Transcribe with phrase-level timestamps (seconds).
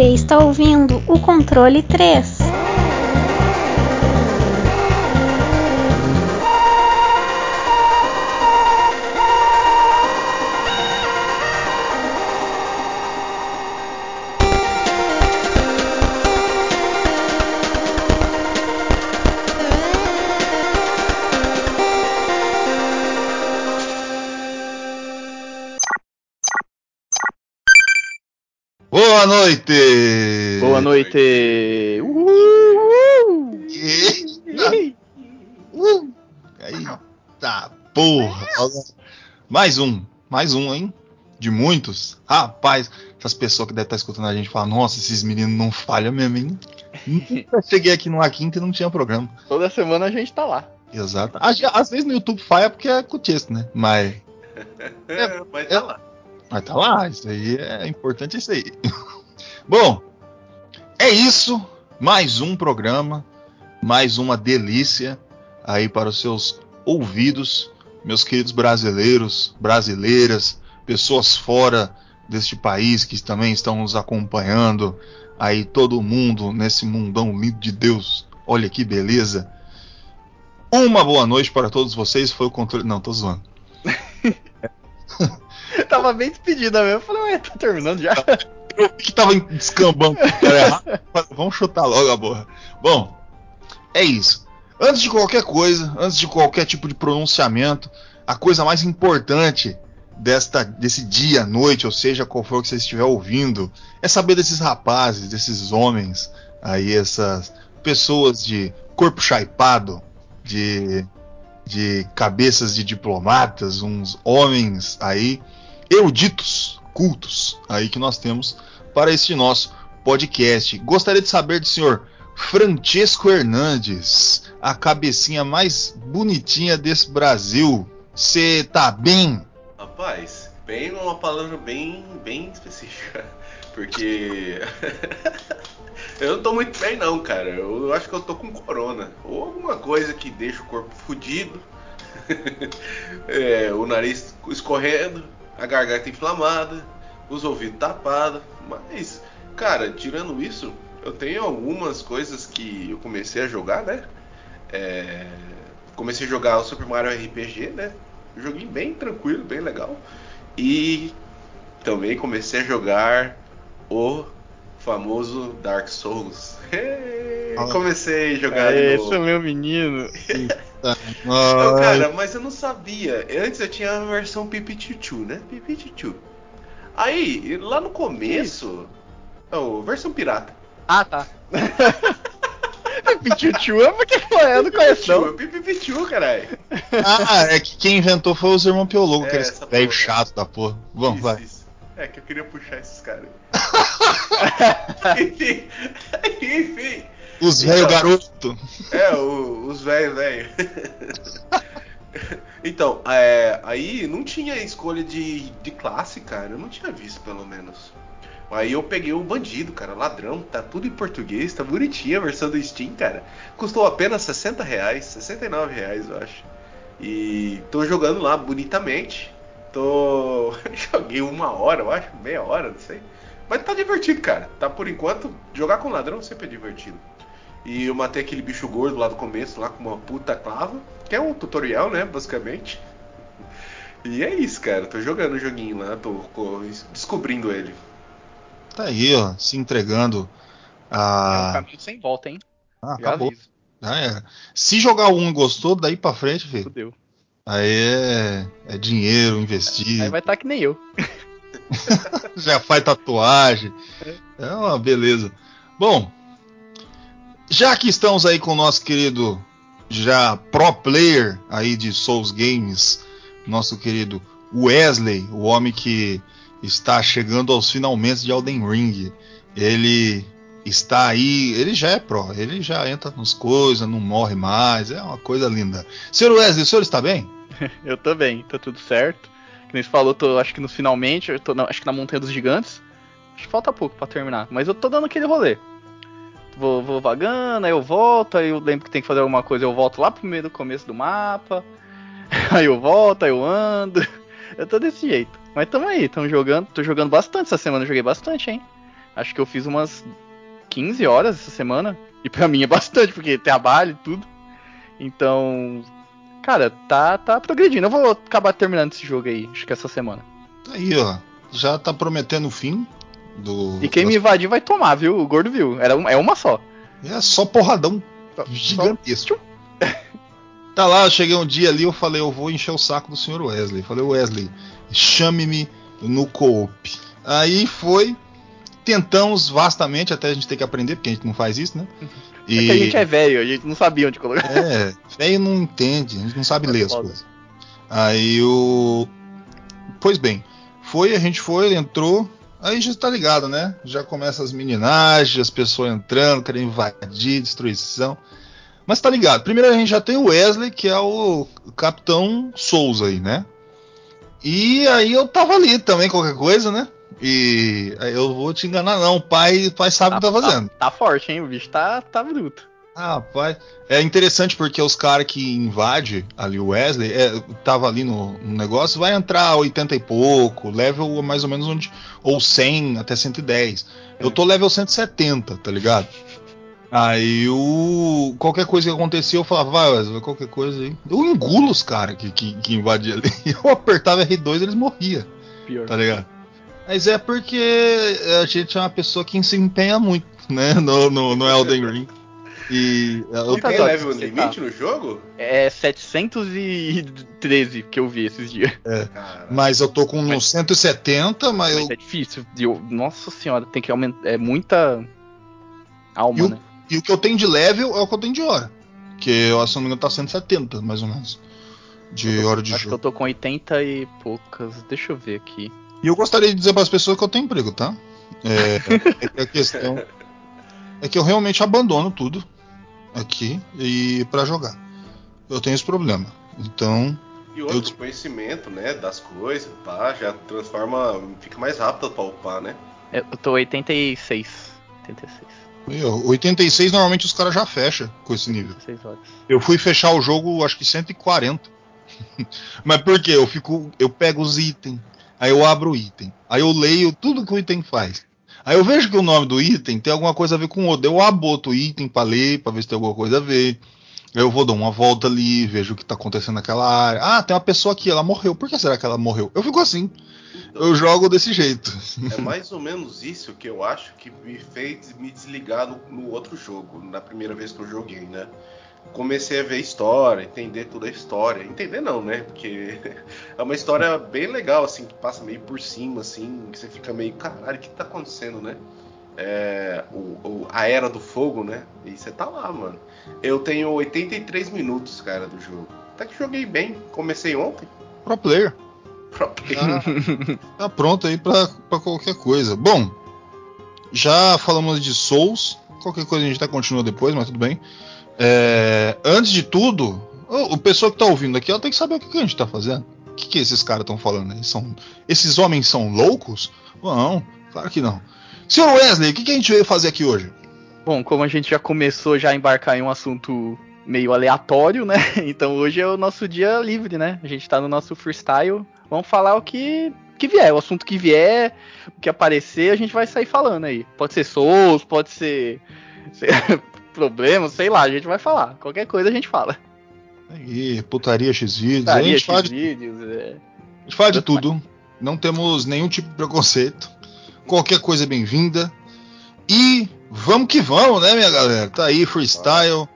[0.00, 2.38] Você está ouvindo o controle 3.
[28.90, 29.89] Boa noite!
[30.80, 32.00] Boa noite!
[32.02, 33.66] Uhul!
[33.68, 34.96] Eita!
[36.58, 38.46] Eita porra!
[39.46, 40.90] Mais um, mais um, hein?
[41.38, 42.16] De muitos.
[42.26, 46.12] Rapaz, essas pessoas que devem estar escutando a gente falam, nossa, esses meninos não falham
[46.12, 46.58] mesmo, hein?
[47.52, 49.28] Eu cheguei aqui numa quinta e não tinha programa.
[49.48, 50.66] Toda semana a gente tá lá.
[50.90, 51.36] Exato.
[51.42, 53.68] Às, às vezes no YouTube falha porque é com texto, né?
[53.74, 54.14] Mas.
[55.08, 56.00] É, mas tá lá.
[56.50, 58.64] Mas tá lá, isso aí é importante isso aí.
[59.68, 60.09] Bom,
[61.00, 61.66] é isso.
[61.98, 63.24] Mais um programa,
[63.82, 65.18] mais uma delícia
[65.64, 67.70] aí para os seus ouvidos,
[68.04, 71.96] meus queridos brasileiros, brasileiras, pessoas fora
[72.28, 74.94] deste país que também estão nos acompanhando,
[75.38, 78.26] aí todo mundo nesse mundão lindo de Deus.
[78.46, 79.50] Olha que beleza.
[80.70, 82.30] Uma boa noite para todos vocês.
[82.30, 82.86] Foi o controle.
[82.86, 83.42] Não, tô zoando.
[85.88, 86.98] Tava bem despedida mesmo.
[86.98, 88.14] Eu falei, ué, tá terminando já.
[88.76, 90.16] Eu vi que tava descambando.
[90.16, 92.46] Cara, Vamos chutar logo a borra.
[92.82, 93.16] Bom,
[93.94, 94.46] é isso.
[94.80, 97.90] Antes de qualquer coisa, antes de qualquer tipo de pronunciamento,
[98.26, 99.76] a coisa mais importante
[100.16, 104.58] desta, desse dia, noite, ou seja, qual for que você estiver ouvindo, é saber desses
[104.58, 106.30] rapazes, desses homens,
[106.62, 107.52] aí, essas
[107.82, 110.02] pessoas de corpo chaipado,
[110.44, 111.06] de,
[111.64, 115.40] de cabeças de diplomatas, uns homens aí,
[115.90, 118.56] eruditos, cultos, aí que nós temos
[118.94, 119.74] para este nosso
[120.04, 120.78] podcast.
[120.78, 127.88] Gostaria de saber do senhor Francesco Hernandes, a cabecinha mais bonitinha desse Brasil.
[128.14, 129.42] Você tá bem?
[129.78, 133.24] Rapaz, bem é uma palavra bem, bem específica.
[133.74, 134.60] Porque.
[136.20, 137.50] eu não tô muito bem, não, cara.
[137.50, 139.12] Eu acho que eu tô com corona.
[139.24, 141.60] Ou alguma coisa que deixa o corpo fudido.
[143.28, 145.24] é, o nariz escorrendo,
[145.60, 146.84] a garganta inflamada,
[147.28, 148.42] os ouvidos tapados.
[148.68, 149.22] Mas,
[149.56, 150.72] cara, tirando isso,
[151.04, 154.04] eu tenho algumas coisas que eu comecei a jogar, né?
[154.72, 155.26] É,
[155.94, 157.92] comecei a jogar o Super Mario RPG, né?
[158.36, 159.96] Joguei bem tranquilo, bem legal.
[160.56, 161.12] E
[161.84, 163.36] também comecei a jogar
[163.90, 164.24] o
[164.78, 166.56] famoso Dark Souls.
[167.70, 169.04] comecei a jogar É, no...
[169.04, 170.08] esse é meu menino.
[171.24, 173.26] Não, cara, mas eu não sabia.
[173.44, 175.40] Antes eu tinha a versão Pipichuchu, né?
[175.50, 176.14] Pipichuchu.
[176.96, 178.88] Aí, lá no começo.
[179.52, 180.54] Oh, versão pirata.
[180.88, 181.26] Ah, tá.
[183.22, 185.12] Pichuchu é porque eu não conheço.
[185.12, 185.36] não.
[185.36, 186.48] Pipichu, caralho.
[187.04, 189.98] Ah, é que quem inventou foi os irmãos Piologo, É, aqueles velho porra.
[189.98, 190.78] chato da porra.
[190.94, 191.42] Vamos, Isso, vai.
[191.42, 191.60] isso.
[191.96, 195.20] É que eu queria puxar esses caras aí.
[195.22, 195.68] enfim,
[196.40, 197.04] enfim.
[197.40, 197.90] Os velho Então.
[197.90, 198.58] garoto.
[198.92, 200.48] É, o- os velhos, velho.
[202.62, 206.50] então, é, aí não tinha escolha de, de classe, cara.
[206.50, 207.92] Eu não tinha visto, pelo menos.
[208.50, 212.50] Aí eu peguei o bandido, cara, ladrão, tá tudo em português, tá bonitinha a versão
[212.50, 213.22] do Steam, cara.
[213.56, 216.44] Custou apenas 60 reais, 69 reais, eu acho.
[217.00, 219.32] E tô jogando lá bonitamente.
[219.72, 220.52] Tô.
[220.92, 223.00] Joguei uma hora, eu acho, meia hora, não sei.
[223.48, 224.50] Mas tá divertido, cara.
[224.58, 226.98] Tá por enquanto, jogar com ladrão sempre é divertido.
[227.64, 230.80] E eu matei aquele bicho gordo lá do começo, lá com uma puta clava.
[231.08, 232.80] Que é um tutorial, né, basicamente.
[234.04, 234.86] E é isso, cara.
[234.86, 236.62] Tô jogando o joguinho lá, tô co-
[236.92, 237.74] descobrindo ele.
[238.74, 240.28] Tá aí, ó, se entregando
[240.90, 241.50] É um a.
[241.52, 242.38] caminho sem volta, hein?
[242.82, 243.32] Ah, Já acabou.
[243.82, 244.24] Já era.
[244.54, 246.64] Se jogar um e gostou, daí pra frente, filho.
[246.64, 246.94] Fudeu.
[247.46, 250.02] Aí é, é dinheiro investir.
[250.02, 250.78] Aí vai estar que nem eu.
[252.36, 253.72] já faz tatuagem.
[254.38, 255.32] É uma beleza.
[255.78, 256.10] Bom,
[257.50, 259.44] já que estamos aí com o nosso querido
[259.88, 263.04] já pro player aí de Souls Games,
[263.44, 264.22] nosso querido
[264.54, 266.22] Wesley, o homem que
[266.62, 269.12] está chegando aos finalmente de Elden Ring.
[269.56, 270.24] Ele
[270.64, 275.02] está aí, ele já é pro, ele já entra nas coisas, não morre mais, é
[275.02, 275.84] uma coisa linda.
[276.12, 277.28] Senhor Wesley, o senhor está bem?
[277.84, 279.28] Eu tô bem, tá tudo certo.
[279.66, 282.30] Que nem você falou, tô acho que no finalmente, tô acho que na Montanha dos
[282.30, 282.80] Gigantes.
[283.34, 285.56] Acho que falta pouco pra terminar, mas eu tô dando aquele rolê.
[286.60, 289.64] Vou, vou vagando, aí eu volto, aí eu lembro que tem que fazer alguma coisa,
[289.64, 291.64] eu volto lá pro meio do começo do mapa.
[292.52, 294.06] Aí eu volto, aí eu ando.
[294.56, 295.36] Eu tô desse jeito.
[295.54, 296.66] Mas tamo aí, tamo jogando.
[296.66, 298.60] Tô jogando bastante essa semana, eu joguei bastante, hein?
[299.16, 300.04] Acho que eu fiz umas
[300.68, 301.96] 15 horas essa semana.
[302.24, 304.26] E pra mim é bastante, porque trabalho e tudo.
[304.98, 305.84] Então,
[306.42, 307.86] cara, tá, tá progredindo.
[307.86, 310.24] Eu vou acabar terminando esse jogo aí, acho que essa semana.
[310.72, 311.18] Aí, ó.
[311.52, 312.86] Já tá prometendo o fim
[313.38, 313.78] do.
[313.82, 315.18] E quem me invadir vai tomar, viu?
[315.18, 315.80] O gordo viu.
[315.80, 316.60] Era, um- é uma só.
[317.04, 318.02] É só porradão
[318.52, 319.38] gigantesco.
[320.72, 323.16] Tá lá, eu cheguei um dia ali, eu falei, eu vou encher o saco do
[323.16, 323.82] senhor Wesley.
[323.82, 324.48] Falei, Wesley,
[324.92, 325.68] chame-me
[326.00, 326.72] no co-op.
[327.24, 328.16] Aí foi,
[328.84, 331.86] tentamos vastamente, até a gente ter que aprender, porque a gente não faz isso, né?
[332.48, 334.46] É que a gente é velho, a gente não sabia onde colocar.
[334.56, 337.02] É, velho não entende, a gente não sabe É ler as foda.
[337.02, 337.26] coisas.
[337.90, 339.08] Aí o.
[340.00, 340.42] Pois bem,
[340.82, 342.30] foi, a gente foi, entrou,
[342.62, 343.74] aí já tá ligado, né?
[343.84, 348.16] Já começa as meninagens, as pessoas entrando, querendo invadir, destruição.
[348.86, 351.46] Mas tá ligado, primeiro a gente já tem o Wesley, que é o
[351.76, 353.44] Capitão Souza aí, né?
[354.42, 356.88] E aí eu tava ali também, qualquer coisa, né?
[357.22, 359.16] E eu vou te enganar, não.
[359.16, 360.70] O pai, o pai sabe o que tá fazendo.
[360.70, 361.42] Tá, forte, hein?
[361.42, 362.69] O bicho tá, tá bruto.
[362.94, 363.56] Ah, rapaz.
[363.88, 368.56] É interessante porque os caras que invadem ali o Wesley, é, tava ali no, no
[368.56, 371.90] negócio, vai entrar 80 e pouco, level mais ou menos onde.
[372.22, 373.86] Ou 100 até 110.
[374.18, 376.08] Eu tô level 170, tá ligado?
[376.90, 378.34] Aí o.
[378.38, 380.96] Qualquer coisa que acontecia, eu falava, vai, Wesley, qualquer coisa aí.
[381.08, 383.32] Eu engulo os caras que, que, que invadiam ali.
[383.64, 385.24] Eu apertava R2 e eles morriam,
[385.66, 385.86] Pior.
[385.86, 386.26] tá ligado?
[386.88, 390.74] Mas é porque a gente é uma pessoa que se empenha muito, né?
[390.74, 392.08] No, no, no Elden Ring.
[392.72, 395.20] E eu Não tem Quantas level limite no jogo?
[395.36, 398.70] É 713 que eu vi esses dias.
[399.12, 402.46] Cara, Mas eu tô com uns 170, mas eu, Mas é difícil.
[402.58, 404.24] Eu- nossa senhora, tem que aumentar.
[404.28, 405.04] É muita
[406.14, 406.58] alma, E o- né?
[406.90, 408.70] e o que eu tenho de level é o que eu tenho de hora.
[409.18, 411.40] Que eu, se não me engano, tá 170, mais ou menos.
[412.12, 413.02] De hora de Acho que eu jogo.
[413.02, 414.82] tô com 80 e poucas.
[414.88, 415.70] Deixa eu ver aqui.
[416.02, 417.94] E eu gostaria de dizer para as pessoas que eu tenho emprego, tá?
[418.44, 418.76] É,
[419.24, 419.98] é que a questão
[421.02, 422.42] é que eu realmente abandono tudo
[423.14, 424.76] aqui e para jogar.
[425.48, 426.26] Eu tenho esse problema.
[426.58, 427.18] Então,
[427.54, 432.60] e outro eu- conhecimento, né, das coisas, pá, já transforma, fica mais rápido pra upar,
[432.60, 432.76] né?
[433.12, 434.70] Eu tô 86.
[435.02, 435.48] 86.
[435.88, 438.76] eu, 86 normalmente os caras já fecham com esse nível.
[438.84, 439.18] 6 horas.
[439.48, 441.68] Eu fui fechar o jogo, acho que 140.
[442.84, 443.32] Mas por quê?
[443.32, 445.00] Eu fico, eu pego os itens,
[445.38, 448.24] aí eu abro o item, aí eu leio tudo que o item faz.
[448.64, 450.86] Aí eu vejo que o nome do item tem alguma coisa a ver com o
[450.86, 451.06] outro.
[451.06, 453.78] Eu abro outro item pra ler, pra ver se tem alguma coisa a ver.
[454.34, 457.20] Eu vou dar uma volta ali, vejo o que tá acontecendo naquela área.
[457.22, 458.54] Ah, tem uma pessoa aqui, ela morreu.
[458.54, 459.50] Por que será que ela morreu?
[459.54, 460.08] Eu fico assim.
[460.74, 461.96] Eu jogo desse jeito.
[462.32, 466.30] É mais ou menos isso que eu acho que me fez me desligar no, no
[466.30, 468.46] outro jogo, na primeira vez que eu joguei, né?
[469.12, 471.62] Comecei a ver história, entender toda a história.
[471.64, 472.42] Entender não, né?
[472.42, 472.98] Porque
[473.58, 477.12] é uma história bem legal, assim, que passa meio por cima, assim, que você fica
[477.12, 478.76] meio, caralho, o que tá acontecendo, né?
[479.36, 481.82] É, o, o- a Era do Fogo, né?
[482.04, 482.98] E você tá lá, mano.
[483.42, 485.88] Eu tenho 83 minutos, cara, do jogo.
[486.14, 486.96] Até que joguei bem.
[487.12, 487.88] Comecei ontem.
[488.24, 488.74] Pro player.
[489.32, 489.76] Pro play.
[490.78, 492.76] Tá pronto aí pra, pra qualquer coisa.
[492.76, 493.10] Bom,
[494.12, 495.78] já falamos de Souls.
[496.02, 497.80] Qualquer coisa a gente até continua depois, mas tudo bem.
[498.42, 500.18] É, antes de tudo,
[500.48, 502.40] o, o pessoa que tá ouvindo aqui, ela tem que saber o que, que a
[502.40, 503.04] gente tá fazendo.
[503.26, 504.64] O que, que esses caras estão falando?
[504.64, 504.96] São,
[505.28, 506.72] esses homens são loucos?
[507.02, 508.20] Não, claro que não.
[508.66, 510.50] Senhor Wesley, o que, que a gente veio fazer aqui hoje?
[511.04, 515.16] Bom, como a gente já começou já a embarcar em um assunto meio aleatório, né?
[515.44, 517.38] Então hoje é o nosso dia livre, né?
[517.42, 518.86] A gente tá no nosso freestyle.
[519.10, 521.76] Vamos falar o que, que vier, o assunto que vier,
[522.16, 524.06] o que aparecer, a gente vai sair falando aí.
[524.16, 525.80] Pode ser Souls, pode ser
[527.10, 528.74] problema, sei lá, a gente vai falar.
[528.80, 529.76] Qualquer coisa a gente fala.
[530.50, 533.56] Aí, putaria X-Vídeos, a gente fala de vídeos, é.
[534.00, 534.82] A gente fala de tudo.
[535.20, 537.10] Não temos nenhum tipo de preconceito.
[537.66, 538.90] Qualquer coisa é bem-vinda.
[539.68, 541.88] E vamos que vamos, né, minha galera?
[541.90, 543.06] Tá aí, freestyle.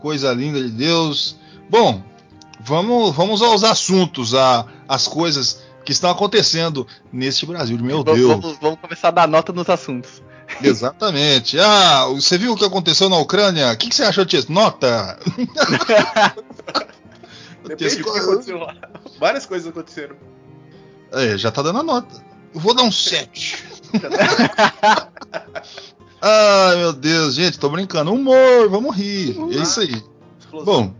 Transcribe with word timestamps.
Coisa 0.00 0.32
linda 0.32 0.60
de 0.60 0.68
Deus. 0.68 1.36
Bom, 1.70 2.02
vamos, 2.60 3.14
vamos 3.14 3.40
aos 3.40 3.64
assuntos, 3.64 4.34
a, 4.34 4.66
as 4.88 5.06
coisas 5.08 5.62
que 5.84 5.92
estão 5.92 6.10
acontecendo 6.10 6.86
neste 7.12 7.46
Brasil. 7.46 7.78
Meu 7.78 8.04
Vamos, 8.04 8.20
Deus. 8.20 8.30
vamos- 8.40 8.58
vamos 8.60 8.78
começar 8.80 9.08
a 9.08 9.12
dar 9.12 9.28
nota 9.28 9.52
nos 9.52 9.68
assuntos. 9.70 10.22
Exatamente. 10.62 11.58
Ah, 11.58 12.06
você 12.06 12.36
viu 12.36 12.52
o 12.52 12.56
que 12.56 12.64
aconteceu 12.64 13.08
na 13.08 13.18
Ucrânia? 13.18 13.72
O 13.72 13.76
que, 13.76 13.88
que 13.88 13.94
você 13.94 14.02
achou 14.04 14.24
disso? 14.24 14.52
Nota! 14.52 15.18
Depende 17.66 17.96
do 17.96 18.12
que 18.12 18.18
aconteceu 18.18 18.58
lá. 18.58 18.74
Várias 19.18 19.46
coisas 19.46 19.68
aconteceram. 19.68 20.16
É, 21.12 21.38
já 21.38 21.50
tá 21.50 21.62
dando 21.62 21.78
a 21.80 21.82
nota. 21.82 22.24
Eu 22.54 22.60
vou 22.60 22.74
dar 22.74 22.82
um 22.82 22.92
7. 22.92 23.64
Ai, 26.20 26.76
meu 26.76 26.92
Deus, 26.92 27.34
gente, 27.34 27.58
tô 27.58 27.68
brincando. 27.68 28.12
Humor, 28.12 28.68
vamos 28.68 28.96
rir. 28.96 29.36
É 29.50 29.62
isso 29.62 29.80
aí. 29.80 30.02
Explosão. 30.40 30.64
Bom. 30.64 30.94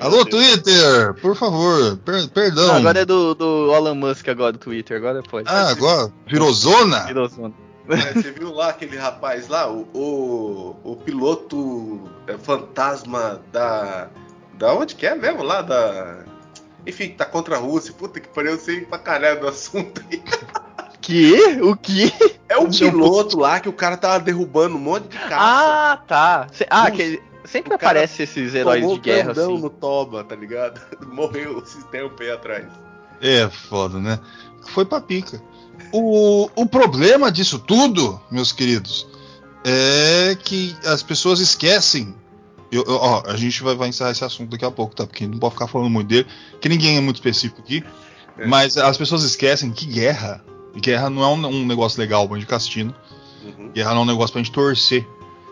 Alô, 0.00 0.24
Twitter, 0.24 1.14
por 1.20 1.36
favor, 1.36 1.96
per- 1.98 2.28
perdão. 2.30 2.66
Não, 2.68 2.76
agora 2.76 3.00
é 3.00 3.04
do, 3.04 3.34
do 3.34 3.74
Elon 3.74 3.94
Musk 3.94 4.28
agora, 4.28 4.52
do 4.52 4.58
Twitter, 4.58 4.96
agora 4.96 5.22
pode. 5.22 5.48
Ah, 5.48 5.68
agora 5.70 6.12
virou 6.26 6.52
zona? 6.52 7.00
Virou 7.06 7.28
zona. 7.28 7.52
É, 7.88 8.12
você 8.14 8.30
viu 8.30 8.52
lá 8.54 8.68
aquele 8.70 8.96
rapaz 8.96 9.48
lá, 9.48 9.68
o, 9.70 9.80
o, 9.92 10.76
o 10.92 10.96
piloto 10.96 12.00
é, 12.26 12.36
fantasma 12.38 13.40
da. 13.52 14.08
Da 14.54 14.74
onde 14.74 14.94
que 14.94 15.06
é 15.06 15.14
mesmo? 15.14 15.42
Lá 15.42 15.62
da. 15.62 16.18
Enfim, 16.86 17.08
tá 17.10 17.24
contra 17.24 17.56
a 17.56 17.58
Rússia. 17.58 17.92
Puta 17.92 18.20
que 18.20 18.28
pariu, 18.28 18.52
eu 18.52 18.58
sei 18.58 18.82
pra 18.82 18.98
caralho 18.98 19.40
do 19.40 19.48
assunto 19.48 20.02
aí. 20.10 20.22
Que? 21.02 21.58
O 21.62 21.74
que? 21.74 22.12
É 22.46 22.58
o 22.58 22.68
piloto 22.68 23.38
lá 23.40 23.58
que 23.58 23.68
o 23.68 23.72
cara 23.72 23.96
tava 23.96 24.20
derrubando 24.20 24.76
um 24.76 24.78
monte 24.78 25.08
de 25.08 25.16
caça. 25.18 25.34
Ah, 25.40 25.98
tá. 26.06 26.46
Cê- 26.52 26.66
ah, 26.70 26.90
que 26.90 27.20
sempre 27.44 27.72
o 27.72 27.76
aparece 27.76 28.22
esses 28.22 28.54
heróis 28.54 28.80
Tomou 28.82 28.96
de 28.96 29.02
guerra 29.02 29.32
assim. 29.32 29.58
no 29.58 29.70
toba, 29.70 30.24
tá 30.24 30.34
ligado? 30.36 30.80
Morreu 31.12 31.58
esse 31.60 31.84
tempo 31.86 32.22
aí 32.22 32.30
atrás. 32.30 32.66
É 33.20 33.48
foda, 33.48 33.98
né? 33.98 34.18
Foi 34.68 34.84
pra 34.84 35.00
pica. 35.00 35.42
O, 35.92 36.48
o 36.54 36.66
problema 36.66 37.30
disso 37.32 37.58
tudo, 37.58 38.20
meus 38.30 38.52
queridos, 38.52 39.06
é 39.64 40.36
que 40.42 40.76
as 40.84 41.02
pessoas 41.02 41.40
esquecem. 41.40 42.14
Eu, 42.70 42.84
eu- 42.86 42.96
ó, 42.96 43.22
a 43.26 43.36
gente 43.36 43.62
vai, 43.62 43.74
vai 43.74 43.88
encerrar 43.88 44.10
esse 44.12 44.24
assunto 44.24 44.50
daqui 44.50 44.64
a 44.64 44.70
pouco, 44.70 44.94
tá? 44.94 45.06
Porque 45.06 45.26
não 45.26 45.38
pode 45.38 45.54
ficar 45.54 45.66
falando 45.66 45.90
muito 45.90 46.08
dele, 46.08 46.26
que 46.60 46.68
ninguém 46.68 46.96
é 46.96 47.00
muito 47.00 47.16
específico 47.16 47.60
aqui. 47.60 47.82
É. 48.38 48.46
Mas 48.46 48.76
as 48.76 48.96
pessoas 48.96 49.22
esquecem 49.22 49.70
que 49.70 49.86
guerra. 49.86 50.42
Guerra 50.76 51.10
não 51.10 51.22
é 51.22 51.26
um, 51.26 51.46
um 51.46 51.66
negócio 51.66 51.98
legal 52.00 52.26
pra 52.28 52.36
gente 52.36 52.44
ficar 52.46 52.56
assistindo. 52.56 52.94
Uhum. 53.44 53.70
Guerra 53.72 53.90
não 53.90 54.00
é 54.00 54.02
um 54.02 54.06
negócio 54.06 54.32
pra 54.32 54.42
gente 54.42 54.52
torcer. 54.52 55.06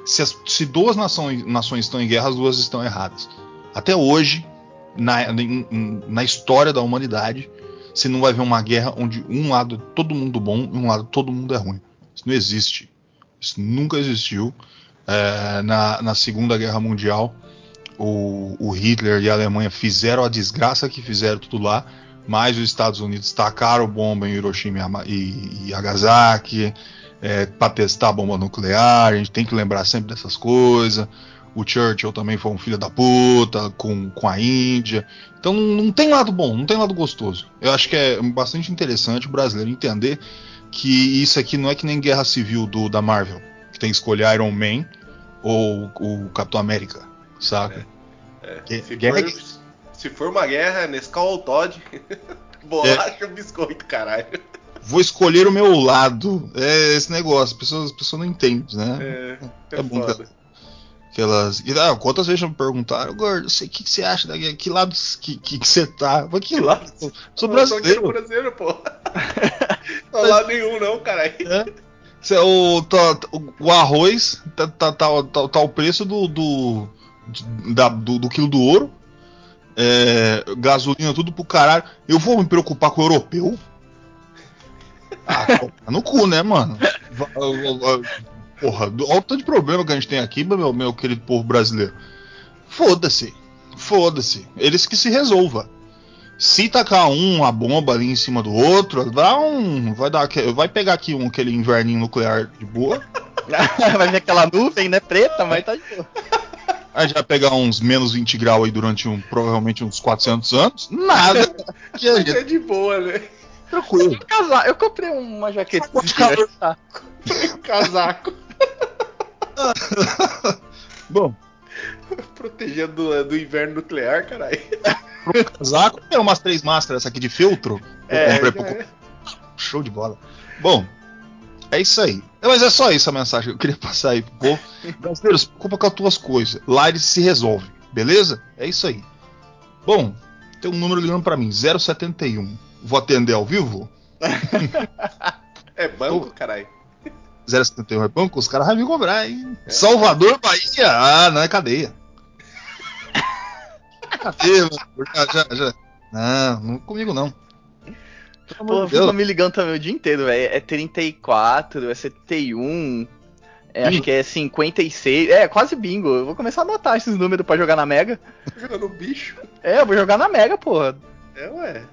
Se, 0.08 0.22
as- 0.22 0.36
se 0.46 0.64
duas 0.64 0.96
nações, 0.96 1.44
nações 1.44 1.84
estão 1.84 2.00
em 2.00 2.08
guerra, 2.08 2.28
as 2.30 2.36
duas 2.36 2.58
estão 2.58 2.82
erradas. 2.82 3.28
Até 3.74 3.94
hoje, 3.94 4.44
na, 4.96 5.18
na 6.08 6.24
história 6.24 6.72
da 6.72 6.80
humanidade, 6.80 7.48
você 7.94 8.08
não 8.08 8.20
vai 8.20 8.32
ver 8.32 8.40
uma 8.40 8.62
guerra 8.62 8.94
onde 8.96 9.24
um 9.28 9.50
lado 9.50 9.74
é 9.74 9.94
todo 9.94 10.14
mundo 10.14 10.40
bom 10.40 10.58
e 10.72 10.76
um 10.76 10.86
lado 10.88 11.04
todo 11.04 11.32
mundo 11.32 11.54
é 11.54 11.58
ruim. 11.58 11.80
Isso 12.14 12.24
não 12.26 12.34
existe. 12.34 12.90
Isso 13.40 13.60
nunca 13.60 13.98
existiu. 13.98 14.54
É, 15.06 15.62
na, 15.62 16.02
na 16.02 16.14
Segunda 16.14 16.56
Guerra 16.58 16.80
Mundial, 16.80 17.34
o, 17.98 18.56
o 18.58 18.70
Hitler 18.70 19.22
e 19.22 19.30
a 19.30 19.34
Alemanha 19.34 19.70
fizeram 19.70 20.24
a 20.24 20.28
desgraça 20.28 20.88
que 20.88 21.00
fizeram 21.02 21.38
tudo 21.38 21.62
lá, 21.62 21.84
mas 22.26 22.56
os 22.56 22.64
Estados 22.64 23.00
Unidos 23.00 23.32
tacaram 23.32 23.86
bomba 23.86 24.28
em 24.28 24.32
Hiroshima 24.34 25.02
e, 25.06 25.66
e 25.66 25.70
Nagasaki 25.70 26.74
é, 27.20 27.46
para 27.46 27.70
testar 27.72 28.08
a 28.08 28.12
bomba 28.12 28.38
nuclear. 28.38 29.12
A 29.12 29.16
gente 29.16 29.30
tem 29.30 29.44
que 29.44 29.54
lembrar 29.54 29.84
sempre 29.84 30.14
dessas 30.14 30.36
coisas. 30.36 31.06
O 31.54 31.66
Churchill 31.66 32.12
também 32.12 32.36
foi 32.36 32.52
um 32.52 32.58
filho 32.58 32.78
da 32.78 32.88
puta 32.88 33.70
com, 33.70 34.10
com 34.10 34.28
a 34.28 34.38
Índia. 34.38 35.06
Então 35.40 35.52
não, 35.52 35.90
tem 35.90 36.08
lado 36.10 36.30
bom, 36.30 36.56
não 36.56 36.66
tem 36.66 36.76
lado 36.76 36.94
gostoso. 36.94 37.46
Eu 37.60 37.72
acho 37.72 37.88
que 37.88 37.96
é 37.96 38.20
bastante 38.22 38.70
interessante 38.70 39.26
o 39.26 39.30
brasileiro 39.30 39.70
entender 39.70 40.18
que 40.70 41.22
isso 41.22 41.38
aqui 41.40 41.56
não 41.56 41.70
é 41.70 41.74
que 41.74 41.86
nem 41.86 41.98
Guerra 42.00 42.24
Civil 42.24 42.66
do, 42.66 42.88
da 42.88 43.00
Marvel, 43.00 43.40
que 43.72 43.78
tem 43.78 43.90
que 43.90 43.96
escolher 43.96 44.32
Iron 44.34 44.50
Man 44.52 44.84
ou 45.42 45.90
o 45.98 46.28
Capitão 46.30 46.60
América, 46.60 47.00
saca? 47.40 47.86
É, 48.42 48.60
Que- 48.66 48.82
se, 48.82 48.96
guerra 48.96 49.20
for, 49.20 49.28
é- 49.28 49.32
se 49.94 50.10
for 50.10 50.28
uma 50.30 50.46
guerra, 50.46 50.86
Nescau 50.86 51.26
ou 51.28 51.38
Todd, 51.38 51.82
bolacha 52.64 53.24
ou 53.24 53.30
biscoito, 53.30 53.84
caralho. 53.86 54.26
Vou 54.82 55.00
escolher 55.00 55.46
o 55.46 55.52
meu 55.52 55.78
lado. 55.80 56.50
É 56.54 56.94
esse 56.94 57.10
negócio, 57.12 57.42
as 57.44 57.52
pessoas, 57.52 57.86
as 57.86 57.92
pessoas 57.92 58.20
não 58.20 58.26
entendem, 58.26 58.64
né? 58.76 58.98
É, 59.00 59.38
é, 59.74 59.78
É 59.78 59.82
bom, 59.82 60.00
foda. 60.00 60.28
Aquelas. 61.10 61.60
E, 61.60 61.72
ah, 61.78 61.96
quantas 61.96 62.26
vezes 62.26 62.42
me 62.42 62.54
perguntaram, 62.54 63.14
gordo, 63.14 63.46
o 63.46 63.50
que, 63.50 63.68
que 63.84 63.90
você 63.90 64.02
acha 64.04 64.28
da 64.28 64.36
guerra? 64.36 64.54
Que 64.54 64.70
lado 64.70 64.94
que, 65.20 65.36
que, 65.36 65.58
que 65.58 65.66
você 65.68 65.86
tá? 65.86 66.24
Falei, 66.26 66.40
que 66.40 66.60
lado? 66.60 66.90
Sou 66.98 67.08
Eu 67.08 67.12
sou 67.34 67.48
brasileiro. 67.48 68.06
brasileiro, 68.08 68.52
pô. 68.52 68.76
Não 70.12 70.22
lá 70.22 70.46
nenhum, 70.46 70.78
não, 70.78 71.00
caralho. 71.00 71.32
Cê- 72.20 72.36
o, 72.38 72.82
tá- 72.82 73.14
tá- 73.14 73.28
o- 73.32 73.70
arroz 73.70 74.42
tá, 74.56 74.66
tá, 74.68 74.92
tá, 74.92 75.06
tá- 75.24 75.48
tá 75.48 75.60
o 75.60 75.68
preço 75.68 76.04
do 76.04 76.26
do, 76.28 76.88
da- 77.74 77.88
do, 77.88 78.18
do 78.18 78.28
quilo 78.28 78.48
do 78.48 78.60
ouro. 78.60 78.90
É, 79.76 80.44
gasolina, 80.58 81.14
tudo 81.14 81.30
pro 81.32 81.44
caralho. 81.44 81.84
Eu 82.08 82.18
vou 82.18 82.36
me 82.38 82.44
preocupar 82.44 82.90
com 82.90 83.00
o 83.00 83.04
europeu? 83.04 83.56
Ah, 85.28 85.46
tá 85.84 85.90
no 85.90 86.02
cu, 86.02 86.26
né, 86.26 86.42
mano? 86.42 86.78
Porra, 88.60 88.86
olha 88.86 89.18
o 89.18 89.22
tanto 89.22 89.36
de 89.36 89.44
problema 89.44 89.84
que 89.84 89.92
a 89.92 89.94
gente 89.94 90.08
tem 90.08 90.18
aqui, 90.18 90.42
meu, 90.42 90.72
meu 90.72 90.92
querido 90.92 91.20
povo 91.20 91.44
brasileiro. 91.44 91.92
Foda-se. 92.68 93.34
Foda-se. 93.76 94.48
Eles 94.56 94.86
que 94.86 94.96
se 94.96 95.10
resolva. 95.10 95.68
Se 96.38 96.68
tacar 96.68 97.08
um 97.10 97.44
a 97.44 97.52
bomba 97.52 97.92
ali 97.92 98.10
em 98.10 98.16
cima 98.16 98.42
do 98.42 98.52
outro, 98.52 99.10
dá 99.10 99.38
um. 99.38 99.92
Vai 99.92 100.08
dar 100.08 100.28
vai 100.54 100.68
pegar 100.68 100.94
aqui 100.94 101.14
um 101.14 101.26
aquele 101.26 101.52
inverninho 101.52 102.00
nuclear 102.00 102.50
de 102.58 102.64
boa. 102.64 103.02
Vai 103.96 104.08
ver 104.08 104.18
aquela 104.18 104.46
nuvem, 104.52 104.90
né? 104.90 105.00
Preta, 105.00 105.42
mas 105.46 105.64
tá 105.64 105.74
de 105.74 105.80
boa. 105.94 106.06
A 106.94 107.02
gente 107.02 107.14
vai 107.14 107.22
pegar 107.22 107.54
uns 107.54 107.80
menos 107.80 108.12
20 108.12 108.36
graus 108.36 108.64
aí 108.66 108.70
durante 108.70 109.08
um, 109.08 109.20
provavelmente 109.20 109.82
uns 109.82 110.00
400 110.00 110.52
anos. 110.52 110.88
Nada. 110.90 111.54
Que 111.96 112.08
a 112.08 112.16
gente 112.18 112.30
É 112.30 112.42
de 112.42 112.58
boa, 112.58 112.98
né? 112.98 113.22
Tranquilo. 113.70 114.18
Casar, 114.26 114.66
eu 114.66 114.74
comprei 114.74 115.10
uma 115.10 115.52
jaqueta 115.52 115.88
Pode 115.88 116.08
ficar- 116.08 116.36
Tá. 116.58 116.76
Casaco. 117.62 118.32
Bom, 121.10 121.34
Protegendo 122.34 122.92
do, 122.94 123.24
do 123.24 123.36
inverno 123.36 123.76
nuclear, 123.76 124.26
caralho. 124.26 124.58
casaco, 125.58 126.00
tem 126.08 126.18
umas 126.18 126.38
três 126.38 126.62
máscaras 126.62 127.02
essa 127.02 127.08
aqui 127.08 127.20
de 127.20 127.28
feltro. 127.28 127.80
Eu 128.08 128.16
É, 128.16 128.38
comprei 128.38 128.52
pra 128.52 128.70
é. 128.82 128.86
Show 129.56 129.82
de 129.82 129.90
bola. 129.90 130.16
Bom, 130.60 130.84
é 131.70 131.80
isso 131.80 132.00
aí. 132.00 132.22
Mas 132.42 132.62
é 132.62 132.70
só 132.70 132.90
isso 132.90 133.08
a 133.10 133.12
mensagem 133.12 133.48
que 133.50 133.54
eu 133.54 133.58
queria 133.58 133.76
passar 133.76 134.10
aí 134.10 134.22
pro 134.22 134.32
povo. 134.38 134.60
Brasileiros, 135.00 135.50
culpa 135.58 135.76
com 135.76 135.86
as 135.86 135.92
tuas 135.94 136.16
coisas. 136.18 136.60
Lá 136.66 136.88
eles 136.88 137.02
se 137.02 137.20
resolvem, 137.20 137.70
beleza? 137.92 138.42
É 138.56 138.66
isso 138.66 138.86
aí. 138.86 139.04
Bom, 139.84 140.14
tem 140.60 140.70
um 140.70 140.76
número 140.76 141.00
ligando 141.00 141.22
pra 141.22 141.36
mim, 141.36 141.50
071. 141.52 142.56
Vou 142.82 142.98
atender 142.98 143.34
ao 143.34 143.44
vivo? 143.44 143.88
É 145.78 145.86
banco, 145.86 146.32
caralho. 146.32 146.66
071 147.46 148.02
é 148.02 148.08
banco, 148.08 148.40
os 148.40 148.48
caras 148.48 148.66
vão 148.66 148.74
me 148.74 148.84
cobrar, 148.84 149.28
hein? 149.28 149.56
Salvador, 149.68 150.36
Bahia? 150.40 150.90
Ah, 150.90 151.30
não 151.30 151.40
é 151.40 151.46
cadeia. 151.46 151.94
cadeia, 154.20 154.62
mano. 154.62 155.08
Já, 155.14 155.26
já, 155.26 155.54
já. 155.54 155.74
Não, 156.12 156.60
não 156.60 156.78
comigo 156.78 157.14
não. 157.14 157.32
Pô, 158.56 158.86
Deus. 158.86 158.90
ficam 158.90 159.12
me 159.12 159.22
ligando 159.22 159.52
também 159.52 159.76
o 159.76 159.78
dia 159.78 159.92
inteiro, 159.92 160.24
velho. 160.24 160.52
É 160.52 160.58
34, 160.58 161.88
é 161.90 161.94
71. 161.94 163.06
É, 163.72 163.86
acho 163.86 164.02
que 164.02 164.10
é 164.10 164.22
56. 164.22 165.30
É, 165.30 165.46
quase 165.46 165.76
bingo. 165.76 166.08
Eu 166.08 166.26
vou 166.26 166.34
começar 166.34 166.62
a 166.62 166.64
anotar 166.64 166.96
esses 166.96 167.16
números 167.16 167.46
pra 167.46 167.56
jogar 167.56 167.76
na 167.76 167.86
Mega. 167.86 168.18
Jogando 168.56 168.88
bicho. 168.88 169.36
É, 169.62 169.80
eu 169.80 169.86
vou 169.86 169.94
jogar 169.94 170.18
na 170.18 170.28
Mega, 170.28 170.58
porra. 170.58 170.96
É, 171.36 171.48
ué. 171.50 171.84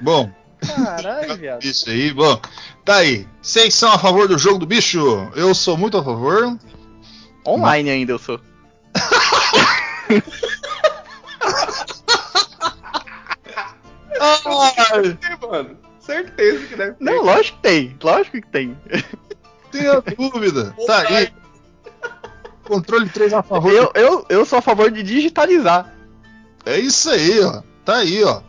Bom, 0.00 0.30
Caralho, 0.60 1.36
viado. 1.36 1.64
Isso 1.64 1.88
aí, 1.88 2.12
bom. 2.12 2.40
Tá 2.84 2.96
aí. 2.96 3.26
Vocês 3.40 3.74
são 3.74 3.92
a 3.92 3.98
favor 3.98 4.28
do 4.28 4.38
jogo 4.38 4.58
do 4.58 4.66
bicho? 4.66 5.30
Eu 5.34 5.54
sou 5.54 5.76
muito 5.76 5.96
a 5.96 6.04
favor. 6.04 6.58
Online 7.46 7.90
ainda 7.90 8.12
eu 8.12 8.18
sou. 8.18 8.38
Ai, 14.20 15.18
mano. 15.40 15.78
Certeza 15.98 16.66
que 16.66 16.76
deve 16.76 16.92
ter. 16.92 17.04
Não, 17.04 17.22
lógico 17.22 17.56
que 17.56 17.62
tem. 17.62 17.96
Lógico 18.02 18.40
que 18.40 18.46
tem. 18.48 18.76
tenha 19.70 20.00
dúvida. 20.00 20.74
Tá 20.86 21.08
aí. 21.08 21.32
Controle 22.64 23.08
3 23.08 23.32
a 23.32 23.42
favor. 23.42 23.72
Eu, 23.72 23.90
eu, 23.94 24.26
eu 24.28 24.44
sou 24.44 24.58
a 24.58 24.62
favor 24.62 24.90
de 24.90 25.02
digitalizar. 25.02 25.92
É 26.64 26.78
isso 26.78 27.10
aí, 27.10 27.40
ó. 27.40 27.62
Tá 27.84 27.96
aí, 27.96 28.22
ó. 28.22 28.42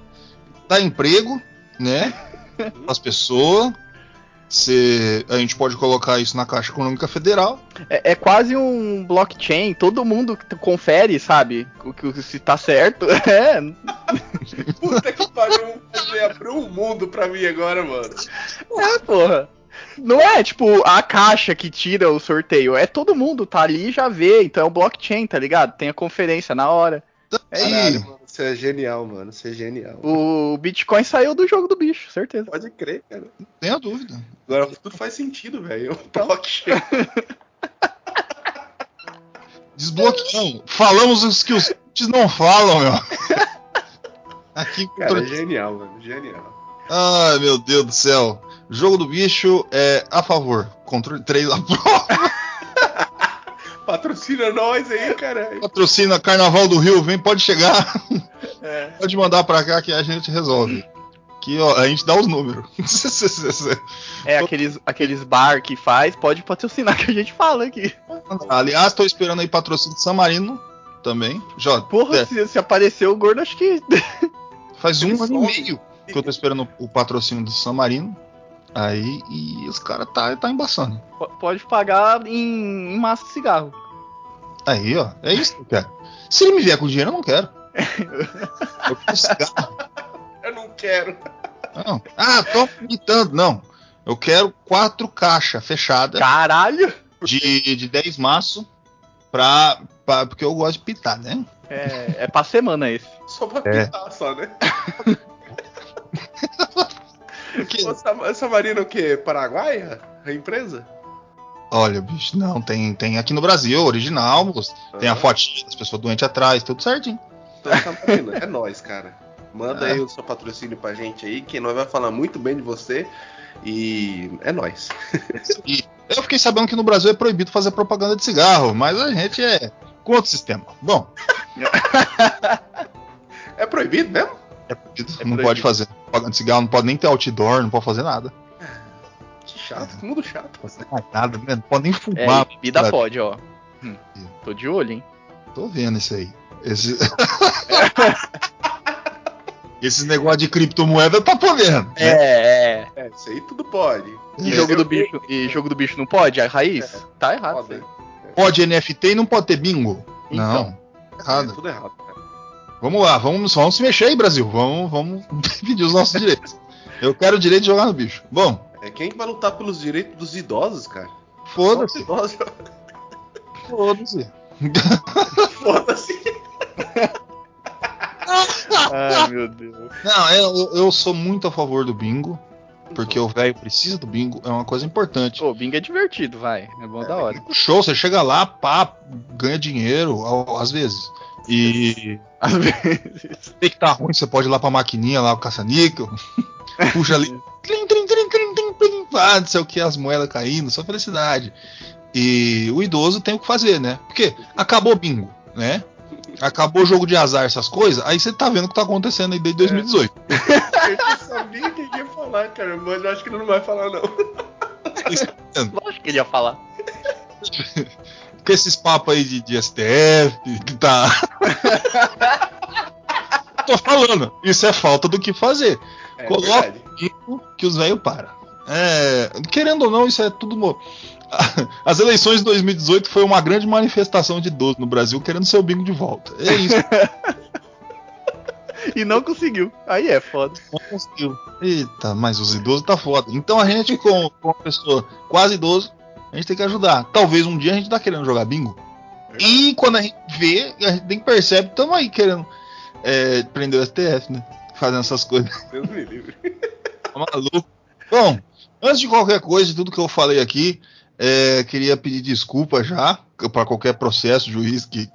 Dá 0.71 0.79
emprego, 0.79 1.41
né? 1.77 2.13
As 2.87 2.97
pessoas. 2.97 3.73
Se 4.47 5.25
a 5.29 5.37
gente 5.37 5.55
pode 5.55 5.77
colocar 5.77 6.19
isso 6.19 6.35
na 6.35 6.45
Caixa 6.45 6.71
Econômica 6.71 7.07
Federal. 7.09 7.59
É, 7.89 8.11
é 8.11 8.15
quase 8.15 8.55
um 8.55 9.03
blockchain. 9.05 9.73
Todo 9.73 10.03
mundo 10.03 10.37
confere, 10.59 11.19
sabe? 11.19 11.67
O 11.85 11.93
que 11.93 12.21
se 12.21 12.39
tá 12.39 12.55
certo. 12.55 13.05
É. 13.27 13.61
Puta 14.79 15.11
que 15.11 15.29
pariu. 15.31 15.81
Você 15.93 16.19
abriu 16.19 16.53
um 16.53 16.69
mundo 16.69 17.07
pra 17.07 17.27
mim 17.27 17.45
agora, 17.45 17.83
mano. 17.83 18.13
É, 18.77 18.99
porra. 18.99 19.49
Não 19.97 20.21
é 20.21 20.41
tipo 20.41 20.85
a 20.85 21.01
caixa 21.03 21.53
que 21.53 21.69
tira 21.69 22.09
o 22.09 22.19
sorteio, 22.19 22.75
é 22.75 22.85
todo 22.85 23.15
mundo 23.15 23.45
tá 23.45 23.61
ali 23.61 23.89
e 23.89 23.91
já 23.91 24.09
vê, 24.09 24.43
então 24.43 24.63
é 24.63 24.67
um 24.67 24.71
blockchain, 24.71 25.25
tá 25.27 25.39
ligado? 25.39 25.77
Tem 25.77 25.89
a 25.89 25.93
conferência 25.93 26.53
na 26.53 26.69
hora. 26.69 27.03
É 27.49 27.61
Caralho, 27.61 28.01
mano. 28.01 28.20
Você 28.31 28.43
é 28.43 28.55
genial, 28.55 29.05
mano. 29.05 29.33
Você 29.33 29.49
é 29.49 29.53
genial. 29.53 29.99
O 30.01 30.57
Bitcoin 30.57 31.03
saiu 31.03 31.35
do 31.35 31.45
jogo 31.45 31.67
do 31.67 31.75
bicho, 31.75 32.09
certeza. 32.09 32.49
Pode 32.49 32.71
crer, 32.71 33.03
cara. 33.09 33.25
não 33.37 33.47
tenha 33.59 33.77
dúvida. 33.77 34.23
Agora 34.47 34.67
tudo 34.67 34.95
faz 34.95 35.15
sentido, 35.15 35.61
velho. 35.61 35.91
Um 35.91 35.97
blockchain. 36.25 36.75
Desbloqueamos. 39.75 40.61
Falamos 40.65 41.25
os 41.25 41.43
que 41.43 41.53
os 41.53 41.71
ouvintes 41.71 42.07
não 42.07 42.29
falam, 42.29 42.79
meu. 42.79 42.93
Aqui, 44.55 44.87
Cara, 44.97 45.21
é 45.21 45.25
genial, 45.25 45.73
mano. 45.73 46.01
Genial. 46.01 46.85
Ai, 46.89 47.37
meu 47.39 47.57
Deus 47.57 47.83
do 47.83 47.91
céu. 47.91 48.41
Jogo 48.69 48.97
do 48.97 49.09
bicho 49.09 49.67
é 49.71 50.05
a 50.09 50.23
favor. 50.23 50.67
Controle 50.85 51.21
3 51.21 51.51
a 51.51 51.61
prova. 51.61 52.31
Patrocina 53.85 54.51
nós 54.51 54.89
aí, 54.91 55.13
caralho. 55.15 55.61
Patrocina 55.61 56.19
Carnaval 56.19 56.67
do 56.67 56.77
Rio, 56.77 57.01
vem, 57.01 57.17
pode 57.17 57.41
chegar. 57.41 58.01
É. 58.63 58.91
Pode 58.99 59.17
mandar 59.17 59.43
pra 59.43 59.63
cá 59.63 59.81
que 59.81 59.91
a 59.91 60.03
gente 60.03 60.29
resolve. 60.29 60.85
Que 61.41 61.59
ó, 61.59 61.75
a 61.77 61.87
gente 61.87 62.05
dá 62.05 62.15
os 62.15 62.27
números. 62.27 62.63
É, 64.23 64.37
aqueles, 64.37 64.77
aqueles 64.85 65.23
bar 65.23 65.63
que 65.63 65.75
faz, 65.75 66.15
pode 66.15 66.43
patrocinar 66.43 66.95
que 66.95 67.09
a 67.09 67.13
gente 67.13 67.33
fala 67.33 67.65
aqui. 67.65 67.91
Aliás, 68.47 68.93
tô 68.93 69.03
esperando 69.03 69.39
aí 69.39 69.47
patrocínio 69.47 69.95
de 69.95 70.03
San 70.03 70.13
Marino 70.13 70.61
também. 71.03 71.41
Já, 71.57 71.81
Porra, 71.81 72.17
é, 72.17 72.25
se, 72.25 72.47
se 72.49 72.59
aparecer 72.59 73.07
o 73.07 73.15
gordo, 73.15 73.41
acho 73.41 73.57
que. 73.57 73.81
faz 74.77 75.01
um 75.01 75.23
ano 75.23 75.43
e 75.43 75.47
meio 75.47 75.79
que 76.07 76.17
eu 76.17 76.21
tô 76.21 76.29
esperando 76.29 76.67
o 76.79 76.87
patrocínio 76.87 77.43
do 77.43 77.51
San 77.51 77.73
Marino. 77.73 78.15
Aí, 78.73 79.21
e 79.29 79.67
os 79.67 79.79
caras 79.79 80.07
tá, 80.13 80.35
tá 80.37 80.49
embaçando. 80.49 80.99
po- 81.17 81.27
pode 81.39 81.63
pagar 81.65 82.25
em, 82.25 82.93
em 82.95 82.99
massa 82.99 83.23
de 83.25 83.31
cigarro. 83.31 83.73
Aí, 84.65 84.95
ó, 84.97 85.11
é 85.23 85.33
isso 85.33 85.55
que 85.55 85.61
eu 85.61 85.65
quero. 85.65 85.91
Se 86.29 86.45
ele 86.45 86.55
me 86.55 86.61
vier 86.61 86.77
com 86.77 86.87
dinheiro, 86.87 87.09
eu 87.09 87.13
não 87.13 87.21
quero. 87.23 87.49
Eu 88.89 88.95
quero 88.97 89.17
cigarro. 89.17 89.77
Eu 90.43 90.53
não 90.55 90.69
quero. 90.69 91.17
Não. 91.85 92.01
Ah, 92.17 92.43
tô 92.43 92.67
imitando. 92.81 93.33
Não. 93.33 93.61
Eu 94.05 94.17
quero 94.17 94.53
quatro 94.65 95.07
caixas 95.07 95.65
fechadas 95.65 96.19
Caralho! 96.19 96.93
de, 97.23 97.75
de 97.75 97.87
10 97.87 98.17
maços 98.17 98.65
pra, 99.31 99.79
pra- 100.05 100.25
Porque 100.25 100.43
eu 100.43 100.53
gosto 100.53 100.79
de 100.79 100.83
pitar, 100.85 101.17
né? 101.17 101.45
É, 101.69 102.23
é 102.23 102.27
pra 102.27 102.43
semana 102.43 102.89
esse. 102.89 103.07
Só 103.27 103.47
pra 103.47 103.61
É. 103.71 103.85
pintar, 103.85 104.11
só, 104.11 104.35
né? 104.35 104.51
Sam- 107.95 108.25
Essa 108.25 108.47
Marina 108.49 108.79
é 108.79 108.83
o 108.83 108.85
quê? 108.85 109.17
Paraguai? 109.17 109.99
A 110.25 110.31
empresa? 110.31 110.85
Olha, 111.73 112.01
bicho, 112.01 112.37
não, 112.37 112.61
tem, 112.61 112.93
tem 112.93 113.17
aqui 113.17 113.33
no 113.33 113.41
Brasil, 113.41 113.81
original, 113.83 114.43
moço. 114.45 114.73
Tem 114.99 115.07
a 115.09 115.15
fotinha 115.15 115.65
das 115.65 115.75
pessoas 115.75 116.01
doentes 116.01 116.23
atrás, 116.23 116.63
tudo 116.63 116.83
certinho. 116.83 117.17
Então, 117.59 117.71
Essa 117.71 117.91
Marina, 118.05 118.37
é 118.37 118.45
nóis, 118.45 118.81
cara. 118.81 119.15
Manda 119.53 119.87
É. 119.87 119.93
aí 119.93 119.99
o 119.99 120.09
seu 120.09 120.23
patrocínio 120.23 120.77
pra 120.77 120.93
gente 120.93 121.25
aí, 121.25 121.41
que 121.41 121.59
nós 121.59 121.73
vai 121.75 121.85
falar 121.85 122.11
muito 122.11 122.39
bem 122.39 122.55
de 122.55 122.61
você. 122.61 123.07
E 123.63 124.31
é 124.41 124.51
nóis. 124.51 124.89
E 125.65 125.83
eu 126.09 126.21
fiquei 126.23 126.39
sabendo 126.39 126.67
que 126.67 126.75
no 126.75 126.83
Brasil 126.83 127.11
é 127.11 127.13
proibido 127.13 127.51
fazer 127.51 127.71
propaganda 127.71 128.15
de 128.15 128.23
cigarro, 128.23 128.73
mas 128.73 128.99
a 128.99 129.11
gente 129.13 129.43
é 129.43 129.71
contra 130.03 130.23
o 130.23 130.25
sistema. 130.25 130.65
Bom, 130.81 131.07
É 133.57 133.65
proibido 133.65 134.09
mesmo? 134.09 134.31
é 134.69 134.75
proibido, 134.75 135.11
É 135.13 135.15
não 135.25 135.35
proibido. 135.35 135.43
pode 135.43 135.61
fazer 135.61 135.87
propaganda 136.11 136.31
de 136.31 136.37
cigarro, 136.37 136.61
não 136.61 136.67
pode 136.67 136.85
nem 136.87 136.97
ter 136.97 137.07
outdoor, 137.07 137.61
não 137.61 137.69
pode 137.69 137.85
fazer 137.85 138.03
nada. 138.03 138.31
Que 139.45 139.57
chato, 139.57 139.97
que 139.97 140.05
mundo 140.05 140.21
chato. 140.23 140.59
Não 140.63 140.85
pode 140.85 141.05
nada, 141.13 141.37
né? 141.37 141.55
não 141.55 141.61
pode 141.61 141.83
nem 141.83 141.91
É, 141.91 141.95
fumar. 141.95 142.45
e 142.49 142.55
bebida 142.55 142.79
cara. 142.81 142.91
pode, 142.91 143.19
ó. 143.19 143.37
Hum, 143.83 143.95
tô 144.43 144.53
de 144.53 144.67
olho, 144.67 144.91
hein? 144.93 145.03
Tô 145.55 145.67
vendo 145.67 145.97
isso 145.97 146.13
aí. 146.13 146.29
Esse... 146.63 146.97
Esses 149.81 150.05
negócios 150.05 150.37
de 150.37 150.47
criptomoeda 150.47 151.19
tá 151.21 151.35
podendo. 151.35 151.87
né? 151.89 151.93
É, 151.97 152.85
é. 152.85 152.87
É, 152.95 153.09
isso 153.09 153.29
aí 153.29 153.41
tudo 153.41 153.63
pode. 153.65 154.13
E 154.37 154.49
É, 154.51 154.51
jogo 154.53 154.75
do 154.75 154.85
bicho, 154.85 155.19
e 155.27 155.49
jogo 155.49 155.67
do 155.69 155.75
bicho 155.75 155.97
não 155.97 156.05
pode? 156.05 156.39
A 156.39 156.47
raiz? 156.47 157.03
Tá 157.17 157.33
errado. 157.33 157.65
Aí. 157.71 157.81
Pode 158.35 158.63
NFT 158.65 159.07
e 159.07 159.15
não 159.15 159.25
pode 159.25 159.47
ter 159.47 159.57
bingo? 159.57 160.05
Então. 160.29 160.77
Não. 161.11 161.19
Errado. 161.19 161.51
É 161.51 161.55
tudo 161.55 161.67
errado, 161.67 161.91
cara. 161.97 162.10
Vamos 162.81 163.01
lá, 163.01 163.17
vamos, 163.17 163.53
vamos 163.53 163.75
se 163.75 163.81
mexer 163.83 164.05
aí, 164.05 164.15
Brasil. 164.15 164.47
Vamos, 164.49 164.89
vamos 164.89 165.23
pedir 165.61 165.83
os 165.83 165.93
nossos 165.93 166.19
direitos. 166.19 166.55
Eu 167.01 167.13
quero 167.15 167.37
o 167.37 167.39
direito 167.39 167.61
de 167.61 167.67
jogar 167.67 167.85
no 167.85 167.93
bicho. 167.93 168.23
Bom, 168.31 168.59
É 168.81 168.89
quem 168.89 169.09
que 169.09 169.17
vai 169.17 169.27
lutar 169.27 169.51
pelos 169.53 169.79
direitos 169.79 170.17
dos 170.17 170.35
idosos, 170.35 170.87
cara? 170.87 171.07
Foda-se. 171.53 171.99
idosos. 172.01 172.37
Foda-se. 173.69 174.27
Foda-se. 175.61 176.21
Ai, 178.91 179.27
meu 179.29 179.47
Deus. 179.47 179.91
Não, 180.03 180.29
eu, 180.31 180.75
eu 180.75 180.91
sou 180.91 181.13
muito 181.13 181.47
a 181.47 181.51
favor 181.51 181.85
do 181.85 181.93
bingo. 181.93 182.37
Porque 182.93 183.17
o 183.17 183.29
velho 183.29 183.55
precisa 183.55 183.97
do 183.97 184.05
bingo, 184.05 184.41
é 184.43 184.49
uma 184.49 184.65
coisa 184.65 184.85
importante. 184.85 185.39
Pô, 185.39 185.53
bingo 185.53 185.77
é 185.77 185.79
divertido, 185.79 186.37
vai. 186.37 186.67
É 186.83 186.87
bom 186.87 186.99
da 187.05 187.15
hora. 187.15 187.41
Show, 187.53 187.81
você 187.81 187.95
chega 187.95 188.21
lá, 188.21 188.45
pá, 188.45 188.93
ganha 189.37 189.57
dinheiro, 189.57 190.21
ao- 190.25 190.57
às 190.57 190.71
vezes. 190.71 190.99
E 191.47 192.19
Às 192.41 192.53
vezes. 192.53 193.53
tem 193.59 193.69
que 193.69 193.77
tá 193.77 193.91
ruim, 193.91 194.13
você 194.13 194.25
pode 194.25 194.47
ir 194.47 194.49
lá 194.49 194.59
pra 194.59 194.71
maquininha, 194.71 195.21
lá 195.21 195.33
o 195.33 195.37
caça-níquel, 195.37 196.09
puxa 196.91 197.13
ali, 197.13 197.27
trim, 197.61 197.85
trim, 197.85 198.07
trim, 198.07 198.29
trim, 198.29 198.55
trim, 198.55 198.73
trim, 198.73 199.05
pá, 199.05 199.39
não 199.39 199.45
sei 199.45 199.61
o 199.61 199.65
que, 199.65 199.79
as 199.79 199.95
moedas 199.95 200.27
caindo, 200.27 200.71
só 200.71 200.83
felicidade. 200.83 201.53
E 202.15 202.71
o 202.73 202.81
idoso 202.81 203.21
tem 203.21 203.35
o 203.35 203.39
que 203.39 203.45
fazer, 203.45 203.79
né? 203.79 203.99
Porque 204.07 204.33
acabou 204.57 204.95
bingo, 204.95 205.29
né? 205.55 205.83
Acabou 206.41 206.81
o 206.81 206.85
jogo 206.85 207.05
de 207.05 207.15
azar, 207.15 207.45
essas 207.45 207.67
coisas, 207.67 208.03
aí 208.05 208.19
você 208.19 208.33
tá 208.33 208.49
vendo 208.49 208.65
o 208.65 208.69
que 208.69 208.73
tá 208.73 208.81
acontecendo 208.81 209.33
aí 209.33 209.39
desde 209.39 209.59
2018. 209.59 210.11
Eu 210.91 211.27
sabia 211.27 211.69
que 211.69 211.81
ele 211.81 211.95
ia 211.95 212.05
falar, 212.07 212.47
cara, 212.49 212.75
mas 212.75 213.03
eu 213.03 213.11
acho 213.11 213.23
que 213.23 213.29
ele 213.29 213.37
não 213.37 213.45
vai 213.45 213.61
falar, 213.61 213.89
não. 213.91 214.01
Lógico 215.83 216.03
que 216.03 216.09
ele 216.09 216.17
ia 216.17 216.25
falar. 216.25 216.57
Com 218.45 218.51
esses 218.51 218.75
papos 218.75 219.13
aí 219.13 219.23
de, 219.23 219.41
de 219.41 219.61
STF, 219.61 220.37
que 220.65 220.73
tá. 220.75 221.09
Tô 223.67 223.77
falando, 223.77 224.33
isso 224.43 224.65
é 224.65 224.73
falta 224.73 225.07
do 225.07 225.19
que 225.19 225.33
fazer. 225.33 225.79
É 226.17 226.23
Coloca 226.23 226.73
que 227.57 227.65
os 227.65 227.75
velhos 227.75 227.99
param. 228.01 228.29
É, 228.67 229.29
querendo 229.49 229.85
ou 229.85 229.91
não, 229.91 230.07
isso 230.07 230.21
é 230.23 230.29
tudo. 230.29 230.77
As 231.85 231.99
eleições 231.99 232.39
de 232.39 232.45
2018 232.45 233.09
foi 233.09 233.23
uma 233.23 233.41
grande 233.41 233.67
manifestação 233.67 234.41
de 234.41 234.47
idoso 234.47 234.77
no 234.79 234.85
Brasil 234.85 235.19
querendo 235.21 235.45
seu 235.45 235.61
bingo 235.61 235.83
de 235.83 235.91
volta. 235.91 236.33
É 236.39 236.53
isso. 236.53 236.75
E 238.95 239.05
não 239.05 239.21
conseguiu. 239.21 239.71
Aí 239.85 240.09
é 240.09 240.19
foda. 240.19 240.59
não 240.73 240.79
conseguiu. 240.89 241.37
Eita, 241.61 242.15
mas 242.15 242.39
os 242.39 242.55
idosos 242.55 242.81
tá 242.81 242.97
foda. 242.97 243.31
Então 243.31 243.59
a 243.59 243.69
gente, 243.69 243.95
com, 243.95 244.27
com 244.41 244.47
uma 244.47 244.55
pessoa 244.55 245.07
quase 245.29 245.53
idoso, 245.53 245.93
a 246.31 246.35
gente 246.35 246.47
tem 246.47 246.55
que 246.57 246.63
ajudar. 246.63 247.03
Talvez 247.05 247.45
um 247.45 247.57
dia 247.57 247.73
a 247.73 247.75
gente 247.75 247.89
tá 247.89 247.99
querendo 247.99 248.25
jogar 248.25 248.45
bingo. 248.45 248.77
E 249.39 249.73
quando 249.75 249.97
a 249.97 250.01
gente 250.01 250.15
vê, 250.37 250.73
a 250.81 250.91
gente 250.91 251.05
nem 251.05 251.19
percebe, 251.19 251.69
estamos 251.69 251.95
aí 251.95 252.09
querendo 252.09 252.45
é, 253.03 253.43
prender 253.43 253.79
o 253.79 253.85
STF, 253.85 254.31
né? 254.31 254.45
Fazendo 254.75 254.99
essas 254.99 255.23
coisas. 255.23 255.51
Deus 255.71 255.87
me 255.89 256.03
livre. 256.03 256.35
Tá 257.03 257.13
maluco. 257.15 257.67
Bom, 258.09 258.39
antes 258.81 258.99
de 258.99 259.07
qualquer 259.07 259.39
coisa, 259.39 259.69
de 259.69 259.75
tudo 259.75 259.91
que 259.91 259.99
eu 259.99 260.07
falei 260.07 260.39
aqui, 260.39 260.81
é, 261.17 261.63
queria 261.63 261.95
pedir 261.95 262.21
desculpa 262.21 262.83
já 262.83 263.19
para 263.51 263.65
qualquer 263.65 263.93
processo, 263.93 264.51
juiz 264.51 264.85
que, 264.85 265.07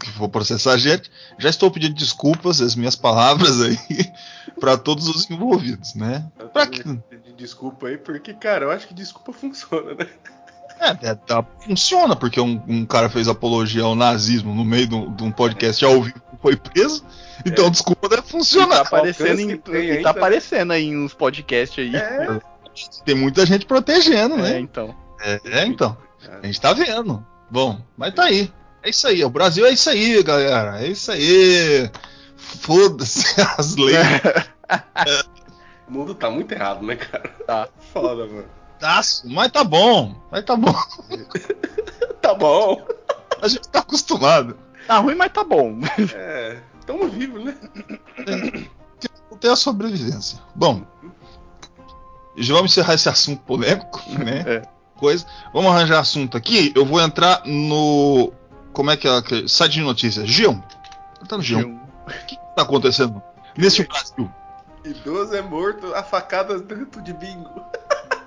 que 0.00 0.10
for 0.12 0.28
processar 0.28 0.72
a 0.72 0.78
gente. 0.78 1.10
Já 1.38 1.48
estou 1.48 1.70
pedindo 1.70 1.94
desculpas, 1.94 2.60
as 2.60 2.76
minhas 2.76 2.94
palavras 2.94 3.60
aí, 3.60 3.78
para 4.60 4.76
todos 4.76 5.08
os 5.08 5.28
envolvidos, 5.28 5.94
né? 5.94 6.30
Pra 6.52 6.66
quê? 6.66 6.82
Pedir 7.10 7.26
Desculpa 7.36 7.88
aí, 7.88 7.98
porque, 7.98 8.32
cara, 8.32 8.64
eu 8.64 8.70
acho 8.70 8.88
que 8.88 8.94
desculpa 8.94 9.32
funciona, 9.38 9.94
né? 9.94 10.08
É, 10.80 11.08
é, 11.08 11.14
tá- 11.14 11.44
funciona, 11.64 12.14
porque 12.14 12.40
um, 12.40 12.62
um 12.68 12.84
cara 12.86 13.08
fez 13.08 13.28
apologia 13.28 13.82
ao 13.82 13.94
nazismo 13.94 14.54
no 14.54 14.64
meio 14.64 14.86
de 14.86 14.94
um, 14.94 15.14
de 15.14 15.24
um 15.24 15.30
podcast 15.32 15.84
ao 15.84 16.02
vivo 16.02 16.20
e 16.34 16.36
foi 16.42 16.56
preso, 16.56 17.02
então 17.44 17.70
desculpa 17.70 18.08
deve 18.08 18.20
E 18.22 18.24
tá 18.24 18.30
funcionar. 18.30 18.80
aparecendo, 18.82 19.40
em, 19.40 19.50
e 19.52 19.58
tá 19.58 19.72
ainda. 19.72 20.10
aparecendo 20.10 20.72
aí 20.72 20.96
uns 20.96 21.14
podcasts 21.14 21.78
aí. 21.78 21.96
É. 21.96 22.40
Tem 23.04 23.14
muita 23.14 23.46
gente 23.46 23.64
protegendo, 23.64 24.34
É, 24.36 24.42
né? 24.42 24.60
então. 24.60 24.94
É, 25.22 25.40
é, 25.46 25.66
então. 25.66 25.96
A 26.42 26.46
gente 26.46 26.60
tá 26.60 26.72
vendo. 26.74 27.24
Bom, 27.50 27.80
mas 27.96 28.12
tá 28.14 28.24
aí. 28.24 28.52
É 28.82 28.90
isso 28.90 29.06
aí. 29.08 29.24
O 29.24 29.30
Brasil 29.30 29.64
é 29.64 29.70
isso 29.70 29.88
aí, 29.88 30.22
galera. 30.22 30.82
É 30.84 30.88
isso 30.88 31.10
aí. 31.10 31.90
Foda-se 32.36 33.40
as 33.58 33.76
leis. 33.76 33.96
O 35.88 35.92
mundo 35.92 36.16
tá 36.16 36.28
muito 36.28 36.50
errado, 36.50 36.84
né, 36.84 36.96
cara? 36.96 37.28
Tá. 37.46 37.68
Foda, 37.92 38.26
mano. 38.26 38.44
Taço, 38.78 39.28
Mas 39.28 39.50
tá 39.50 39.64
bom. 39.64 40.14
Mas 40.30 40.44
tá 40.44 40.56
bom. 40.56 40.74
Tá 42.20 42.34
bom. 42.34 42.84
A 43.40 43.46
gente 43.46 43.68
tá 43.68 43.78
acostumado. 43.78 44.58
Tá 44.88 44.98
ruim, 44.98 45.14
mas 45.14 45.30
tá 45.30 45.44
bom. 45.44 45.78
É. 46.12 46.58
Tamo 46.84 47.08
vivo, 47.08 47.38
né? 47.38 47.56
Não 49.30 49.38
tem 49.38 49.50
a 49.50 49.54
sobrevivência. 49.54 50.38
Bom. 50.52 50.82
Já 52.36 52.52
vamos 52.52 52.72
encerrar 52.72 52.94
esse 52.94 53.08
assunto 53.08 53.42
polêmico, 53.42 54.02
né? 54.18 54.44
É. 54.44 54.62
Coisa. 54.96 55.24
Vamos 55.52 55.70
arranjar 55.70 56.00
assunto 56.00 56.36
aqui. 56.36 56.72
Eu 56.74 56.84
vou 56.84 57.00
entrar 57.00 57.42
no. 57.44 58.32
Como 58.72 58.90
é 58.90 58.96
que 58.96 59.06
é? 59.06 59.22
Site 59.46 59.74
de 59.74 59.82
notícias. 59.82 60.26
G1. 60.28 60.60
Tá 61.28 61.36
no 61.36 61.42
G1. 61.42 61.78
O 62.06 62.26
que, 62.26 62.36
que 62.36 62.54
tá 62.56 62.62
acontecendo 62.62 63.22
nesse 63.56 63.84
Brasil? 63.84 64.30
Idoso 64.84 65.34
é 65.34 65.42
morto 65.42 65.94
a 65.94 66.02
facadas 66.02 66.60
dentro 66.62 67.02
de 67.02 67.12
bingo. 67.12 67.50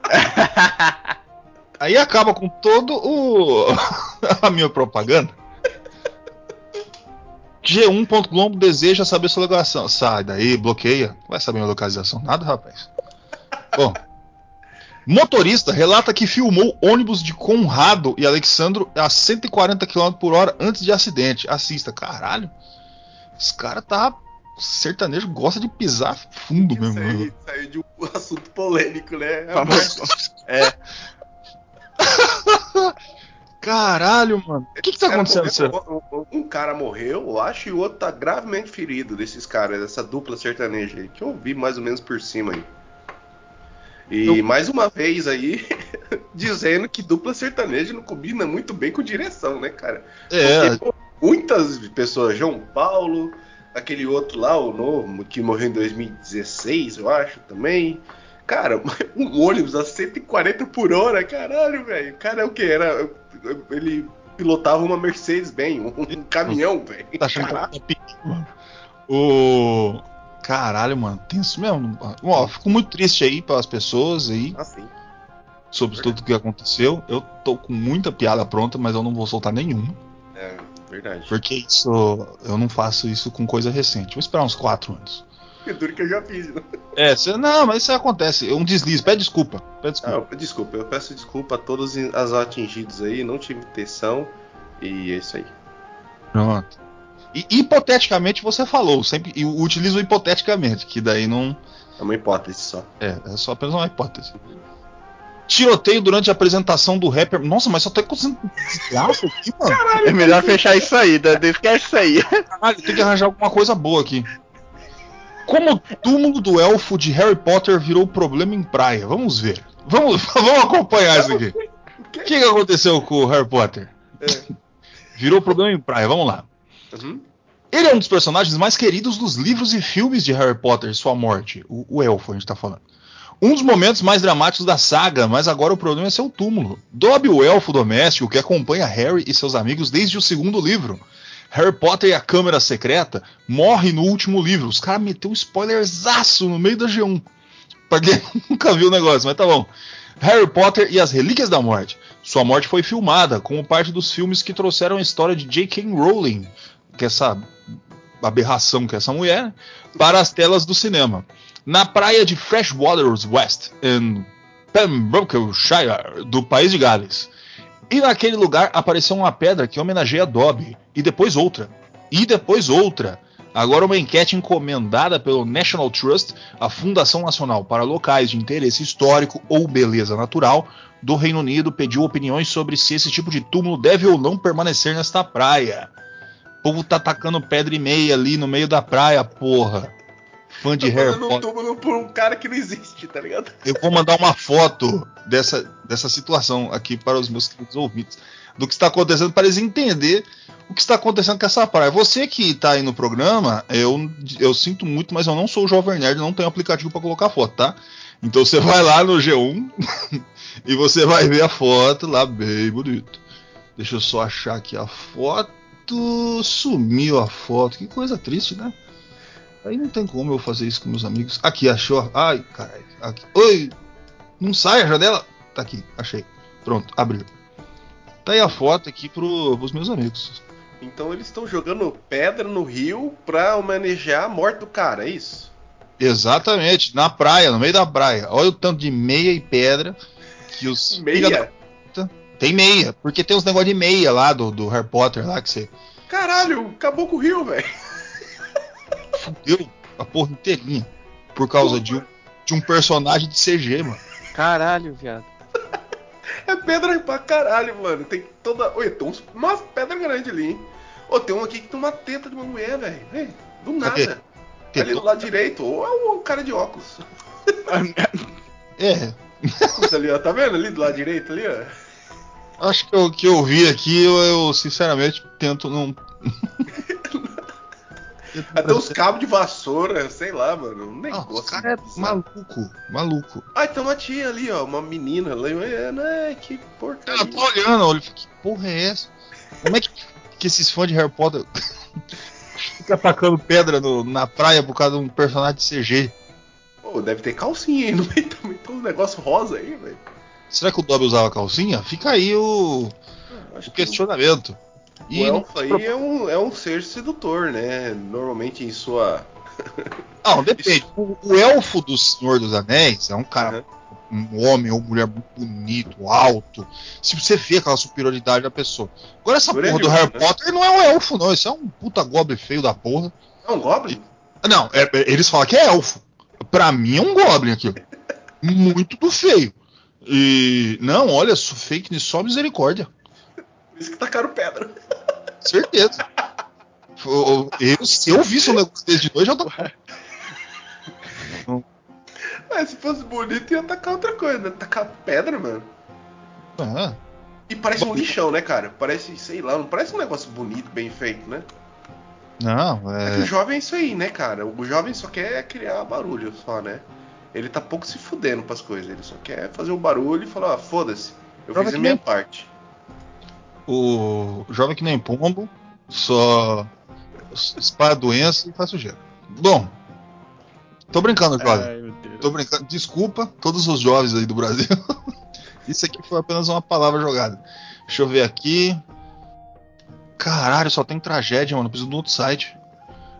Aí 1.79 1.95
acaba 1.95 2.33
com 2.33 2.49
todo 2.49 2.93
o 2.93 3.67
a 4.41 4.49
minha 4.49 4.69
propaganda. 4.69 5.33
G1.globo 7.63 8.57
deseja 8.57 9.05
saber 9.05 9.29
sua 9.29 9.43
localização. 9.43 9.87
Sai 9.87 10.23
daí, 10.23 10.57
bloqueia. 10.57 11.15
Vai 11.27 11.39
saber 11.39 11.59
minha 11.59 11.69
localização. 11.69 12.21
Nada, 12.21 12.45
rapaz. 12.45 12.89
Bom. 13.75 13.93
Motorista 15.05 15.71
relata 15.71 16.13
que 16.13 16.27
filmou 16.27 16.77
ônibus 16.81 17.23
de 17.23 17.33
Conrado 17.33 18.13
e 18.17 18.25
Alexandro 18.25 18.91
a 18.95 19.09
140 19.09 19.87
km 19.87 20.11
por 20.11 20.33
hora 20.33 20.55
antes 20.59 20.83
de 20.83 20.91
acidente. 20.91 21.47
Assista, 21.49 21.91
caralho. 21.91 22.49
Os 23.37 23.51
caras 23.51 23.85
tá 23.85 24.13
sertanejo 24.59 25.27
gosta 25.29 25.59
de 25.59 25.67
pisar 25.67 26.17
fundo 26.31 26.73
Isso 26.73 26.81
mesmo. 26.81 26.99
aí 26.99 27.25
né? 27.27 27.31
saiu 27.45 27.69
de 27.69 27.79
um 27.79 27.83
assunto 28.13 28.49
polêmico, 28.51 29.17
né? 29.17 29.45
É, 30.47 30.73
Caralho, 33.61 34.41
mano. 34.47 34.65
O 34.77 34.81
que, 34.81 34.91
que 34.93 34.97
tá 34.97 35.09
Cara, 35.09 35.21
acontecendo? 35.21 35.71
morreu- 35.71 36.03
um- 36.11 36.39
um- 36.39 36.43
cara 36.47 36.73
morreu, 36.73 37.21
eu 37.21 37.39
acho, 37.39 37.69
e 37.69 37.71
o 37.71 37.77
outro 37.77 37.99
tá 37.99 38.09
gravemente 38.09 38.69
ferido 38.69 39.15
desses 39.15 39.45
caras, 39.45 39.81
dessa 39.81 40.01
dupla 40.01 40.37
sertaneja 40.37 40.97
aí, 40.97 41.07
que 41.09 41.21
eu 41.21 41.35
vi 41.35 41.53
mais 41.53 41.77
ou 41.77 41.83
menos 41.83 41.99
por 41.99 42.19
cima 42.21 42.53
aí. 42.53 42.63
E 44.09 44.25
Eu- 44.25 44.43
mais 44.43 44.69
uma 44.69 44.89
vez 44.89 45.27
aí, 45.27 45.67
dizendo 46.33 46.89
que 46.89 47.03
dupla 47.03 47.33
sertaneja 47.33 47.93
não 47.93 48.01
combina 48.01 48.45
muito 48.45 48.73
bem 48.73 48.91
com 48.91 49.03
direção, 49.03 49.59
né, 49.59 49.69
cara? 49.69 50.03
É, 50.31 50.69
Porque, 50.77 50.93
muitas 51.21 51.77
pessoas, 51.89 52.37
João 52.37 52.59
Paulo, 52.73 53.31
aquele 53.73 54.05
outro 54.05 54.39
lá, 54.39 54.57
o 54.57 54.73
novo, 54.73 55.23
que 55.25 55.41
morreu 55.41 55.69
em 55.69 55.73
2016, 55.73 56.97
eu 56.97 57.09
acho, 57.09 57.39
também. 57.41 57.99
Cara, 58.45 58.81
um 59.15 59.41
ônibus 59.41 59.75
a 59.75 59.85
140 59.85 60.65
por 60.67 60.91
hora, 60.91 61.23
caralho, 61.23 61.85
velho. 61.85 62.13
O 62.13 62.17
cara 62.17 62.41
é 62.41 62.45
o 62.45 62.49
que? 62.49 62.63
Era. 62.63 63.09
Ele 63.69 64.07
pilotava 64.35 64.83
uma 64.83 64.97
Mercedes-Benz, 64.97 65.81
um, 65.81 66.01
um 66.01 66.23
caminhão, 66.23 66.83
velho. 66.83 67.05
tá 67.17 67.25
achando 67.25 67.47
que 67.47 67.53
tá 67.53 67.67
pequeno, 67.67 68.19
mano. 68.25 68.47
O. 69.07 70.01
Caralho, 70.43 70.97
mano, 70.97 71.19
tenso 71.27 71.61
mesmo. 71.61 71.97
Ó, 72.23 72.47
fico 72.47 72.69
muito 72.69 72.89
triste 72.89 73.23
aí 73.23 73.41
pelas 73.41 73.67
pessoas 73.67 74.31
aí 74.31 74.55
Assim. 74.57 74.83
sobre 75.69 76.01
tudo 76.01 76.23
que 76.23 76.33
aconteceu. 76.33 77.03
Eu 77.07 77.21
tô 77.21 77.55
com 77.55 77.71
muita 77.71 78.11
piada 78.11 78.43
pronta, 78.43 78.77
mas 78.77 78.95
eu 78.95 79.03
não 79.03 79.13
vou 79.13 79.27
soltar 79.27 79.53
nenhuma. 79.53 79.93
É, 80.35 80.57
verdade. 80.89 81.25
Porque 81.29 81.55
isso. 81.55 81.89
Eu 82.43 82.57
não 82.57 82.67
faço 82.69 83.07
isso 83.07 83.29
com 83.31 83.45
coisa 83.45 83.69
recente. 83.71 84.15
Vou 84.15 84.19
esperar 84.19 84.43
uns 84.43 84.55
4 84.55 84.93
anos. 84.93 85.25
É 85.67 85.73
duro 85.73 85.93
que 85.93 86.01
eu 86.01 86.07
já 86.09 86.21
fiz, 86.21 86.53
né? 86.53 86.61
É, 86.95 87.15
cê- 87.15 87.35
não, 87.37 87.65
mas 87.67 87.83
isso 87.83 87.91
acontece. 87.91 88.49
É 88.49 88.53
um 88.53 88.63
deslize. 88.63 89.03
Pede 89.03 89.17
desculpa. 89.19 89.59
Pede 89.81 89.99
desculpa. 89.99 90.27
Ah, 90.31 90.35
desculpa, 90.35 90.77
eu 90.77 90.85
peço 90.85 91.13
desculpa 91.13 91.55
a 91.55 91.57
todos 91.57 91.95
as 91.97 92.33
atingidos 92.33 93.01
aí, 93.01 93.23
não 93.23 93.37
tive 93.37 93.59
intenção. 93.59 94.27
E 94.81 95.11
é 95.11 95.17
isso 95.17 95.37
aí. 95.37 95.45
Pronto. 96.31 96.79
E 97.35 97.45
hipoteticamente 97.49 98.41
você 98.41 98.65
falou, 98.65 99.03
sempre 99.03 99.31
e 99.35 99.45
utilizo 99.45 99.99
hipoteticamente, 99.99 100.85
que 100.85 100.99
daí 100.99 101.27
não. 101.27 101.55
É 101.99 102.03
uma 102.03 102.15
hipótese 102.15 102.59
só. 102.61 102.83
É, 102.99 103.17
é 103.25 103.37
só 103.37 103.51
apenas 103.51 103.75
uma 103.75 103.85
hipótese. 103.85 104.33
Tiroteio 105.49 105.99
durante 105.99 106.29
a 106.29 106.33
apresentação 106.33 106.97
do 106.99 107.09
rapper. 107.09 107.41
Nossa, 107.41 107.71
mas 107.71 107.81
só 107.81 107.89
tá 107.89 108.01
acontecendo 108.01 108.37
desgraça 108.55 109.25
aqui, 109.25 109.51
mano. 109.59 109.75
é 110.05 110.11
melhor 110.13 110.43
fechar 110.43 110.77
isso 110.77 110.95
aí, 110.95 111.17
Dan, 111.17 111.39
esquece 111.41 111.85
isso 111.87 111.97
aí. 111.97 112.23
Caralho, 112.23 112.81
tem 112.81 112.95
que 112.95 113.01
arranjar 113.01 113.25
alguma 113.25 113.49
coisa 113.49 113.73
boa 113.73 113.99
aqui. 113.99 114.23
Como 115.47 115.73
o 115.73 115.79
túmulo 115.79 116.39
do 116.39 116.61
elfo 116.61 116.99
de 116.99 117.11
Harry 117.11 117.35
Potter 117.35 117.79
virou 117.79 118.05
problema 118.05 118.53
em 118.53 118.61
praia? 118.61 119.07
Vamos 119.07 119.39
ver. 119.39 119.59
Vamos, 119.87 120.21
vamos 120.35 120.63
acompanhar 120.63 121.19
isso 121.19 121.33
aqui. 121.33 121.47
O 121.97 122.11
que, 122.11 122.23
que 122.23 122.35
aconteceu 122.35 123.01
com 123.01 123.23
o 123.23 123.25
Harry 123.25 123.47
Potter? 123.47 123.89
É. 124.21 124.27
Virou 125.17 125.41
problema 125.41 125.71
em 125.71 125.79
praia, 125.79 126.07
vamos 126.07 126.27
lá. 126.27 126.45
Uhum. 126.93 127.19
Ele 127.71 127.87
é 127.87 127.95
um 127.95 127.97
dos 127.97 128.07
personagens 128.07 128.55
mais 128.55 128.77
queridos 128.77 129.17
dos 129.17 129.35
livros 129.35 129.73
e 129.73 129.81
filmes 129.81 130.23
de 130.23 130.31
Harry 130.31 130.57
Potter 130.57 130.91
e 130.91 130.95
sua 130.95 131.15
morte. 131.15 131.65
O, 131.67 131.85
o 131.89 132.03
elfo, 132.03 132.31
a 132.31 132.35
gente 132.35 132.45
tá 132.45 132.55
falando. 132.55 132.81
Um 133.41 133.53
dos 133.53 133.61
momentos 133.61 134.01
mais 134.01 134.21
dramáticos 134.21 134.65
da 134.65 134.77
saga, 134.77 135.25
mas 135.25 135.47
agora 135.47 135.73
o 135.73 135.77
problema 135.77 136.07
é 136.07 136.11
seu 136.11 136.29
túmulo. 136.29 136.77
Dobby, 136.91 137.29
o 137.29 137.41
elfo 137.41 137.71
doméstico 137.71 138.29
que 138.29 138.37
acompanha 138.37 138.85
Harry 138.85 139.23
e 139.25 139.33
seus 139.33 139.55
amigos 139.55 139.89
desde 139.89 140.17
o 140.17 140.21
segundo 140.21 140.59
livro. 140.59 140.99
Harry 141.49 141.71
Potter 141.71 142.09
e 142.09 142.13
a 142.13 142.19
Câmara 142.19 142.59
Secreta 142.59 143.23
morre 143.47 143.93
no 143.93 144.03
último 144.03 144.41
livro. 144.41 144.67
Os 144.67 144.81
caras 144.81 145.01
meteu 145.01 145.31
um 145.31 145.33
spoilerzaço 145.33 146.49
no 146.49 146.59
meio 146.59 146.75
da 146.75 146.85
G1. 146.85 147.21
Pra 147.89 148.01
quem 148.01 148.21
nunca 148.49 148.73
viu 148.73 148.89
o 148.89 148.91
negócio, 148.91 149.25
mas 149.25 149.37
tá 149.37 149.45
bom. 149.45 149.65
Harry 150.19 150.47
Potter 150.47 150.89
e 150.91 150.99
as 150.99 151.11
Relíquias 151.11 151.47
da 151.47 151.61
Morte. 151.61 151.97
Sua 152.21 152.43
morte 152.43 152.67
foi 152.67 152.83
filmada 152.83 153.39
como 153.39 153.63
parte 153.63 153.91
dos 153.91 154.11
filmes 154.11 154.41
que 154.41 154.53
trouxeram 154.53 154.97
a 154.97 155.01
história 155.01 155.35
de 155.35 155.45
J.K. 155.45 155.89
Rowling, 155.93 156.45
que 156.97 157.05
é 157.05 157.07
essa 157.07 157.41
aberração 158.21 158.85
que 158.85 158.95
é 158.95 158.97
essa 158.97 159.13
mulher, 159.13 159.53
para 159.97 160.19
as 160.19 160.33
telas 160.33 160.65
do 160.65 160.75
cinema. 160.75 161.25
Na 161.65 161.85
praia 161.85 162.25
de 162.25 162.35
Freshwaters 162.35 163.25
West, 163.25 163.71
em 163.81 164.25
Pembrokeshire, 164.71 166.23
do 166.25 166.41
país 166.41 166.71
de 166.71 166.77
Gales. 166.77 167.29
E 167.91 167.99
naquele 167.99 168.35
lugar 168.35 168.69
apareceu 168.73 169.15
uma 169.15 169.31
pedra 169.31 169.67
que 169.67 169.79
homenageia 169.79 170.25
Dobby, 170.25 170.77
e 170.95 171.01
depois 171.01 171.35
outra, 171.35 171.69
e 172.11 172.25
depois 172.25 172.69
outra. 172.69 173.19
Agora 173.53 173.85
uma 173.85 173.97
enquete 173.97 174.35
encomendada 174.35 175.19
pelo 175.19 175.43
National 175.43 175.89
Trust, 175.89 176.35
a 176.59 176.69
Fundação 176.69 177.23
Nacional 177.23 177.65
para 177.65 177.83
Locais 177.83 178.29
de 178.29 178.37
Interesse 178.37 178.83
Histórico 178.83 179.41
ou 179.49 179.67
Beleza 179.67 180.15
Natural 180.15 180.67
do 181.01 181.15
Reino 181.15 181.39
Unido, 181.39 181.71
pediu 181.71 182.03
opiniões 182.03 182.47
sobre 182.47 182.77
se 182.77 182.93
esse 182.93 183.09
tipo 183.09 183.31
de 183.31 183.41
túmulo 183.41 183.81
deve 183.81 184.05
ou 184.05 184.17
não 184.17 184.37
permanecer 184.37 184.93
nesta 184.93 185.23
praia. 185.23 185.89
O 186.59 186.63
povo 186.63 186.83
tá 186.83 186.99
tacando 186.99 187.41
pedra 187.41 187.73
e 187.73 187.79
meia 187.79 188.13
ali 188.13 188.37
no 188.37 188.47
meio 188.47 188.67
da 188.67 188.81
praia, 188.81 189.23
porra. 189.23 189.98
Fã 190.61 190.77
de 190.77 190.89
Harry 190.89 191.11
falando 191.11 191.25
um 191.25 191.29
Potter. 191.29 191.49
túmulo 191.49 191.75
por 191.75 191.95
um 191.95 192.07
cara 192.09 192.35
que 192.35 192.47
não 192.47 192.55
existe, 192.55 193.07
tá 193.07 193.21
ligado? 193.21 193.51
Eu 193.65 193.75
vou 193.81 193.91
mandar 193.91 194.17
uma 194.17 194.33
foto 194.33 195.07
dessa, 195.25 195.71
dessa 195.85 196.09
situação 196.09 196.71
aqui 196.73 196.97
para 196.97 197.17
os 197.17 197.29
meus 197.29 197.47
queridos 197.47 197.75
ouvintes. 197.75 198.17
Do 198.57 198.67
que 198.67 198.73
está 198.73 198.87
acontecendo, 198.87 199.31
para 199.31 199.45
eles 199.45 199.57
entenderem 199.57 200.23
o 200.69 200.73
que 200.73 200.81
está 200.81 200.95
acontecendo 200.95 201.39
com 201.39 201.45
essa 201.45 201.65
praia. 201.65 201.89
Você 201.89 202.27
que 202.27 202.51
está 202.51 202.71
aí 202.71 202.81
no 202.81 202.93
programa, 202.93 203.63
eu, 203.69 204.11
eu 204.37 204.53
sinto 204.53 204.85
muito, 204.85 205.13
mas 205.13 205.27
eu 205.27 205.35
não 205.35 205.47
sou 205.47 205.63
o 205.63 205.67
Jovem 205.67 205.99
Nerd, 205.99 206.19
não 206.19 206.33
tenho 206.33 206.49
aplicativo 206.49 206.91
para 206.91 206.99
colocar 206.99 207.29
foto, 207.29 207.55
tá? 207.55 207.75
Então 208.21 208.43
você 208.43 208.59
vai 208.59 208.83
lá 208.83 209.03
no 209.03 209.13
G1 209.13 209.71
e 210.65 210.75
você 210.75 211.05
vai 211.05 211.27
ver 211.29 211.41
a 211.41 211.49
foto 211.49 212.05
lá, 212.05 212.25
bem 212.25 212.69
bonito. 212.69 213.19
Deixa 213.77 213.95
eu 213.95 214.01
só 214.01 214.23
achar 214.23 214.55
aqui 214.55 214.75
a 214.75 214.85
foto. 214.85 215.53
Sumiu 216.43 217.17
a 217.17 217.27
foto, 217.27 217.77
que 217.77 217.87
coisa 217.87 218.17
triste, 218.17 218.55
né? 218.55 218.73
Aí 219.65 219.77
não 219.77 219.89
tem 219.89 220.07
como 220.07 220.33
eu 220.33 220.39
fazer 220.39 220.67
isso 220.67 220.81
com 220.81 220.89
meus 220.89 221.03
amigos. 221.05 221.39
Aqui, 221.43 221.67
achou. 221.69 222.09
Ai, 222.13 222.43
caralho. 222.53 222.83
Aqui. 223.01 223.25
Oi! 223.33 223.69
Não 224.39 224.53
sai 224.53 224.81
a 224.83 224.87
janela? 224.87 225.25
Tá 225.53 225.61
aqui, 225.61 225.83
achei. 225.97 226.23
Pronto, 226.63 226.93
abriu. 226.95 227.25
Tá 228.23 228.33
aí 228.33 228.39
a 228.39 228.47
foto 228.49 228.87
aqui 228.87 229.09
pro, 229.09 229.57
pros 229.57 229.71
meus 229.71 229.89
amigos. 229.89 230.41
Então 230.81 231.11
eles 231.11 231.27
estão 231.27 231.45
jogando 231.45 231.91
pedra 232.07 232.47
no 232.47 232.63
rio 232.63 233.13
pra 233.25 233.57
homenagear 233.57 234.23
a 234.25 234.29
morte 234.29 234.59
do 234.59 234.67
cara, 234.67 235.05
é 235.05 235.09
isso? 235.09 235.51
Exatamente, 235.99 236.95
na 236.95 237.09
praia, 237.09 237.51
no 237.51 237.59
meio 237.59 237.73
da 237.73 237.85
praia. 237.85 238.27
Olha 238.29 238.47
o 238.49 238.53
tanto 238.53 238.79
de 238.79 238.89
meia 238.89 239.33
e 239.33 239.41
pedra 239.41 239.95
que 240.57 240.69
os. 240.69 240.99
Meia? 241.03 241.51
da- 241.93 242.09
Tem 242.39 242.53
meia, 242.53 242.93
porque 243.01 243.21
tem 243.25 243.35
uns 243.35 243.43
negócios 243.43 243.67
de 243.67 243.73
meia 243.77 244.11
lá 244.13 244.31
do, 244.31 244.49
do 244.51 244.69
Harry 244.69 244.87
Potter 244.87 245.27
lá 245.27 245.41
que 245.41 245.49
você 245.49 245.69
Caralho, 246.07 246.69
acabou 246.69 247.07
com 247.07 247.17
o 247.17 247.19
rio, 247.19 247.43
velho. 247.43 247.65
Fudeu 249.19 249.69
a 249.97 250.05
porra 250.05 250.31
inteirinha. 250.31 250.87
Por 251.35 251.47
causa 251.47 251.79
de 251.79 251.95
um, 251.95 252.01
de 252.45 252.53
um 252.53 252.61
personagem 252.61 253.29
de 253.29 253.35
CG, 253.35 253.83
mano. 253.83 253.99
Caralho, 254.33 254.93
viado. 254.93 255.25
É 256.47 256.55
pedra 256.55 256.99
pra 256.99 257.19
caralho, 257.19 257.75
mano. 257.81 258.03
Tem 258.05 258.25
toda. 258.41 258.75
Oi, 258.75 258.89
tem 258.89 259.07
uns... 259.07 259.23
uma 259.33 259.57
pedra 259.57 259.97
grande 259.97 260.29
ali, 260.29 260.47
hein? 260.49 260.59
Ô, 261.09 261.19
tem 261.19 261.35
um 261.35 261.43
aqui 261.43 261.59
que 261.59 261.67
tem 261.67 261.79
uma 261.79 261.91
teta 261.91 262.29
de 262.29 262.35
uma 262.35 262.43
mulher, 262.43 262.77
velho. 262.77 263.33
Do 263.63 263.79
Cadê? 263.79 264.05
nada. 264.07 264.21
Ali 264.75 264.93
do 264.93 265.03
lado 265.03 265.19
direito. 265.19 265.63
Ou 265.63 265.85
é 265.85 265.89
o 266.13 266.19
cara 266.19 266.43
de 266.43 266.53
óculos. 266.53 266.99
É, 268.81 269.13
Óculos 269.61 269.93
ali, 269.93 270.09
ó. 270.09 270.17
Tá 270.17 270.31
vendo 270.31 270.55
ali 270.55 270.69
do 270.69 270.79
lado 270.79 270.95
direito 270.95 271.33
ali, 271.33 271.43
ó? 271.45 271.65
acho 272.69 272.89
que 272.89 272.95
o 272.95 273.11
que 273.11 273.27
eu 273.27 273.43
vi 273.43 273.67
aqui, 273.67 274.03
eu, 274.03 274.17
eu, 274.17 274.53
sinceramente 274.53 275.23
tento 275.37 275.69
não. 275.69 275.95
Até 278.55 278.73
os 278.73 278.89
cabos 278.89 279.19
de 279.19 279.25
vassoura, 279.25 280.09
sei 280.09 280.31
lá, 280.31 280.55
mano. 280.55 280.87
Um 280.89 280.97
Ah, 280.97 281.01
negócio. 281.01 281.33
os 281.33 281.49
caras 281.49 281.79
é 281.79 281.99
maluco, 281.99 282.69
maluco. 282.89 283.43
Ah, 283.55 283.67
tem 283.67 283.81
uma 283.81 283.95
tia 283.95 284.29
ali, 284.29 284.49
ó. 284.51 284.63
Uma 284.63 284.81
menina. 284.81 285.31
É, 285.63 285.91
né? 285.91 286.35
Que 286.41 286.57
porcaria. 286.79 287.25
Tá 287.25 287.41
olhando, 287.43 287.85
olha, 287.85 287.99
que 288.01 288.27
porra 288.43 288.67
é 288.67 288.83
essa? 288.89 289.07
Como 289.63 289.75
é 289.77 289.81
que, 289.81 289.89
que 290.37 290.47
esses 290.47 290.69
fãs 290.69 290.87
de 290.87 290.93
Harry 290.93 291.09
Potter 291.09 291.43
ficam 292.77 292.95
atacando 292.95 293.37
pedra 293.39 293.79
no- 293.79 294.03
na 294.03 294.27
praia 294.27 294.61
por 294.63 294.75
causa 294.75 294.97
de 294.97 295.03
um 295.03 295.07
personagem 295.09 295.55
de 295.55 295.63
CG? 295.63 296.11
Pô, 296.81 297.01
deve 297.01 297.21
ter 297.21 297.33
calcinha 297.33 297.87
aí 297.87 297.95
no 297.95 298.03
meio 298.05 298.29
também. 298.29 298.57
Tem 298.57 298.75
uns 298.75 298.83
negócios 298.83 299.23
rosa 299.23 299.57
aí, 299.57 299.75
velho. 299.75 299.97
Será 300.49 300.71
que 300.71 300.79
o 300.79 300.83
Dobby 300.83 301.05
usava 301.05 301.29
calcinha? 301.29 301.81
Fica 301.83 302.09
aí 302.11 302.35
o, 302.35 302.89
o 303.55 303.59
que 303.61 303.69
questionamento. 303.71 304.49
o 304.49 304.68
E 305.09 305.23
não- 305.25 305.37
elfo 305.37 305.59
aí 305.59 305.85
é 305.85 305.95
um, 305.95 306.29
é 306.29 306.37
um 306.37 306.51
ser 306.51 306.83
sedutor, 306.83 307.51
né? 307.51 307.91
Normalmente 307.93 308.63
em 308.63 308.71
sua. 308.71 309.25
Não, 310.25 310.43
depende. 310.43 310.85
O, 310.97 311.17
o 311.23 311.35
elfo 311.35 311.81
do 311.81 311.97
Senhor 311.97 312.39
dos 312.39 312.53
Anéis 312.53 313.09
é 313.09 313.15
um 313.15 313.23
cara, 313.23 313.65
um 314.11 314.45
homem 314.45 314.71
ou 314.71 314.79
mulher 314.81 315.07
muito 315.07 315.25
bonito, 315.37 316.07
alto. 316.07 316.67
Se 317.01 317.15
você 317.19 317.35
vê 317.37 317.57
aquela 317.57 317.77
superioridade 317.77 318.43
da 318.43 318.51
pessoa. 318.51 318.89
Agora 319.21 319.37
essa 319.37 319.53
porra 319.53 319.79
do 319.79 319.87
Harry 319.89 320.11
né? 320.13 320.19
Potter 320.19 320.53
não 320.53 320.63
é 320.63 320.69
um 320.69 320.81
elfo, 320.93 321.17
não. 321.17 321.33
Isso 321.33 321.47
é 321.47 321.51
um 321.51 321.67
puta 321.67 322.03
goblin 322.03 322.35
feio 322.37 322.61
da 322.61 322.73
porra. 322.73 323.11
É 323.47 323.51
um 323.51 323.59
Goblin? 323.59 324.01
Não, 324.47 324.69
é- 324.73 324.83
é- 324.93 325.11
eles 325.11 325.27
falam 325.29 325.47
que 325.47 325.55
é 325.55 325.65
elfo. 325.67 326.01
Pra 326.51 326.71
mim 326.71 326.97
é 326.97 327.01
um 327.01 327.13
Goblin 327.13 327.51
aqui. 327.51 327.73
Muito 328.43 328.97
do 328.97 329.09
feio. 329.09 329.53
E. 330.05 330.77
Não, 330.81 331.09
olha, 331.09 331.35
só 331.35 331.55
fake 331.55 331.91
news, 331.91 332.03
só 332.03 332.21
misericórdia. 332.21 332.87
Isso 333.79 333.91
que 333.91 333.97
tacaram 333.97 334.29
pedra. 334.29 334.69
Certeza. 335.39 336.05
Eu, 337.59 337.85
se 337.85 338.09
eu 338.09 338.21
visse 338.23 338.51
um 338.51 338.55
negócio 338.55 338.85
desse 338.85 339.01
de 339.01 339.15
noite, 339.15 339.29
eu 339.29 339.37
tô. 339.37 339.49
É, 342.49 342.65
se 342.65 342.75
fosse 342.75 343.03
bonito, 343.03 343.51
ia 343.53 343.63
tacar 343.63 343.93
outra 343.93 344.13
coisa, 344.13 344.37
né? 344.39 344.49
Tacar 344.49 344.91
pedra, 345.05 345.39
mano. 345.39 345.63
Ah, 346.57 346.93
E 347.49 347.55
parece 347.55 347.85
um 347.85 347.93
lixão, 347.93 348.31
né, 348.31 348.41
cara? 348.41 348.73
Parece, 348.77 349.17
sei 349.17 349.41
lá, 349.41 349.57
não 349.57 349.65
parece 349.65 349.95
um 349.95 349.97
negócio 349.97 350.29
bonito, 350.31 350.69
bem 350.71 350.89
feito, 350.89 351.29
né? 351.29 351.41
não, 352.41 352.81
É 352.97 353.15
que 353.15 353.21
o 353.21 353.23
é. 353.23 353.25
jovem 353.25 353.55
é 353.55 353.59
isso 353.59 353.75
aí, 353.75 353.95
né, 353.95 354.09
cara? 354.09 354.45
O 354.45 354.65
jovem 354.65 354.93
só 354.93 355.07
quer 355.07 355.41
criar 355.47 355.83
barulho, 355.85 356.33
só, 356.45 356.61
né? 356.61 356.81
Ele 357.33 357.47
tá 357.47 357.61
pouco 357.61 357.85
se 357.85 357.97
fudendo 357.97 358.43
pras 358.43 358.61
coisas. 358.61 358.89
Ele 358.89 359.03
só 359.03 359.15
quer 359.23 359.49
fazer 359.51 359.71
o 359.71 359.77
barulho 359.77 360.23
e 360.23 360.27
falar, 360.27 360.55
ah, 360.55 360.57
foda-se. 360.57 361.13
Eu 361.47 361.55
fiz 361.63 361.73
a 361.73 361.77
minha 361.77 361.95
parte. 361.97 362.49
O 363.71 364.45
jovem 364.49 364.75
que 364.75 364.83
nem 364.83 364.97
pombo, 364.97 365.47
só 365.87 366.65
espalha 367.31 367.95
doença 367.95 368.49
e 368.49 368.51
faz 368.51 368.71
sujeira. 368.71 368.97
Bom, 369.39 369.67
tô 370.91 370.99
brincando, 371.01 371.37
jovem. 371.37 371.65
Ai. 371.65 371.93
Tô 372.19 372.31
brincando. 372.31 372.63
Desculpa 372.63 373.27
todos 373.39 373.67
os 373.67 373.79
jovens 373.79 374.15
aí 374.15 374.25
do 374.25 374.33
Brasil. 374.33 374.65
Isso 375.67 375.85
aqui 375.85 375.99
foi 376.01 376.19
apenas 376.19 376.49
uma 376.49 376.63
palavra 376.63 376.99
jogada. 376.99 377.39
Deixa 377.85 378.01
eu 378.01 378.07
ver 378.07 378.23
aqui. 378.23 378.75
Caralho, 380.17 380.71
só 380.71 380.83
tem 380.83 380.99
tragédia, 380.99 381.55
mano. 381.55 381.69
Preciso 381.69 381.87
de 381.87 381.93
um 381.93 381.97
outro 381.97 382.11
site. 382.11 382.57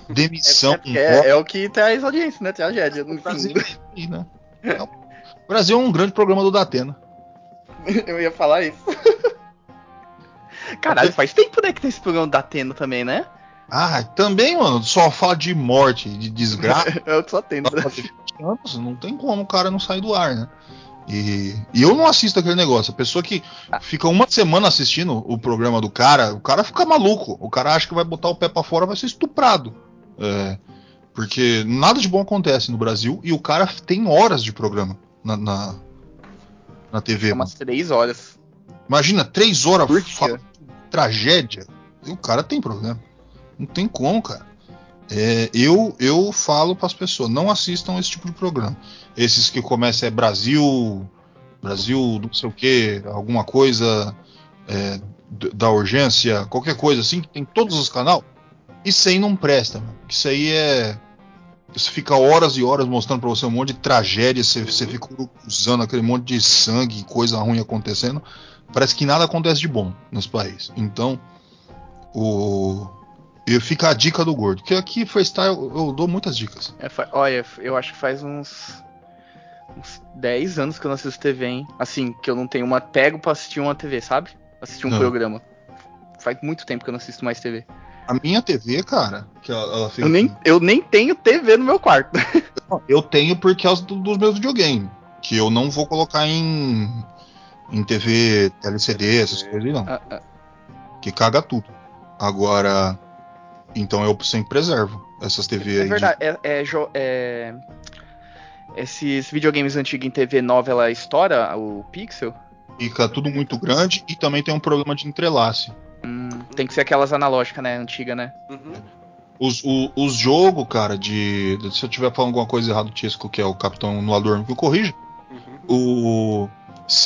Demissão. 0.10 0.74
É, 0.74 0.78
porque 0.78 0.98
é, 0.98 1.30
é 1.30 1.36
o 1.36 1.46
que 1.46 1.70
traz 1.70 2.04
audiência, 2.04 2.44
né? 2.44 2.52
Tragédia. 2.52 3.04
No 3.04 3.22
Brasil, 3.22 3.54
fim. 3.56 3.78
aí, 3.96 4.08
né? 4.08 4.26
É, 4.64 4.82
o 4.82 4.90
Brasil 5.48 5.80
é 5.80 5.84
um 5.84 5.92
grande 5.92 6.12
programa 6.12 6.42
do 6.42 6.50
Datena. 6.50 6.98
Eu 8.08 8.20
ia 8.20 8.32
falar 8.32 8.64
isso. 8.64 8.84
Caralho, 10.78 11.12
faz 11.14 11.34
tempo 11.34 11.62
né, 11.62 11.74
que 11.74 11.82
tem 11.82 11.90
esse 11.90 12.00
programa 12.00 12.28
da 12.28 12.40
Atena 12.40 12.74
também, 12.74 13.04
né? 13.04 13.26
Ah, 13.72 14.02
também, 14.04 14.58
mano, 14.58 14.84
só 14.84 15.12
fala 15.12 15.36
de 15.36 15.54
morte, 15.54 16.10
de 16.10 16.30
desgraça. 16.30 17.02
Eu 17.06 17.24
só 17.28 17.42
tendo. 17.42 17.70
Fazendo 17.70 17.92
20 17.92 18.14
anos, 18.44 18.78
não 18.78 18.96
tem 18.96 19.16
como 19.16 19.44
o 19.44 19.48
cara 19.48 19.70
não 19.70 19.80
sair 19.80 20.02
do 20.02 20.16
ar, 20.16 20.36
né? 20.36 20.48
E, 21.08 21.56
e 21.74 21.82
eu 21.82 21.96
não 21.96 22.06
assisto 22.06 22.40
aquele 22.40 22.54
negócio. 22.54 22.94
A 22.94 22.96
pessoa 22.96 23.24
que 23.24 23.42
fica 23.82 24.08
uma 24.08 24.30
semana 24.30 24.68
assistindo 24.68 25.18
o 25.18 25.40
programa 25.40 25.82
do 25.82 25.90
cara, 25.90 26.36
o 26.36 26.40
cara 26.40 26.64
fica 26.64 26.86
maluco. 26.86 27.36
O 27.40 27.50
cara 27.50 27.74
acha 27.74 27.88
que 27.88 27.96
vai 27.96 28.04
botar 28.04 28.30
o 28.30 28.36
pé 28.36 28.48
pra 28.48 28.62
fora 28.62 28.86
vai 28.86 28.96
ser 28.96 29.08
estuprado. 29.08 29.74
É, 30.20 30.60
porque 31.12 31.64
nada 31.66 32.00
de 32.00 32.08
bom 32.08 32.22
acontece 32.22 32.72
no 32.72 32.78
Brasil 32.78 33.20
e 33.24 33.34
o 33.34 33.40
cara 33.40 33.68
tem 33.88 34.08
horas 34.08 34.44
de 34.44 34.54
programa 34.54 34.96
na, 35.24 35.36
na, 35.36 35.76
na 36.94 37.02
TV. 37.02 37.32
É 37.32 37.34
umas 37.34 37.56
três 37.56 37.90
horas. 37.90 38.38
Imagina, 38.88 39.26
três 39.26 39.66
horas 39.66 39.88
Por 39.88 40.02
tragédia. 40.90 41.66
O 42.08 42.18
cara 42.18 42.44
tem 42.44 42.62
problema. 42.62 43.00
Não 43.58 43.66
tem 43.66 43.88
como, 43.88 44.22
cara. 44.22 44.48
É, 45.12 45.50
eu, 45.54 45.96
eu 46.00 46.32
falo 46.32 46.76
pras 46.76 46.94
pessoas, 46.94 47.30
não 47.30 47.50
assistam 47.50 47.98
esse 47.98 48.12
tipo 48.12 48.28
de 48.28 48.34
programa. 48.34 48.78
Esses 49.18 49.50
que 49.50 49.62
começam 49.62 50.08
é 50.08 50.12
Brasil, 50.12 51.10
Brasil, 51.62 52.20
não 52.22 52.32
sei 52.32 52.48
o 52.48 52.52
que, 52.52 53.02
alguma 53.06 53.44
coisa 53.44 54.16
é, 54.68 55.02
da 55.54 55.70
urgência, 55.72 56.46
qualquer 56.46 56.76
coisa 56.76 57.02
assim, 57.02 57.22
que 57.22 57.28
tem 57.28 57.44
todos 57.44 57.78
os 57.78 57.90
canais. 57.90 58.22
Isso 58.86 59.10
aí 59.10 59.20
não 59.20 59.36
presta, 59.36 59.80
mano. 59.80 59.96
Isso 60.08 60.28
aí 60.28 60.52
é. 60.52 60.98
Você 61.74 61.92
fica 61.92 62.16
horas 62.16 62.58
e 62.58 62.64
horas 62.64 62.88
mostrando 62.88 63.20
pra 63.20 63.30
você 63.30 63.46
um 63.46 63.52
monte 63.52 63.74
de 63.74 63.80
tragédia, 63.80 64.44
você, 64.44 64.64
você 64.64 64.88
fica 64.88 65.08
usando 65.46 65.84
aquele 65.84 66.02
monte 66.02 66.34
de 66.34 66.42
sangue, 66.42 67.04
coisa 67.04 67.38
ruim 67.38 67.60
acontecendo. 67.60 68.24
Parece 68.74 68.96
que 68.96 69.06
nada 69.06 69.26
acontece 69.26 69.60
de 69.62 69.68
bom 69.68 69.94
nesse 70.12 70.30
país. 70.30 70.72
Então, 70.78 71.20
o. 72.14 72.88
E 73.48 73.60
fica 73.60 73.90
a 73.90 73.94
dica 73.94 74.24
do 74.24 74.36
gordo. 74.36 74.62
Que 74.62 74.76
aqui 74.76 75.06
freestyle 75.06 75.56
eu, 75.56 75.72
eu 75.88 75.92
dou 75.92 76.08
muitas 76.08 76.38
dicas. 76.38 76.74
É, 76.80 76.88
olha, 77.12 77.44
eu 77.58 77.76
acho 77.76 77.94
que 77.94 77.98
faz 78.00 78.22
uns. 78.24 78.84
uns 79.76 80.02
10 80.16 80.60
anos 80.60 80.78
que 80.78 80.86
eu 80.86 80.90
não 80.90 80.96
assisto 80.96 81.20
TV, 81.20 81.46
hein? 81.46 81.68
Assim, 81.80 82.14
que 82.22 82.30
eu 82.30 82.36
não 82.36 82.48
tenho 82.48 82.66
uma. 82.66 82.80
Pego 82.80 83.18
pra 83.18 83.32
assistir 83.32 83.60
uma 83.60 83.74
TV, 83.74 84.02
sabe? 84.02 84.30
Assistir 84.62 84.86
um 84.86 84.92
Não. 84.92 85.00
programa. 85.00 85.42
Faz 86.20 86.38
muito 86.44 86.66
tempo 86.66 86.84
que 86.84 86.90
eu 86.90 86.92
não 86.92 86.98
assisto 87.00 87.24
mais 87.26 87.40
TV. 87.40 87.66
A 88.08 88.14
minha 88.24 88.42
TV, 88.42 88.84
cara, 88.84 89.28
que 89.42 89.52
ela, 89.52 89.62
ela 89.74 89.90
fica. 89.90 90.02
Eu 90.02 90.10
nem, 90.10 90.36
eu 90.44 90.60
nem 90.60 90.82
tenho 90.82 91.16
TV 91.16 91.58
no 91.58 91.66
meu 91.66 91.80
quarto. 91.80 92.12
Eu 92.88 93.02
tenho 93.02 93.36
por 93.36 93.56
causa 93.58 93.82
do- 93.84 93.96
dos 94.00 94.16
meus 94.20 94.36
videogames. 94.36 94.88
Que 95.24 95.36
eu 95.38 95.50
não 95.50 95.72
vou 95.72 95.88
colocar 95.88 96.28
em. 96.28 96.88
Em 97.72 97.84
TV, 97.84 98.52
LCD, 98.64 99.22
essas 99.22 99.44
coisas 99.44 99.64
aí, 99.66 99.72
não. 99.72 99.86
Ah, 99.88 100.02
ah, 100.10 100.22
Que 101.02 101.12
caga 101.12 101.42
tudo. 101.42 101.66
Agora. 102.20 102.98
Então 103.76 104.04
eu 104.04 104.18
sempre 104.24 104.50
preservo 104.50 105.06
essas 105.22 105.46
TV 105.46 105.70
é 105.70 105.78
aí. 105.78 105.84
de- 105.84 105.90
verdade, 105.90 106.18
é, 106.20 106.38
é 106.44 106.64
jo- 106.64 106.90
é- 106.94 107.54
Esses 108.76 109.30
videogames 109.32 109.76
antigos 109.76 110.06
em 110.08 110.12
TV 110.12 110.42
nova, 110.42 110.70
ela 110.72 110.92
estoura 110.92 111.56
o 111.58 111.84
pixel? 111.92 112.34
Fica 112.80 113.10
tudo 113.10 113.30
muito 113.30 113.58
grande 113.58 114.04
e 114.08 114.16
também 114.16 114.42
tem 114.44 114.54
um 114.54 114.60
problema 114.60 114.96
de 114.96 115.08
entrelace. 115.08 115.72
Hum, 116.06 116.30
tem 116.56 116.66
que 116.68 116.74
ser 116.74 116.82
aquelas 116.82 117.12
analógicas, 117.12 117.64
né? 117.64 117.78
Antiga, 117.78 118.16
né? 118.16 118.32
Uhum. 118.50 118.74
Os, 119.40 119.64
o- 119.64 119.92
os 119.96 120.14
jogos, 120.14 120.66
cara, 120.70 120.98
de. 120.98 121.58
Se 121.72 121.84
eu 121.84 121.90
tiver 121.90 122.14
falando 122.14 122.30
alguma 122.32 122.46
coisa 122.46 122.72
errada, 122.72 122.90
o 122.90 122.92
Tisco, 122.92 123.28
que 123.30 123.42
é 123.42 123.46
o 123.46 123.56
capitão 123.56 124.00
anulador, 124.00 124.38
me 124.48 124.56
corrija. 124.56 124.94
Uhum. 125.70 126.44
O. 126.46 126.50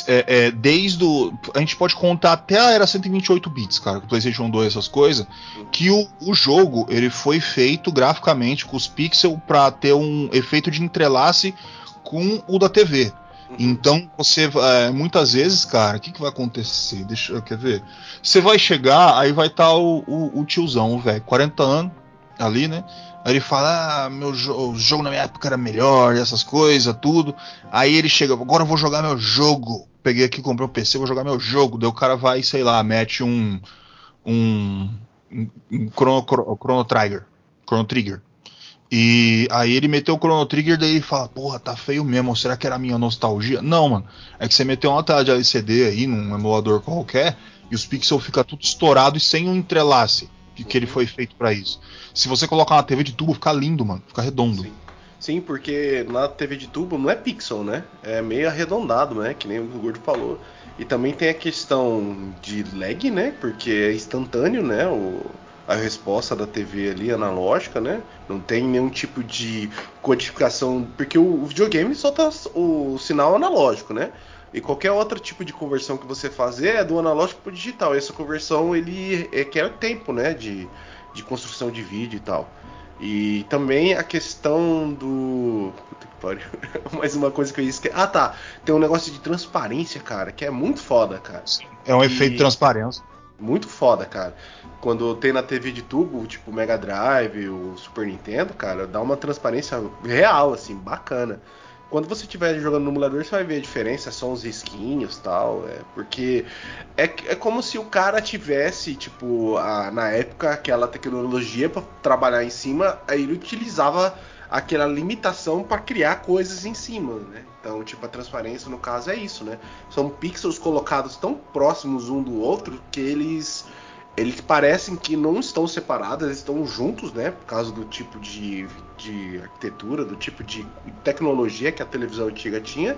É, 0.06 0.46
é, 0.46 0.50
desde 0.50 1.04
o. 1.04 1.32
A 1.54 1.58
gente 1.58 1.76
pode 1.76 1.94
contar 1.94 2.32
até 2.32 2.58
a 2.58 2.70
era 2.70 2.86
128 2.86 3.50
bits, 3.50 3.78
cara, 3.78 4.00
com 4.00 4.06
o 4.06 4.08
PlayStation 4.08 4.48
2, 4.48 4.68
essas 4.68 4.88
coisas. 4.88 5.26
Que 5.70 5.90
o, 5.90 6.08
o 6.22 6.34
jogo 6.34 6.86
ele 6.88 7.10
foi 7.10 7.38
feito 7.38 7.92
graficamente 7.92 8.64
com 8.64 8.76
os 8.76 8.88
pixels 8.88 9.38
pra 9.46 9.70
ter 9.70 9.92
um 9.92 10.28
efeito 10.32 10.70
de 10.70 10.82
entrelace 10.82 11.54
com 12.02 12.42
o 12.48 12.58
da 12.58 12.68
TV. 12.68 13.12
Uhum. 13.50 13.56
Então 13.58 14.10
você 14.16 14.50
é, 14.54 14.90
muitas 14.90 15.34
vezes, 15.34 15.64
cara, 15.64 15.98
o 15.98 16.00
que, 16.00 16.12
que 16.12 16.20
vai 16.20 16.30
acontecer? 16.30 17.04
Deixa 17.04 17.32
eu 17.32 17.42
quer 17.42 17.58
ver. 17.58 17.82
Você 18.22 18.40
vai 18.40 18.58
chegar, 18.58 19.18
aí 19.18 19.32
vai 19.32 19.48
estar 19.48 19.74
o, 19.74 20.02
o, 20.06 20.40
o 20.40 20.44
tiozão, 20.44 20.94
o 20.94 20.98
velho, 20.98 21.20
40 21.22 21.62
anos 21.62 21.92
ali, 22.38 22.68
né? 22.68 22.84
Aí 23.24 23.32
ele 23.32 23.40
fala, 23.40 24.04
ah, 24.04 24.10
meu 24.10 24.34
jo 24.34 24.52
o 24.52 24.78
jogo 24.78 25.02
na 25.02 25.08
minha 25.08 25.22
época 25.22 25.48
era 25.48 25.56
melhor, 25.56 26.14
essas 26.14 26.42
coisas, 26.42 26.94
tudo. 27.00 27.34
Aí 27.72 27.94
ele 27.94 28.08
chega, 28.08 28.34
agora 28.34 28.62
eu 28.64 28.66
vou 28.66 28.76
jogar 28.76 29.00
meu 29.02 29.16
jogo. 29.16 29.88
Peguei 30.02 30.26
aqui, 30.26 30.42
comprei 30.42 30.66
um 30.66 30.70
PC, 30.70 30.98
vou 30.98 31.06
jogar 31.06 31.24
meu 31.24 31.40
jogo. 31.40 31.78
Daí 31.78 31.88
o 31.88 31.92
cara 31.92 32.16
vai, 32.16 32.42
sei 32.42 32.62
lá, 32.62 32.82
mete 32.82 33.24
um. 33.24 33.58
um. 34.26 34.90
um, 35.32 35.90
chrono, 35.96 36.22
Chrono- 36.60 36.84
Trigger. 36.84 37.24
Chrono 37.66 37.84
Trigger. 37.84 38.20
E 38.92 39.48
aí 39.50 39.72
ele 39.72 39.88
meteu 39.88 40.16
o 40.16 40.18
Chrono 40.18 40.44
Trigger, 40.44 40.76
daí 40.76 40.90
ele 40.90 41.00
fala, 41.00 41.26
porra, 41.26 41.58
tá 41.58 41.74
feio 41.74 42.04
mesmo, 42.04 42.36
será 42.36 42.58
que 42.58 42.66
era 42.66 42.76
a 42.76 42.78
minha 42.78 42.98
nostalgia? 42.98 43.62
Não, 43.62 43.88
mano, 43.88 44.04
é 44.38 44.46
que 44.46 44.54
você 44.54 44.64
meteu 44.64 44.90
uma 44.90 45.02
tela 45.02 45.24
de 45.24 45.30
LCD 45.30 45.86
aí 45.86 46.06
num 46.06 46.34
emulador 46.34 46.82
qualquer 46.82 47.38
e 47.70 47.74
os 47.74 47.86
pixels 47.86 48.22
ficam 48.22 48.44
tudo 48.44 48.62
estourado 48.62 49.16
e 49.16 49.20
sem 49.20 49.48
um 49.48 49.56
entrelace 49.56 50.28
que, 50.54 50.64
que 50.64 50.76
ele 50.76 50.86
foi 50.86 51.06
feito 51.06 51.34
pra 51.36 51.52
isso. 51.52 51.80
Se 52.14 52.28
você 52.28 52.46
colocar 52.46 52.76
uma 52.76 52.82
TV 52.82 53.02
de 53.02 53.12
tubo, 53.12 53.34
fica 53.34 53.52
lindo, 53.52 53.84
mano, 53.84 54.02
fica 54.06 54.22
redondo. 54.22 54.62
Sim. 54.62 54.72
Sim, 55.24 55.40
porque 55.40 56.04
na 56.10 56.28
TV 56.28 56.54
de 56.54 56.66
tubo 56.68 56.98
não 56.98 57.08
é 57.08 57.14
pixel, 57.14 57.64
né? 57.64 57.82
É 58.02 58.20
meio 58.20 58.46
arredondado, 58.46 59.14
né? 59.14 59.32
Que 59.32 59.48
nem 59.48 59.58
o 59.58 59.64
Gordo 59.64 59.98
falou. 60.00 60.38
E 60.78 60.84
também 60.84 61.14
tem 61.14 61.30
a 61.30 61.34
questão 61.34 62.34
de 62.42 62.62
lag, 62.76 63.10
né? 63.10 63.32
Porque 63.40 63.70
é 63.70 63.94
instantâneo, 63.94 64.62
né? 64.62 64.86
O, 64.86 65.24
a 65.66 65.74
resposta 65.74 66.36
da 66.36 66.46
TV 66.46 66.90
ali 66.90 67.10
analógica, 67.10 67.80
né? 67.80 68.02
Não 68.28 68.38
tem 68.38 68.64
nenhum 68.64 68.90
tipo 68.90 69.24
de 69.24 69.70
codificação, 70.02 70.86
porque 70.94 71.16
o, 71.16 71.46
videogame 71.46 71.94
só 71.94 72.10
tá 72.10 72.30
o 72.54 72.98
sinal 72.98 73.34
analógico, 73.34 73.94
né? 73.94 74.12
E 74.54 74.60
qualquer 74.60 74.92
outro 74.92 75.18
tipo 75.18 75.44
de 75.44 75.52
conversão 75.52 75.96
que 75.98 76.06
você 76.06 76.30
fazer 76.30 76.76
é 76.76 76.84
do 76.84 76.96
analógico 76.98 77.40
para 77.42 77.52
digital. 77.52 77.94
E 77.94 77.98
essa 77.98 78.12
conversão 78.12 78.74
ele 78.74 79.28
requer 79.32 79.68
tempo, 79.78 80.12
né? 80.12 80.32
De, 80.32 80.68
de 81.12 81.22
construção 81.24 81.70
de 81.72 81.82
vídeo 81.82 82.16
e 82.16 82.20
tal. 82.20 82.48
E 83.00 83.44
também 83.50 83.94
a 83.94 84.04
questão 84.04 84.92
do. 84.92 85.72
Puta 85.88 86.06
que 86.06 86.14
pariu. 86.20 86.42
Mais 86.96 87.16
uma 87.16 87.32
coisa 87.32 87.52
que 87.52 87.60
eu 87.60 87.64
ia 87.64 87.70
esquecer. 87.70 87.98
Ah, 87.98 88.06
tá. 88.06 88.36
Tem 88.64 88.72
um 88.72 88.78
negócio 88.78 89.12
de 89.12 89.18
transparência, 89.18 90.00
cara, 90.00 90.30
que 90.30 90.44
é 90.44 90.50
muito 90.50 90.80
foda, 90.80 91.18
cara. 91.18 91.42
É 91.84 91.92
um 91.92 92.02
E- 92.02 92.06
efeito 92.06 92.32
de 92.32 92.38
transparência. 92.38 93.02
Muito 93.40 93.68
foda, 93.68 94.06
cara. 94.06 94.36
Quando 94.80 95.16
tem 95.16 95.32
na 95.32 95.42
TV 95.42 95.72
de 95.72 95.82
tubo, 95.82 96.24
tipo 96.26 96.52
Mega 96.52 96.78
Drive, 96.78 97.48
o 97.48 97.76
Super 97.76 98.06
Nintendo, 98.06 98.54
cara, 98.54 98.86
dá 98.86 99.00
uma 99.00 99.16
transparência 99.16 99.82
real, 100.04 100.52
assim, 100.54 100.76
bacana. 100.76 101.40
Quando 101.94 102.08
você 102.08 102.24
estiver 102.24 102.58
jogando 102.58 102.82
no 102.82 102.90
emulador, 102.90 103.24
você 103.24 103.30
vai 103.30 103.44
ver 103.44 103.58
a 103.58 103.60
diferença, 103.60 104.10
são 104.10 104.32
os 104.32 104.42
risquinhos 104.42 105.16
tal. 105.18 105.64
É, 105.68 105.78
porque 105.94 106.44
é, 106.96 107.04
é 107.04 107.36
como 107.36 107.62
se 107.62 107.78
o 107.78 107.84
cara 107.84 108.20
tivesse, 108.20 108.96
tipo, 108.96 109.56
a, 109.58 109.92
na 109.92 110.08
época, 110.08 110.50
aquela 110.50 110.88
tecnologia 110.88 111.70
para 111.70 111.82
trabalhar 112.02 112.42
em 112.42 112.50
cima, 112.50 112.98
aí 113.06 113.22
ele 113.22 113.34
utilizava 113.34 114.12
aquela 114.50 114.86
limitação 114.86 115.62
para 115.62 115.78
criar 115.78 116.16
coisas 116.16 116.64
em 116.64 116.74
cima, 116.74 117.14
né? 117.30 117.44
Então, 117.60 117.84
tipo, 117.84 118.04
a 118.04 118.08
transparência 118.08 118.68
no 118.68 118.78
caso 118.78 119.10
é 119.10 119.14
isso, 119.14 119.44
né? 119.44 119.56
São 119.88 120.10
pixels 120.10 120.58
colocados 120.58 121.14
tão 121.14 121.34
próximos 121.34 122.08
um 122.08 122.20
do 122.20 122.40
outro 122.40 122.82
que 122.90 122.98
eles 122.98 123.64
eles 124.16 124.40
parecem 124.40 124.94
que 124.96 125.16
não 125.16 125.40
estão 125.40 125.66
separados, 125.66 126.26
eles 126.26 126.38
estão 126.38 126.64
juntos, 126.66 127.12
né? 127.12 127.32
Por 127.32 127.46
causa 127.46 127.72
do 127.72 127.84
tipo 127.84 128.18
de, 128.20 128.66
de 128.96 129.40
arquitetura, 129.42 130.04
do 130.04 130.14
tipo 130.14 130.44
de 130.44 130.64
tecnologia 131.02 131.72
que 131.72 131.82
a 131.82 131.86
televisão 131.86 132.28
antiga 132.28 132.60
tinha. 132.60 132.96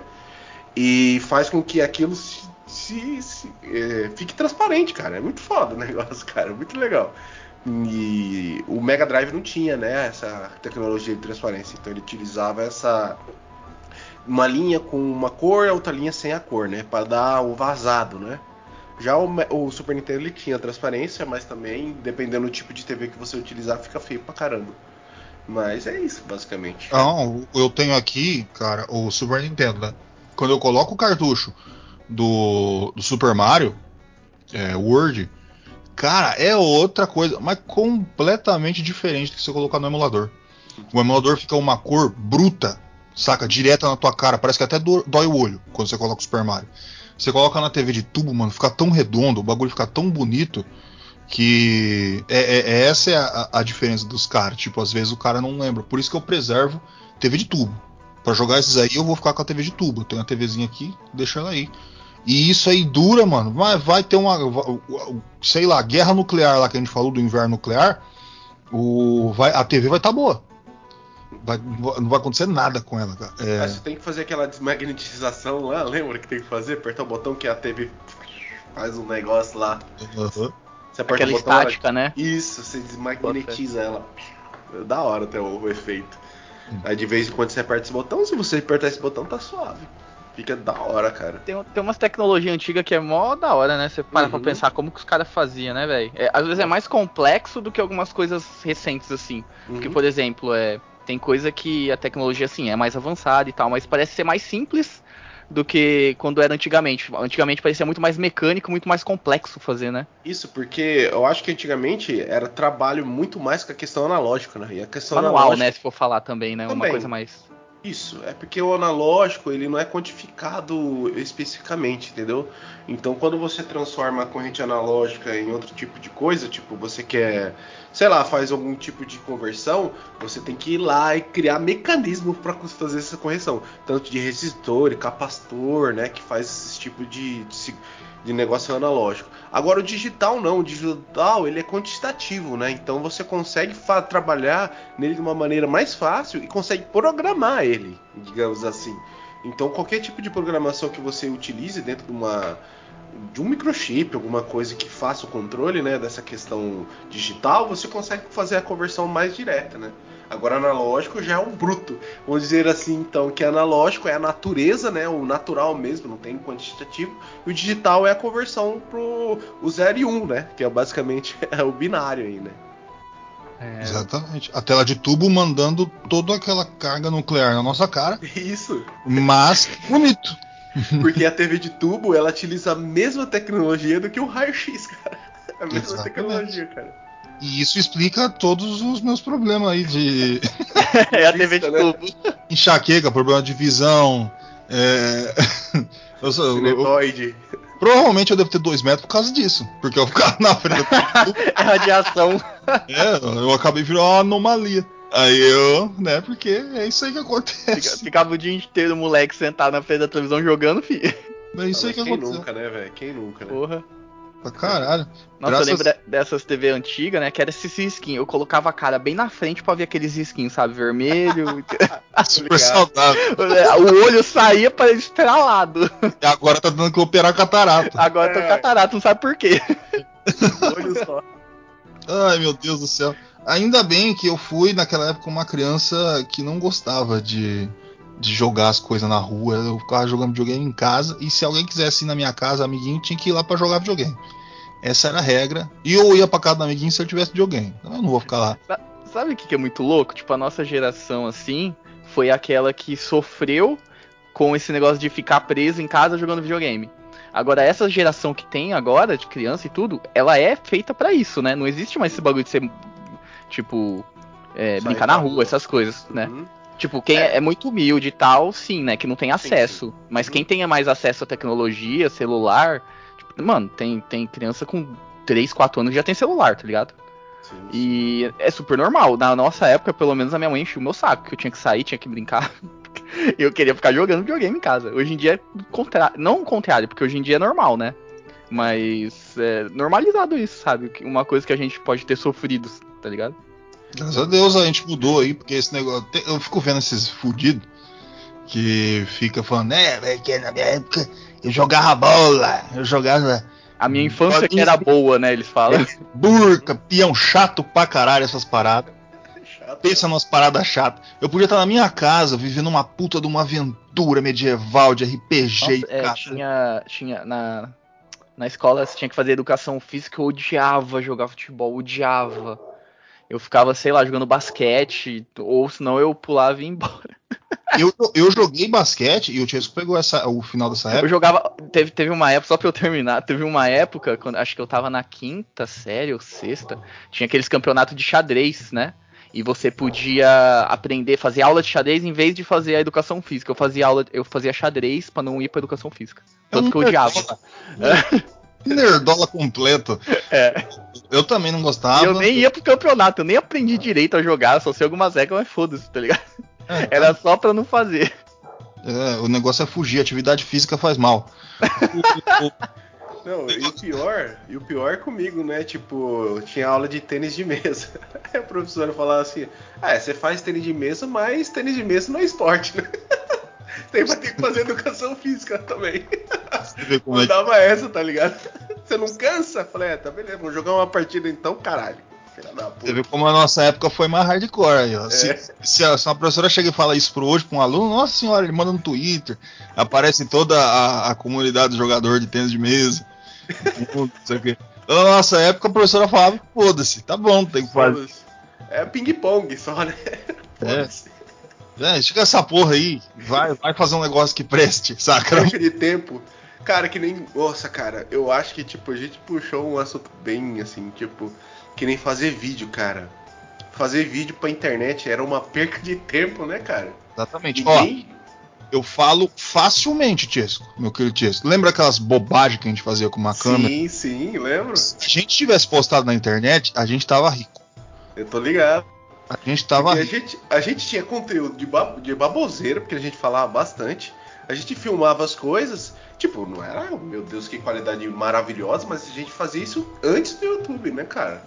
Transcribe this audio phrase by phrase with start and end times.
[0.75, 5.17] E faz com que aquilo se, se, se é, fique transparente, cara.
[5.17, 6.51] É muito foda o negócio, cara.
[6.51, 7.13] É muito legal.
[7.65, 10.07] E o Mega Drive não tinha, né?
[10.07, 11.75] Essa tecnologia de transparência.
[11.81, 13.17] Então ele utilizava essa.
[14.25, 16.83] Uma linha com uma cor e outra linha sem a cor, né?
[16.83, 18.39] Para dar o vazado, né?
[18.99, 23.09] Já o, o, Super Nintendo ele tinha transparência, mas também, dependendo do tipo de TV
[23.09, 24.73] que você utilizar, fica feio pra caramba.
[25.47, 26.91] Mas é isso, basicamente.
[26.91, 29.93] Não, eu tenho aqui, cara, o Super Nintendo, né?
[30.35, 31.53] Quando eu coloco o cartucho
[32.09, 33.75] do, do Super Mario,
[34.51, 35.29] é, Word,
[35.95, 40.29] cara, é outra coisa, mas completamente diferente do que você colocar no emulador.
[40.93, 42.79] O emulador fica uma cor bruta,
[43.15, 43.47] saca?
[43.47, 46.43] Direta na tua cara, parece que até dói o olho quando você coloca o Super
[46.43, 46.67] Mario.
[47.17, 50.63] Você coloca na TV de tubo, mano, fica tão redondo, o bagulho fica tão bonito
[51.27, 54.57] que é, é, é essa é a, a, diferença dos caras.
[54.57, 55.83] Tipo, às vezes o cara não lembra.
[55.83, 56.81] Por isso que eu preservo
[57.19, 57.75] TV de tubo.
[58.23, 60.01] Para jogar esses aí, eu vou ficar com a TV de tubo.
[60.01, 61.69] Eu tenho a TVzinha aqui, deixa ela aí.
[62.25, 63.51] E isso aí dura, mano.
[63.51, 64.37] Vai, vai ter uma.
[65.41, 68.01] Sei lá, guerra nuclear lá que a gente falou do inverno nuclear.
[68.71, 70.43] O, vai, a TV vai estar tá boa.
[71.43, 73.33] Vai, não vai acontecer nada com ela, cara.
[73.39, 73.59] É...
[73.59, 76.73] Mas você tem que fazer aquela desmagnetização lá, lembra que tem que fazer?
[76.73, 77.89] Apertar o botão que a TV
[78.73, 79.79] faz um negócio lá.
[80.17, 80.29] Uhum.
[80.29, 81.57] Você aperta aquela o botão.
[81.59, 81.93] Estática, ela...
[81.93, 82.13] né?
[82.15, 84.05] Isso, você desmagnetiza ela.
[84.73, 86.17] É da hora até o, o efeito.
[86.71, 86.79] Hum.
[86.83, 89.39] Aí de vez em quando você aperta esse botão, se você apertar esse botão, tá
[89.39, 89.85] suave.
[90.35, 91.39] Fica da hora, cara.
[91.39, 93.89] Tem, tem umas tecnologias antigas que é mó da hora, né?
[93.89, 94.29] Você para uhum.
[94.31, 96.11] pra pensar como que os caras faziam, né, velho?
[96.13, 99.43] É, às vezes é mais complexo do que algumas coisas recentes, assim.
[99.67, 99.75] Uhum.
[99.75, 103.69] Porque, por exemplo, é tem coisa que a tecnologia, assim, é mais avançada e tal,
[103.69, 105.01] mas parece ser mais simples
[105.49, 107.09] do que quando era antigamente.
[107.15, 110.05] Antigamente parecia muito mais mecânico, muito mais complexo fazer, né?
[110.25, 114.67] Isso, porque eu acho que antigamente era trabalho muito mais com a questão analógica, né?
[114.71, 115.65] E a questão Manual, analógica...
[115.65, 115.71] né?
[115.71, 116.67] Se for falar também, né?
[116.67, 116.89] Também.
[116.89, 117.47] Uma coisa mais.
[117.83, 122.49] Isso, é porque o analógico ele não é quantificado especificamente, entendeu?
[122.85, 127.53] Então quando você transforma a corrente analógica em outro tipo de coisa, tipo você quer,
[127.93, 132.37] sei lá, faz algum tipo de conversão, você tem que ir lá e criar mecanismos
[132.37, 137.75] para fazer essa correção, tanto de resistor, capacitor, né, que faz esse tipo de, de
[138.27, 139.29] de negócio analógico.
[139.51, 142.71] Agora o digital não, o digital ele é quantitativo, né?
[142.71, 143.73] Então você consegue
[144.09, 148.93] trabalhar nele de uma maneira mais fácil e consegue programar ele, digamos assim.
[149.45, 152.57] Então qualquer tipo de programação que você utilize dentro de uma
[153.33, 158.23] de um microchip, alguma coisa que faça o controle, né, dessa questão digital, você consegue
[158.29, 159.91] fazer a conversão mais direta, né?
[160.29, 161.97] Agora analógico já é um bruto.
[162.25, 165.07] Vamos dizer assim, então, que analógico é a natureza, né?
[165.07, 167.15] O natural mesmo, não tem quantitativo.
[167.45, 170.49] E o digital é a conversão pro o 0 e 1, um, né?
[170.57, 172.51] Que é basicamente é o binário aí, né?
[173.59, 173.81] É...
[173.81, 174.51] Exatamente.
[174.53, 178.19] A tela de tubo mandando toda aquela carga nuclear na nossa cara.
[178.35, 178.85] Isso.
[179.05, 180.35] Mas bonito.
[181.01, 185.17] Porque a TV de tubo, ela utiliza a mesma tecnologia do que o raio-x, cara.
[185.59, 186.03] A mesma Exatamente.
[186.03, 187.07] tecnologia, cara.
[187.41, 190.41] E isso explica todos os meus problemas aí de.
[191.11, 192.07] é a TV de tubo.
[192.49, 194.31] Enxaqueca, problema de visão.
[194.69, 195.33] É...
[196.21, 197.05] eu sou, eu,
[197.79, 199.67] provavelmente eu devo ter dois metros por causa disso.
[199.81, 202.41] Porque eu ficava na frente do É radiação.
[202.87, 204.85] É, eu acabei virando uma anomalia.
[205.11, 208.03] Aí eu, né, porque é isso aí que acontece.
[208.03, 211.13] Ficava o dia inteiro o moleque sentado na frente da televisão jogando, filho.
[211.57, 212.31] É isso ah, aí que quem acontece.
[212.31, 212.91] Quem nunca, né, velho?
[212.91, 213.51] Quem nunca, né?
[213.51, 213.83] Porra.
[214.41, 215.07] Pra caralho.
[215.39, 215.67] Nossa, Graças...
[215.67, 217.31] eu lembro dessas TV antigas, né?
[217.31, 218.15] Que era esse skin.
[218.15, 220.73] Eu colocava a cara bem na frente pra ver aqueles skins, sabe?
[220.73, 221.63] Vermelho.
[222.27, 223.21] Super saudável.
[223.77, 225.89] O olho saía para estralado.
[226.21, 227.99] E agora tá dando que operar catarata.
[227.99, 228.33] Agora é.
[228.33, 229.61] tô catarata, não sabe por quê.
[230.77, 231.23] olho só.
[232.07, 233.15] Ai, meu Deus do céu.
[233.45, 237.69] Ainda bem que eu fui naquela época uma criança que não gostava de
[238.19, 239.55] de jogar as coisas na rua.
[239.55, 241.17] Eu ficava jogando videogame em casa.
[241.19, 243.79] E se alguém quisesse ir na minha casa, amiguinho, tinha que ir lá para jogar
[243.79, 244.17] videogame.
[244.83, 245.69] Essa era a regra.
[245.83, 247.73] E eu ia pra casa do amiguinho se eu tivesse videogame.
[247.79, 248.57] Então eu não vou ficar lá.
[249.11, 250.13] Sabe o que é muito louco?
[250.13, 251.75] Tipo, a nossa geração, assim,
[252.13, 253.77] foi aquela que sofreu
[254.33, 256.89] com esse negócio de ficar preso em casa jogando videogame.
[257.37, 261.39] Agora, essa geração que tem agora, de criança e tudo, ela é feita para isso,
[261.41, 261.55] né?
[261.55, 262.67] Não existe mais esse bagulho de ser,
[263.47, 264.03] tipo,
[264.55, 266.25] é, brincar na rua, essas coisas, né?
[266.27, 266.45] Uhum.
[266.79, 267.37] Tipo, quem é.
[267.37, 268.97] é muito humilde e tal, sim, né?
[268.97, 269.87] Que não tem acesso.
[269.87, 269.93] sim.
[270.09, 270.33] Mas Uhum.
[270.33, 272.81] quem tenha mais acesso à tecnologia, celular.
[273.17, 274.87] tipo, mano, tem, tem criança com
[275.25, 276.93] 3, 4 anos que já tem celular, tá ligado?
[277.43, 277.55] Sim.
[277.71, 279.15] E é super normal.
[279.15, 281.51] Na nossa época, pelo menos a minha mãe enchia o meu saco, que eu tinha
[281.51, 282.51] que sair, tinha que brincar.
[283.37, 284.93] Eu queria ficar jogando videogame em casa.
[284.93, 285.39] Hoje em dia é
[285.71, 286.19] contrário.
[286.19, 287.93] Não o contrário, porque hoje em dia é normal, né?
[288.49, 290.91] Mas é normalizado isso, sabe?
[291.01, 292.69] Uma coisa que a gente pode ter sofrido,
[293.01, 293.35] tá ligado?
[293.95, 296.07] Graças a Deus a gente mudou aí, porque esse negócio.
[296.25, 297.67] Eu fico vendo esses fudidos
[298.45, 301.07] que fica falando, né, velho, que na minha época
[301.43, 303.43] eu jogava bola, eu jogava
[303.77, 305.33] A minha infância que era boa, né?
[305.33, 305.85] Eles falam.
[306.13, 308.93] burca, peão chato pra caralho essas paradas.
[309.75, 311.05] Pensa nas paradas chatas.
[311.19, 315.65] Eu podia estar na minha casa vivendo uma puta de uma aventura medieval de RPG
[315.65, 316.13] e Nossa, é, cara.
[316.13, 317.69] tinha, tinha na,
[318.37, 322.59] na escola você tinha que fazer educação física, eu odiava jogar futebol, odiava.
[323.29, 327.17] Eu ficava, sei lá, jogando basquete, ou senão eu pulava e ia embora.
[327.77, 331.07] Eu, eu joguei basquete e o Chesco pegou essa, o final dessa Eu época.
[331.09, 331.53] jogava.
[331.71, 334.65] Teve, teve uma época, só pra eu terminar, teve uma época, quando, acho que eu
[334.65, 336.79] tava na quinta série ou sexta,
[337.11, 338.93] tinha aqueles campeonatos de xadrez, né?
[339.33, 343.51] E você podia aprender, fazer aula de xadrez em vez de fazer a educação física.
[343.51, 346.23] Eu fazia aula, eu fazia xadrez pra não ir pra educação física.
[346.49, 347.13] Tanto um que eu odiava.
[347.77, 348.23] nerdola-
[348.65, 349.99] Nerdola completo.
[350.31, 350.67] É.
[351.09, 352.03] Eu também não gostava.
[352.03, 355.39] Eu nem ia pro campeonato, eu nem aprendi direito a jogar, só sei algumas regras,
[355.41, 356.19] mas foda-se, tá ligado?
[356.67, 358.11] É, Era só pra não fazer.
[358.83, 361.29] é, o negócio é fugir, atividade física faz mal.
[363.33, 365.63] O- o- Não, e o pior, e o pior comigo, né?
[365.63, 367.87] Tipo, tinha aula de tênis de mesa.
[368.33, 369.47] Aí a professora falava assim:
[369.81, 372.83] Ah, é, você faz tênis de mesa, mas tênis de mesa não é esporte, né?
[373.91, 376.05] Tem que fazer educação física também.
[377.03, 378.37] Como é que- Mandava essa, tá ligado?
[378.85, 379.65] Você não cansa?
[379.65, 381.97] Falei, é, tá beleza, vamos jogar uma partida então, caralho.
[382.79, 385.09] Você vê como a nossa época foi mais hardcore ó.
[385.09, 385.39] Se, É.
[385.63, 388.13] se a, se uma professora chega e fala isso pro hoje pra um aluno, nossa
[388.15, 389.35] senhora, ele manda no Twitter,
[389.75, 393.03] aparece toda a, a comunidade do jogador de tênis de mesa.
[393.95, 394.57] Não sei o quê.
[394.87, 398.09] Na nossa época a professora falava, foda-se, tá bom, tem que fazer.
[398.69, 399.93] É ping-pong só, né?
[400.59, 401.17] Foda-se.
[401.79, 405.41] É, chega essa porra aí, vai, vai fazer um negócio que preste, saca?
[405.41, 406.21] Perca de tempo.
[406.63, 407.25] Cara, que nem.
[407.35, 411.31] Nossa, cara, eu acho que, tipo, a gente puxou um assunto bem assim, tipo,
[411.75, 413.09] que nem fazer vídeo, cara.
[413.71, 416.91] Fazer vídeo pra internet era uma perca de tempo, né, cara?
[417.15, 417.63] Exatamente.
[417.65, 418.09] Ó, Ninguém.
[418.71, 421.47] Eu falo facilmente, Tiesco, meu querido Tiesco.
[421.47, 423.67] Lembra aquelas bobagens que a gente fazia com uma câmera?
[423.69, 424.75] Sim, sim, lembro.
[424.75, 427.61] Se a gente tivesse postado na internet, a gente tava rico.
[428.15, 428.85] Eu tô ligado.
[429.29, 430.15] A gente tava Porque a rico.
[430.29, 434.13] gente, a gente tinha conteúdo de, ba- de baboseira, porque a gente falava bastante.
[434.47, 435.93] A gente filmava as coisas.
[436.17, 440.45] Tipo, não era, meu Deus, que qualidade maravilhosa, mas a gente fazia isso antes do
[440.45, 441.43] YouTube, né, cara?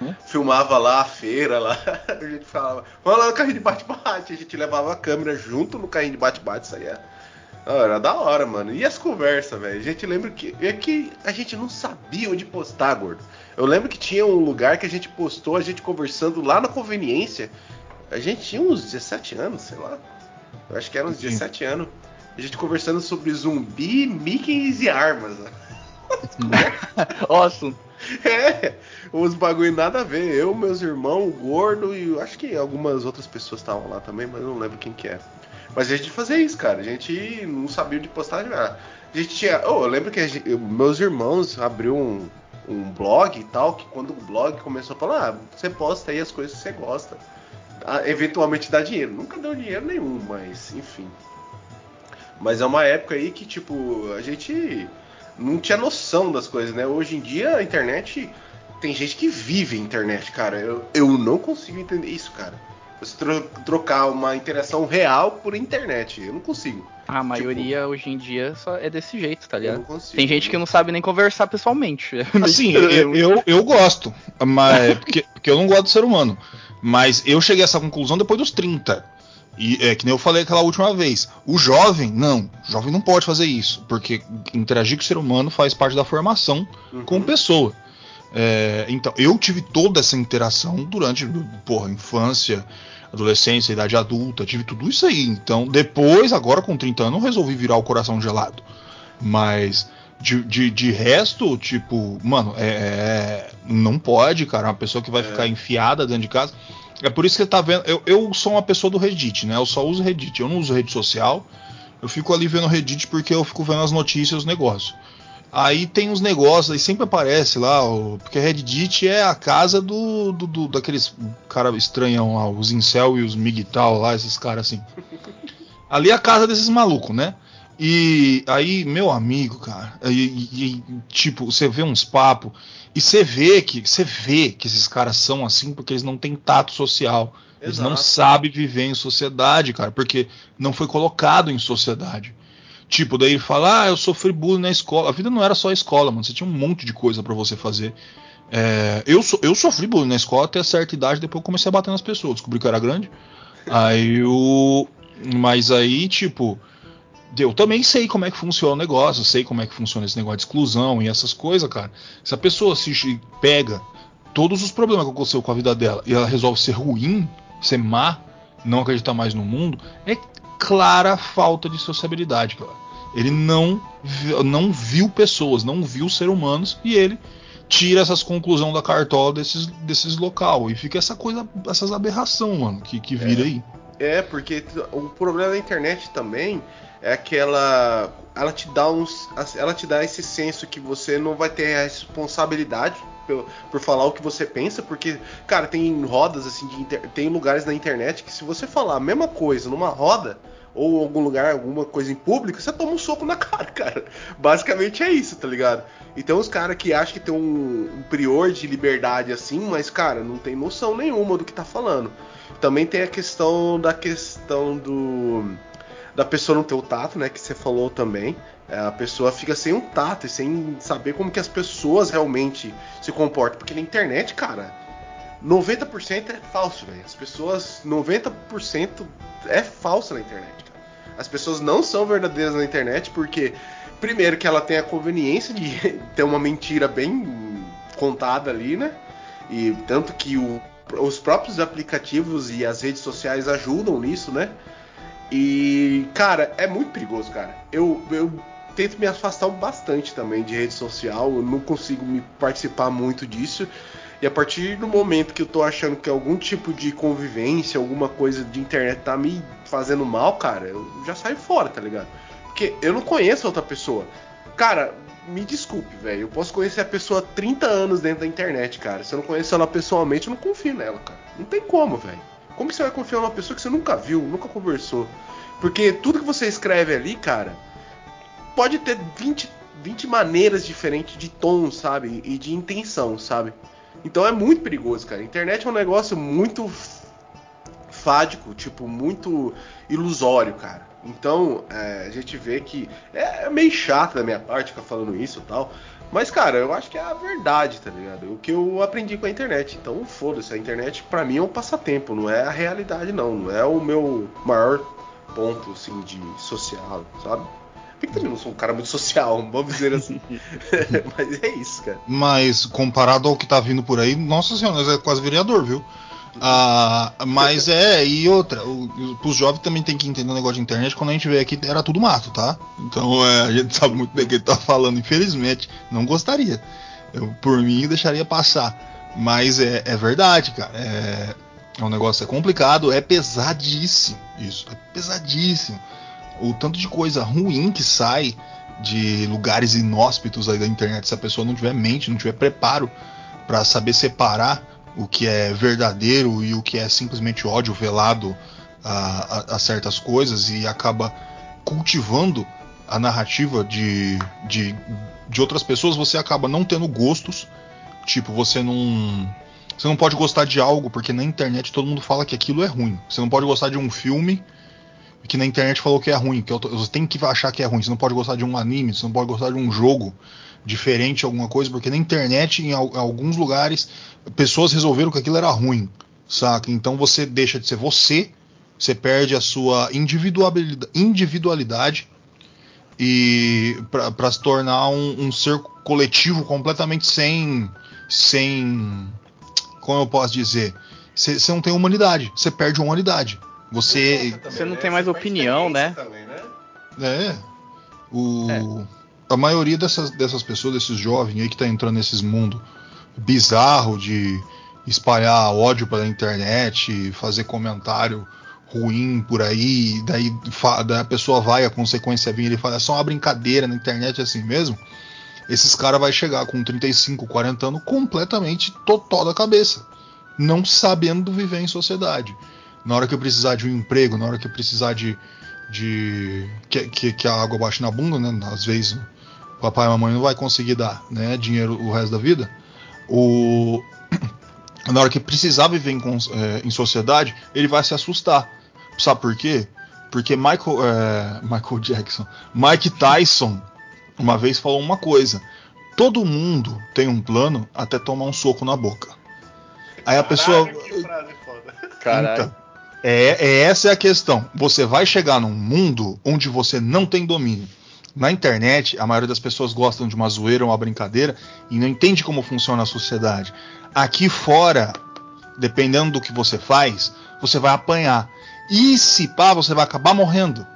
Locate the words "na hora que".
422.84-423.14, 424.16-424.46, 434.90-435.20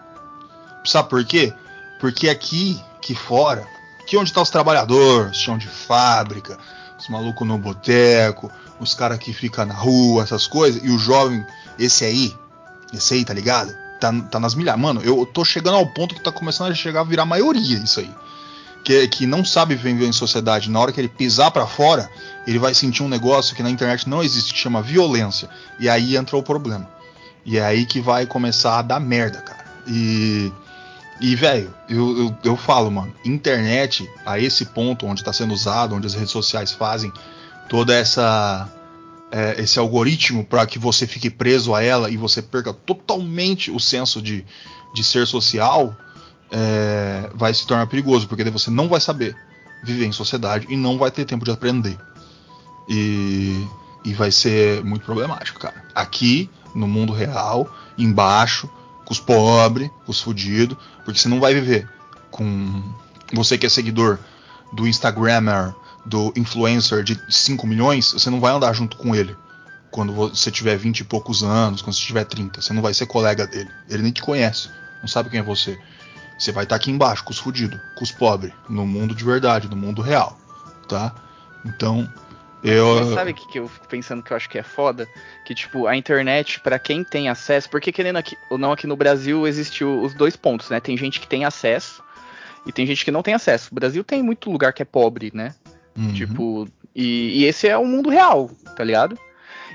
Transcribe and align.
Sabe 0.85 1.09
por 1.09 1.25
quê? 1.25 1.53
Porque 2.01 2.29
aqui, 2.29 2.81
aqui 2.97 3.15
fora, 3.15 3.67
aqui 4.01 4.17
onde 4.17 4.33
tá 4.33 4.43
os 4.43 4.51
trabalhadores, 4.51 5.37
chão 5.37 5.59
de 5.59 5.69
fábrica, 5.69 6.59
os 6.99 7.09
malucos 7.09 7.47
no 7.47 7.59
boteco, 7.59 8.51
os 8.79 8.95
caras 8.95 9.19
que 9.19 9.33
ficam 9.33 9.65
na 9.65 9.75
rua, 9.75 10.23
essas 10.23 10.47
coisas, 10.47 10.83
e 10.85 10.91
o 10.91 10.99
jovem, 10.99 11.45
esse 11.79 12.05
aí, 12.05 12.37
esse 12.93 13.15
aí, 13.15 13.25
tá 13.25 13.35
ligado? 13.35 13.84
Tá, 14.05 14.13
tá 14.33 14.39
nas 14.39 14.55
milhares. 14.55 14.79
Mano, 14.79 15.01
eu 15.03 15.25
tô 15.25 15.43
chegando 15.47 15.77
ao 15.77 15.87
ponto 15.87 16.15
que 16.15 16.21
tá 16.21 16.31
começando 16.31 16.71
a 16.71 16.75
chegar 16.75 17.01
a 17.01 17.05
virar 17.05 17.25
maioria 17.25 17.79
isso 17.79 18.01
aí. 18.01 18.11
Que, 18.85 19.09
que 19.09 19.27
não 19.27 19.43
sabe 19.43 19.75
viver 19.75 20.07
em 20.07 20.13
sociedade. 20.13 20.71
Na 20.71 20.79
hora 20.79 20.93
que 20.93 21.01
ele 21.01 21.09
pisar 21.09 21.51
para 21.51 21.67
fora, 21.67 22.11
ele 22.47 22.59
vai 22.59 22.75
sentir 22.75 23.03
um 23.03 23.09
negócio 23.09 23.57
que 23.57 23.63
na 23.63 23.71
internet 23.71 24.07
não 24.07 24.23
existe, 24.23 24.53
que 24.53 24.59
chama 24.59 24.83
violência. 24.83 25.49
E 25.81 25.89
aí 25.89 26.19
entra 26.19 26.37
o 26.37 26.43
problema. 26.43 26.87
E 27.47 27.57
é 27.57 27.65
aí 27.65 27.87
que 27.87 27.99
vai 27.99 28.27
começar 28.27 28.79
a 28.79 28.83
dar 28.83 29.01
merda, 29.01 29.41
cara. 29.41 29.65
E. 29.87 30.53
E, 31.21 31.35
velho, 31.37 31.73
eu, 31.89 32.19
eu, 32.19 32.37
eu, 32.45 32.57
falo, 32.57 32.91
mano, 32.91 33.15
internet, 33.25 34.07
a 34.27 34.39
esse 34.39 34.67
ponto 34.67 35.07
onde 35.07 35.21
está 35.21 35.33
sendo 35.33 35.55
usado, 35.55 35.95
onde 35.95 36.07
as 36.07 36.13
redes 36.13 36.33
sociais 36.33 36.73
fazem 36.73 37.11
toda 37.69 37.95
essa 37.95 38.69
é, 39.35 39.61
esse 39.61 39.81
algoritmo 39.81 40.45
para 40.45 40.65
que 40.65 40.79
você 40.79 41.09
fique 41.09 41.29
preso 41.29 41.75
a 41.75 41.83
ela 41.83 42.09
e 42.09 42.17
você 42.17 42.41
perca 42.41 42.73
totalmente 42.73 43.69
o 43.69 43.81
senso 43.81 44.23
de, 44.23 44.45
de 44.95 45.03
ser 45.03 45.27
social, 45.27 45.97
é, 46.53 47.29
vai 47.35 47.53
se 47.53 47.67
tornar 47.67 47.89
perigoso, 47.89 48.29
porque 48.29 48.45
daí 48.45 48.53
você 48.53 48.71
não 48.71 48.89
vai 48.89 49.01
saber 49.01 49.37
viver 49.83 50.07
em 50.07 50.13
sociedade 50.13 50.69
e 50.71 50.77
não 50.77 50.97
vai 50.97 51.11
ter 51.11 51.25
tempo 51.25 51.45
de 51.45 51.51
aprender. 51.51 51.99
E, 52.89 53.67
e 54.05 54.15
vai 54.15 54.31
ser 54.31 54.85
muito 54.85 55.05
problemático, 55.05 55.59
cara. 55.59 55.83
Aqui, 55.93 56.49
no 56.73 56.87
mundo 56.87 57.13
real, 57.13 57.69
embaixo, 57.99 58.71
com 59.05 59.13
os 59.13 59.19
pobres, 59.19 59.91
com 60.07 60.13
os 60.13 60.21
fudidos, 60.21 60.79
porque 61.05 61.19
você 61.19 61.29
não 61.29 61.41
vai 61.41 61.53
viver 61.53 61.91
com 62.31 62.85
você 63.33 63.59
que 63.59 63.67
é 63.67 63.69
seguidor 63.69 64.21
do 64.73 64.87
Instagrammer 64.87 65.75
do 66.05 66.33
influencer 66.37 67.03
de 67.03 67.21
5 67.29 67.67
milhões, 67.67 68.13
você 68.13 68.29
não 68.31 68.41
vai 68.41 68.53
andar 68.53 68.73
junto 68.73 68.97
com 68.97 69.15
ele. 69.15 69.37
Quando 69.91 70.13
você 70.13 70.51
tiver 70.51 70.77
20 70.77 71.01
e 71.01 71.05
poucos 71.05 71.43
anos, 71.43 71.81
quando 71.81 71.95
você 71.95 72.03
tiver 72.03 72.25
30, 72.25 72.61
você 72.61 72.73
não 72.73 72.83
vai 72.83 72.93
ser 72.93 73.07
colega 73.07 73.47
dele. 73.47 73.71
Ele 73.89 74.03
nem 74.03 74.13
te 74.13 74.23
conhece, 74.23 74.69
não 75.01 75.09
sabe 75.09 75.31
quem 75.31 75.41
é 75.41 75.43
você. 75.43 75.79
Você 76.39 76.51
vai 76.51 76.65
estar 76.65 76.77
aqui 76.77 76.91
embaixo 76.91 77.25
com 77.25 77.31
os 77.31 77.39
fudidos, 77.39 77.81
com 77.97 78.03
os 78.03 78.11
pobres, 78.11 78.53
no 78.69 78.85
mundo 78.85 79.15
de 79.15 79.25
verdade, 79.25 79.69
no 79.69 79.77
mundo 79.77 80.03
real, 80.03 80.37
tá? 80.89 81.15
Então, 81.65 82.09
eu... 82.65 83.15
Sabe 83.15 83.31
o 83.33 83.35
que, 83.35 83.47
que 83.47 83.59
eu 83.59 83.69
fico 83.69 83.87
pensando 83.87 84.23
que 84.23 84.33
eu 84.33 84.37
acho 84.37 84.49
que 84.49 84.59
é 84.59 84.63
foda? 84.63 85.07
Que, 85.45 85.55
tipo, 85.55 85.87
a 85.87 85.95
internet, 85.95 86.61
para 86.61 86.79
quem 86.79 87.05
tem 87.05 87.29
acesso, 87.29 87.69
porque 87.69 87.93
querendo 87.93 88.17
aqui, 88.17 88.37
ou 88.51 88.57
não 88.57 88.73
aqui 88.73 88.87
no 88.87 88.97
Brasil, 88.97 89.47
existiu 89.47 90.03
os 90.03 90.15
dois 90.15 90.35
pontos, 90.35 90.71
né? 90.71 90.81
Tem 90.81 90.97
gente 90.97 91.21
que 91.21 91.29
tem 91.29 91.45
acesso 91.45 92.03
e 92.67 92.73
tem 92.73 92.87
gente 92.87 93.05
que 93.05 93.11
não 93.11 93.23
tem 93.23 93.35
acesso. 93.35 93.69
O 93.71 93.75
Brasil 93.75 94.03
tem 94.03 94.23
muito 94.23 94.51
lugar 94.51 94.73
que 94.73 94.81
é 94.81 94.85
pobre, 94.85 95.31
né? 95.35 95.55
Uhum. 95.97 96.13
Tipo, 96.13 96.69
e, 96.95 97.41
e, 97.41 97.45
esse 97.45 97.69
é 97.69 97.77
o 97.77 97.85
mundo 97.85 98.09
real, 98.09 98.51
tá 98.77 98.85
ligado? 98.85 99.19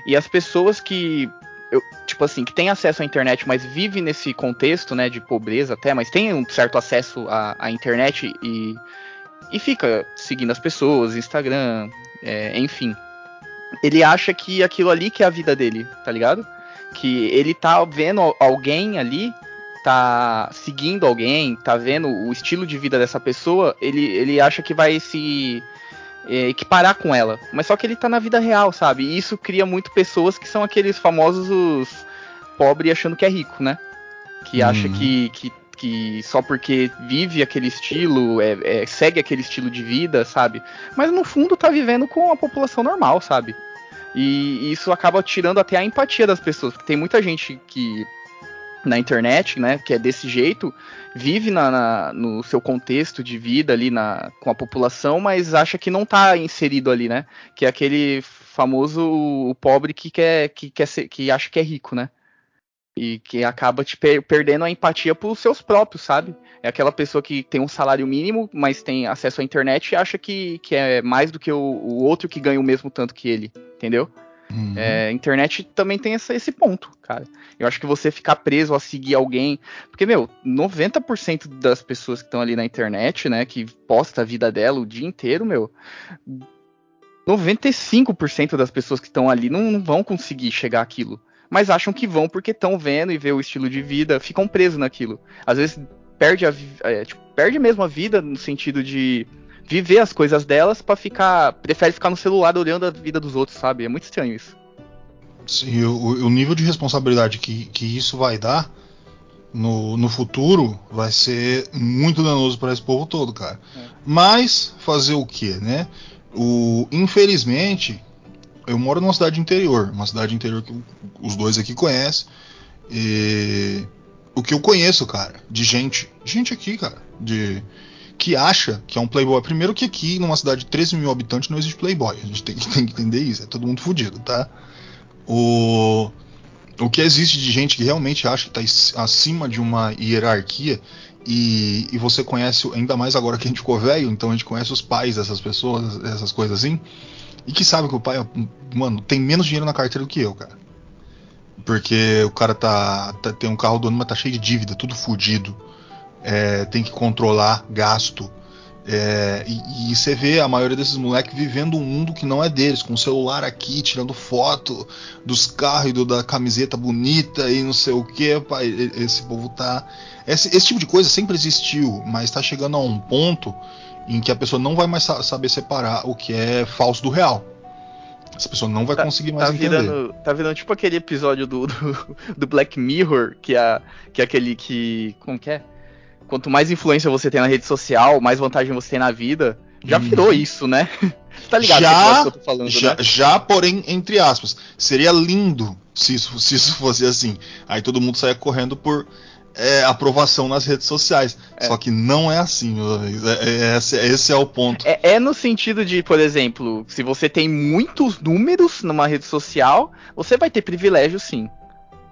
E 0.06 0.16
as 0.16 0.26
pessoas 0.26 0.80
que, 0.80 1.28
eu, 1.70 1.80
tipo 2.06 2.24
assim, 2.24 2.44
que 2.44 2.52
têm 2.52 2.70
acesso 2.70 3.02
à 3.02 3.04
internet, 3.04 3.46
mas 3.46 3.64
vivem 3.64 4.02
nesse 4.02 4.32
contexto, 4.34 4.94
né, 4.94 5.08
de 5.08 5.20
pobreza 5.20 5.74
até, 5.74 5.94
mas 5.94 6.10
tem 6.10 6.32
um 6.32 6.44
certo 6.48 6.78
acesso 6.78 7.26
à, 7.28 7.56
à 7.58 7.70
internet 7.70 8.32
e, 8.42 8.74
e 9.52 9.58
fica 9.58 10.06
seguindo 10.16 10.50
as 10.50 10.58
pessoas, 10.58 11.16
Instagram, 11.16 11.90
é, 12.22 12.58
enfim. 12.58 12.94
Ele 13.82 14.02
acha 14.02 14.34
que 14.34 14.62
aquilo 14.62 14.90
ali 14.90 15.10
que 15.10 15.22
é 15.22 15.26
a 15.26 15.30
vida 15.30 15.54
dele, 15.54 15.86
tá 16.04 16.10
ligado? 16.10 16.46
Que 16.94 17.26
ele 17.26 17.54
tá 17.54 17.84
vendo 17.84 18.34
alguém 18.40 18.98
ali 18.98 19.32
tá 19.82 20.50
seguindo 20.52 21.06
alguém, 21.06 21.56
tá 21.56 21.76
vendo 21.76 22.08
o 22.08 22.32
estilo 22.32 22.66
de 22.66 22.76
vida 22.78 22.98
dessa 22.98 23.18
pessoa, 23.18 23.74
ele, 23.80 24.04
ele 24.04 24.40
acha 24.40 24.62
que 24.62 24.74
vai 24.74 25.00
se 25.00 25.62
é, 26.26 26.48
equiparar 26.48 26.94
com 26.94 27.14
ela. 27.14 27.38
Mas 27.52 27.66
só 27.66 27.76
que 27.76 27.86
ele 27.86 27.96
tá 27.96 28.08
na 28.08 28.18
vida 28.18 28.38
real, 28.38 28.72
sabe? 28.72 29.04
E 29.04 29.18
isso 29.18 29.38
cria 29.38 29.64
muito 29.64 29.90
pessoas 29.92 30.38
que 30.38 30.48
são 30.48 30.62
aqueles 30.62 30.98
famosos 30.98 31.88
pobres 32.56 32.92
achando 32.92 33.16
que 33.16 33.24
é 33.24 33.28
rico, 33.28 33.62
né? 33.62 33.78
Que 34.44 34.62
hum. 34.62 34.68
acha 34.68 34.88
que, 34.88 35.28
que, 35.30 35.52
que 35.76 36.22
só 36.22 36.42
porque 36.42 36.90
vive 37.08 37.42
aquele 37.42 37.68
estilo, 37.68 38.40
é, 38.40 38.58
é, 38.62 38.86
segue 38.86 39.20
aquele 39.20 39.40
estilo 39.42 39.70
de 39.70 39.82
vida, 39.82 40.24
sabe? 40.24 40.62
Mas 40.96 41.10
no 41.10 41.24
fundo 41.24 41.56
tá 41.56 41.70
vivendo 41.70 42.06
com 42.06 42.30
a 42.32 42.36
população 42.36 42.84
normal, 42.84 43.20
sabe? 43.20 43.54
E 44.14 44.72
isso 44.72 44.90
acaba 44.90 45.22
tirando 45.22 45.58
até 45.58 45.76
a 45.76 45.84
empatia 45.84 46.26
das 46.26 46.40
pessoas. 46.40 46.72
Porque 46.72 46.86
tem 46.86 46.96
muita 46.96 47.22
gente 47.22 47.60
que 47.66 48.04
na 48.84 48.98
internet, 48.98 49.60
né, 49.60 49.78
que 49.78 49.94
é 49.94 49.98
desse 49.98 50.28
jeito, 50.28 50.72
vive 51.14 51.50
na, 51.50 51.70
na, 51.70 52.12
no 52.12 52.42
seu 52.42 52.60
contexto 52.60 53.22
de 53.22 53.36
vida 53.36 53.72
ali 53.72 53.90
na, 53.90 54.30
com 54.40 54.50
a 54.50 54.54
população, 54.54 55.20
mas 55.20 55.54
acha 55.54 55.78
que 55.78 55.90
não 55.90 56.02
está 56.02 56.36
inserido 56.36 56.90
ali, 56.90 57.08
né? 57.08 57.26
Que 57.54 57.66
é 57.66 57.68
aquele 57.68 58.22
famoso 58.22 59.02
o 59.02 59.54
pobre 59.54 59.92
que 59.92 60.10
quer, 60.10 60.48
que 60.50 60.70
quer 60.70 60.86
ser, 60.86 61.08
que 61.08 61.30
acha 61.30 61.50
que 61.50 61.58
é 61.58 61.62
rico, 61.62 61.94
né? 61.94 62.10
E 62.96 63.18
que 63.20 63.44
acaba 63.44 63.84
te 63.84 63.96
per 63.96 64.22
perdendo 64.22 64.64
a 64.64 64.70
empatia 64.70 65.14
por 65.14 65.36
seus 65.36 65.62
próprios, 65.62 66.02
sabe? 66.02 66.34
É 66.62 66.68
aquela 66.68 66.92
pessoa 66.92 67.22
que 67.22 67.42
tem 67.42 67.60
um 67.60 67.68
salário 67.68 68.06
mínimo, 68.06 68.48
mas 68.52 68.82
tem 68.82 69.06
acesso 69.06 69.40
à 69.40 69.44
internet 69.44 69.90
e 69.92 69.96
acha 69.96 70.18
que, 70.18 70.58
que 70.58 70.74
é 70.74 71.00
mais 71.02 71.30
do 71.30 71.38
que 71.38 71.50
o, 71.50 71.58
o 71.58 72.04
outro 72.04 72.28
que 72.28 72.40
ganha 72.40 72.60
o 72.60 72.64
mesmo 72.64 72.90
tanto 72.90 73.14
que 73.14 73.28
ele, 73.28 73.50
entendeu? 73.74 74.10
Uhum. 74.50 74.74
É, 74.76 75.10
internet 75.12 75.62
também 75.62 75.98
tem 75.98 76.14
essa, 76.14 76.34
esse 76.34 76.50
ponto, 76.50 76.90
cara. 77.02 77.24
Eu 77.58 77.66
acho 77.66 77.78
que 77.78 77.86
você 77.86 78.10
ficar 78.10 78.36
preso 78.36 78.74
a 78.74 78.80
seguir 78.80 79.14
alguém. 79.14 79.58
Porque, 79.90 80.04
meu, 80.04 80.28
90% 80.44 81.46
das 81.46 81.82
pessoas 81.82 82.20
que 82.20 82.28
estão 82.28 82.40
ali 82.40 82.56
na 82.56 82.64
internet, 82.64 83.28
né, 83.28 83.44
que 83.44 83.64
posta 83.86 84.22
a 84.22 84.24
vida 84.24 84.50
dela 84.50 84.80
o 84.80 84.86
dia 84.86 85.06
inteiro, 85.06 85.44
meu. 85.44 85.70
95% 87.26 88.56
das 88.56 88.70
pessoas 88.70 88.98
que 88.98 89.06
estão 89.06 89.30
ali 89.30 89.48
não, 89.48 89.70
não, 89.70 89.82
vão 89.82 90.02
conseguir 90.02 90.50
chegar 90.50 90.80
àquilo. 90.80 91.20
Mas 91.48 91.70
acham 91.70 91.92
que 91.92 92.06
vão 92.06 92.28
porque 92.28 92.50
estão 92.50 92.78
vendo 92.78 93.12
e 93.12 93.18
vê 93.18 93.32
o 93.32 93.40
estilo 93.40 93.68
de 93.68 93.82
vida, 93.82 94.20
ficam 94.20 94.48
presos 94.48 94.78
naquilo. 94.78 95.20
Às 95.46 95.58
vezes 95.58 95.80
perde, 96.18 96.46
a, 96.46 96.54
é, 96.84 97.04
tipo, 97.04 97.20
perde 97.34 97.58
mesmo 97.58 97.82
a 97.82 97.86
vida 97.86 98.20
no 98.20 98.36
sentido 98.36 98.82
de 98.82 99.26
viver 99.70 100.00
as 100.00 100.12
coisas 100.12 100.44
delas 100.44 100.82
para 100.82 100.96
ficar. 100.96 101.52
Prefere 101.54 101.92
ficar 101.92 102.10
no 102.10 102.16
celular 102.16 102.58
olhando 102.58 102.84
a 102.84 102.90
vida 102.90 103.20
dos 103.20 103.36
outros, 103.36 103.56
sabe? 103.56 103.84
É 103.84 103.88
muito 103.88 104.02
estranho 104.02 104.34
isso. 104.34 104.56
Sim, 105.46 105.84
o, 105.84 106.26
o 106.26 106.30
nível 106.30 106.54
de 106.54 106.64
responsabilidade 106.64 107.38
que, 107.38 107.66
que 107.66 107.96
isso 107.96 108.16
vai 108.18 108.36
dar 108.36 108.70
no, 109.54 109.96
no 109.96 110.08
futuro 110.08 110.78
vai 110.90 111.10
ser 111.10 111.68
muito 111.72 112.22
danoso 112.22 112.58
para 112.58 112.72
esse 112.72 112.82
povo 112.82 113.06
todo, 113.06 113.32
cara. 113.32 113.58
É. 113.76 113.88
Mas 114.04 114.74
fazer 114.80 115.14
o 115.14 115.24
que, 115.24 115.54
né? 115.54 115.86
O, 116.34 116.86
infelizmente, 116.90 118.02
eu 118.66 118.78
moro 118.78 119.00
numa 119.00 119.12
cidade 119.12 119.40
interior, 119.40 119.90
uma 119.92 120.06
cidade 120.06 120.34
interior 120.34 120.62
que 120.62 120.74
os 121.20 121.36
dois 121.36 121.58
aqui 121.58 121.74
conhecem. 121.74 122.26
E 122.90 123.84
o 124.34 124.42
que 124.42 124.54
eu 124.54 124.60
conheço, 124.60 125.06
cara, 125.06 125.34
de 125.48 125.62
gente, 125.62 126.08
gente 126.24 126.52
aqui, 126.52 126.76
cara, 126.76 126.98
de 127.20 127.62
que 128.20 128.36
acha 128.36 128.82
que 128.86 128.98
é 128.98 129.00
um 129.00 129.06
playboy. 129.08 129.40
Primeiro 129.40 129.72
que 129.72 129.86
aqui, 129.86 130.18
numa 130.18 130.36
cidade 130.36 130.60
de 130.60 130.66
13 130.66 130.94
mil 130.96 131.10
habitantes, 131.10 131.48
não 131.48 131.56
existe 131.56 131.76
playboy. 131.76 132.16
A 132.22 132.26
gente 132.26 132.42
tem, 132.42 132.54
tem 132.74 132.84
que 132.84 132.92
entender 132.92 133.20
isso. 133.20 133.42
É 133.42 133.46
todo 133.46 133.66
mundo 133.66 133.80
fudido, 133.80 134.18
tá? 134.20 134.46
O, 135.26 136.10
o 136.78 136.90
que 136.90 137.00
existe 137.00 137.38
de 137.38 137.50
gente 137.50 137.76
que 137.76 137.82
realmente 137.82 138.28
acha 138.28 138.50
que 138.50 138.60
está 138.60 139.02
acima 139.02 139.48
de 139.48 139.60
uma 139.60 139.92
hierarquia 139.98 140.80
E, 141.26 141.88
e 141.90 141.98
você 141.98 142.22
conhece, 142.22 142.70
ainda 142.74 142.94
mais 142.94 143.16
agora 143.16 143.38
que 143.38 143.46
a 143.46 143.48
gente 143.48 143.60
ficou 143.60 143.78
velho, 143.80 144.10
então 144.10 144.28
a 144.28 144.32
gente 144.32 144.44
conhece 144.44 144.70
os 144.70 144.82
pais 144.82 145.16
dessas 145.16 145.40
pessoas, 145.40 145.98
essas 146.04 146.30
coisas 146.30 146.58
assim. 146.58 146.78
E 147.46 147.52
que 147.52 147.64
sabe 147.64 147.88
que 147.88 147.94
o 147.94 148.00
pai, 148.00 148.16
mano, 148.74 149.00
tem 149.00 149.18
menos 149.18 149.46
dinheiro 149.46 149.64
na 149.64 149.72
carteira 149.72 150.04
do 150.04 150.08
que 150.08 150.20
eu, 150.20 150.34
cara. 150.34 150.58
Porque 151.64 152.22
o 152.26 152.30
cara 152.30 152.54
tá, 152.54 153.14
tá 153.14 153.32
tem 153.32 153.48
um 153.48 153.56
carro 153.56 153.78
do 153.78 153.88
ano, 153.88 153.96
mas 153.96 154.06
tá 154.06 154.14
cheio 154.14 154.32
de 154.32 154.38
dívida, 154.38 154.74
tudo 154.74 154.94
fudido. 154.94 155.56
É, 156.22 156.64
tem 156.66 156.82
que 156.82 156.90
controlar 156.90 157.64
gasto. 157.70 158.30
É, 158.86 159.44
e, 159.46 159.90
e, 159.92 159.96
você 159.96 160.14
vê 160.14 160.40
a 160.40 160.48
maioria 160.48 160.76
desses 160.76 160.96
moleques 160.96 161.34
vivendo 161.34 161.76
um 161.76 161.84
mundo 161.84 162.14
que 162.14 162.24
não 162.24 162.42
é 162.42 162.48
deles, 162.48 162.82
com 162.82 162.94
o 162.94 162.98
celular 162.98 163.44
aqui, 163.44 163.82
tirando 163.82 164.14
foto 164.14 164.86
dos 165.24 165.46
carros 165.46 165.90
e 165.90 165.92
do, 165.92 166.04
da 166.04 166.24
camiseta 166.24 166.76
bonita 166.76 167.50
e 167.50 167.62
não 167.62 167.72
sei 167.72 167.92
o 167.92 168.02
que. 168.02 168.42
Esse 168.96 169.22
povo 169.22 169.48
tá. 169.50 169.86
Esse, 170.26 170.48
esse, 170.48 170.66
tipo 170.66 170.80
de 170.80 170.86
coisa 170.86 171.08
sempre 171.08 171.36
existiu, 171.36 172.02
mas 172.06 172.30
tá 172.30 172.42
chegando 172.42 172.76
a 172.76 172.80
um 172.80 172.98
ponto 172.98 173.54
em 174.08 174.20
que 174.20 174.32
a 174.32 174.36
pessoa 174.36 174.60
não 174.60 174.74
vai 174.74 174.86
mais 174.86 175.04
saber 175.04 175.48
separar 175.48 176.08
o 176.08 176.14
que 176.14 176.32
é 176.32 176.64
falso 176.64 177.02
do 177.02 177.10
real. 177.10 177.44
Essa 178.34 178.48
pessoa 178.48 178.70
não 178.70 178.86
vai 178.86 178.96
tá, 178.96 179.04
conseguir 179.04 179.32
mais 179.32 179.50
tá 179.50 179.54
entender. 179.54 179.82
Virando, 179.82 180.14
tá 180.24 180.32
virando 180.32 180.54
tipo 180.54 180.72
aquele 180.72 180.96
episódio 180.96 181.46
do, 181.46 181.66
do, 181.66 182.16
do 182.36 182.46
Black 182.46 182.80
Mirror, 182.80 183.36
que 183.40 183.54
é, 183.54 183.80
que 184.12 184.22
é 184.22 184.24
aquele 184.24 184.56
que. 184.56 185.14
Como 185.20 185.38
que 185.38 185.50
é? 185.50 185.62
Quanto 186.30 186.48
mais 186.48 186.70
influência 186.70 187.10
você 187.10 187.30
tem 187.30 187.40
na 187.40 187.46
rede 187.46 187.66
social, 187.66 188.20
mais 188.20 188.38
vantagem 188.38 188.72
você 188.72 188.90
tem 188.90 188.98
na 188.98 189.10
vida. 189.10 189.58
Já 189.84 189.98
hum. 189.98 190.00
virou 190.00 190.32
isso, 190.32 190.66
né? 190.66 190.88
tá 191.50 191.58
ligado 191.58 191.82
já, 191.82 192.22
que 192.22 192.28
eu 192.28 192.32
tô 192.32 192.40
falando, 192.40 192.70
já, 192.70 192.90
né? 192.90 192.96
já, 193.00 193.38
porém, 193.38 193.82
entre 193.86 194.18
aspas, 194.18 194.56
seria 194.78 195.10
lindo 195.10 195.76
se 195.94 196.14
isso, 196.14 196.38
se 196.38 196.54
isso 196.54 196.74
fosse 196.76 197.04
assim. 197.04 197.36
Aí 197.68 197.82
todo 197.82 198.00
mundo 198.00 198.16
saia 198.16 198.34
correndo 198.34 198.76
por 198.76 199.06
é, 199.54 199.82
aprovação 199.84 200.48
nas 200.48 200.64
redes 200.64 200.86
sociais. 200.86 201.36
É. 201.56 201.66
Só 201.66 201.76
que 201.76 201.90
não 201.90 202.30
é 202.30 202.38
assim, 202.38 202.76
é, 203.24 203.74
é, 203.74 203.76
esse, 203.76 203.96
esse, 203.96 204.32
é 204.32 204.36
o 204.36 204.46
ponto. 204.46 204.86
É, 204.86 205.00
é, 205.02 205.18
no 205.18 205.34
sentido 205.34 205.84
de, 205.84 206.02
por 206.02 206.20
exemplo, 206.20 206.84
se 206.88 207.02
você 207.02 207.28
tem 207.28 207.48
muitos 207.48 208.20
números 208.20 208.82
numa 208.82 209.06
rede 209.06 209.24
social, 209.24 209.90
você 210.14 210.36
vai 210.36 210.50
ter 210.50 210.62
privilégio 210.62 211.18
sim. 211.18 211.48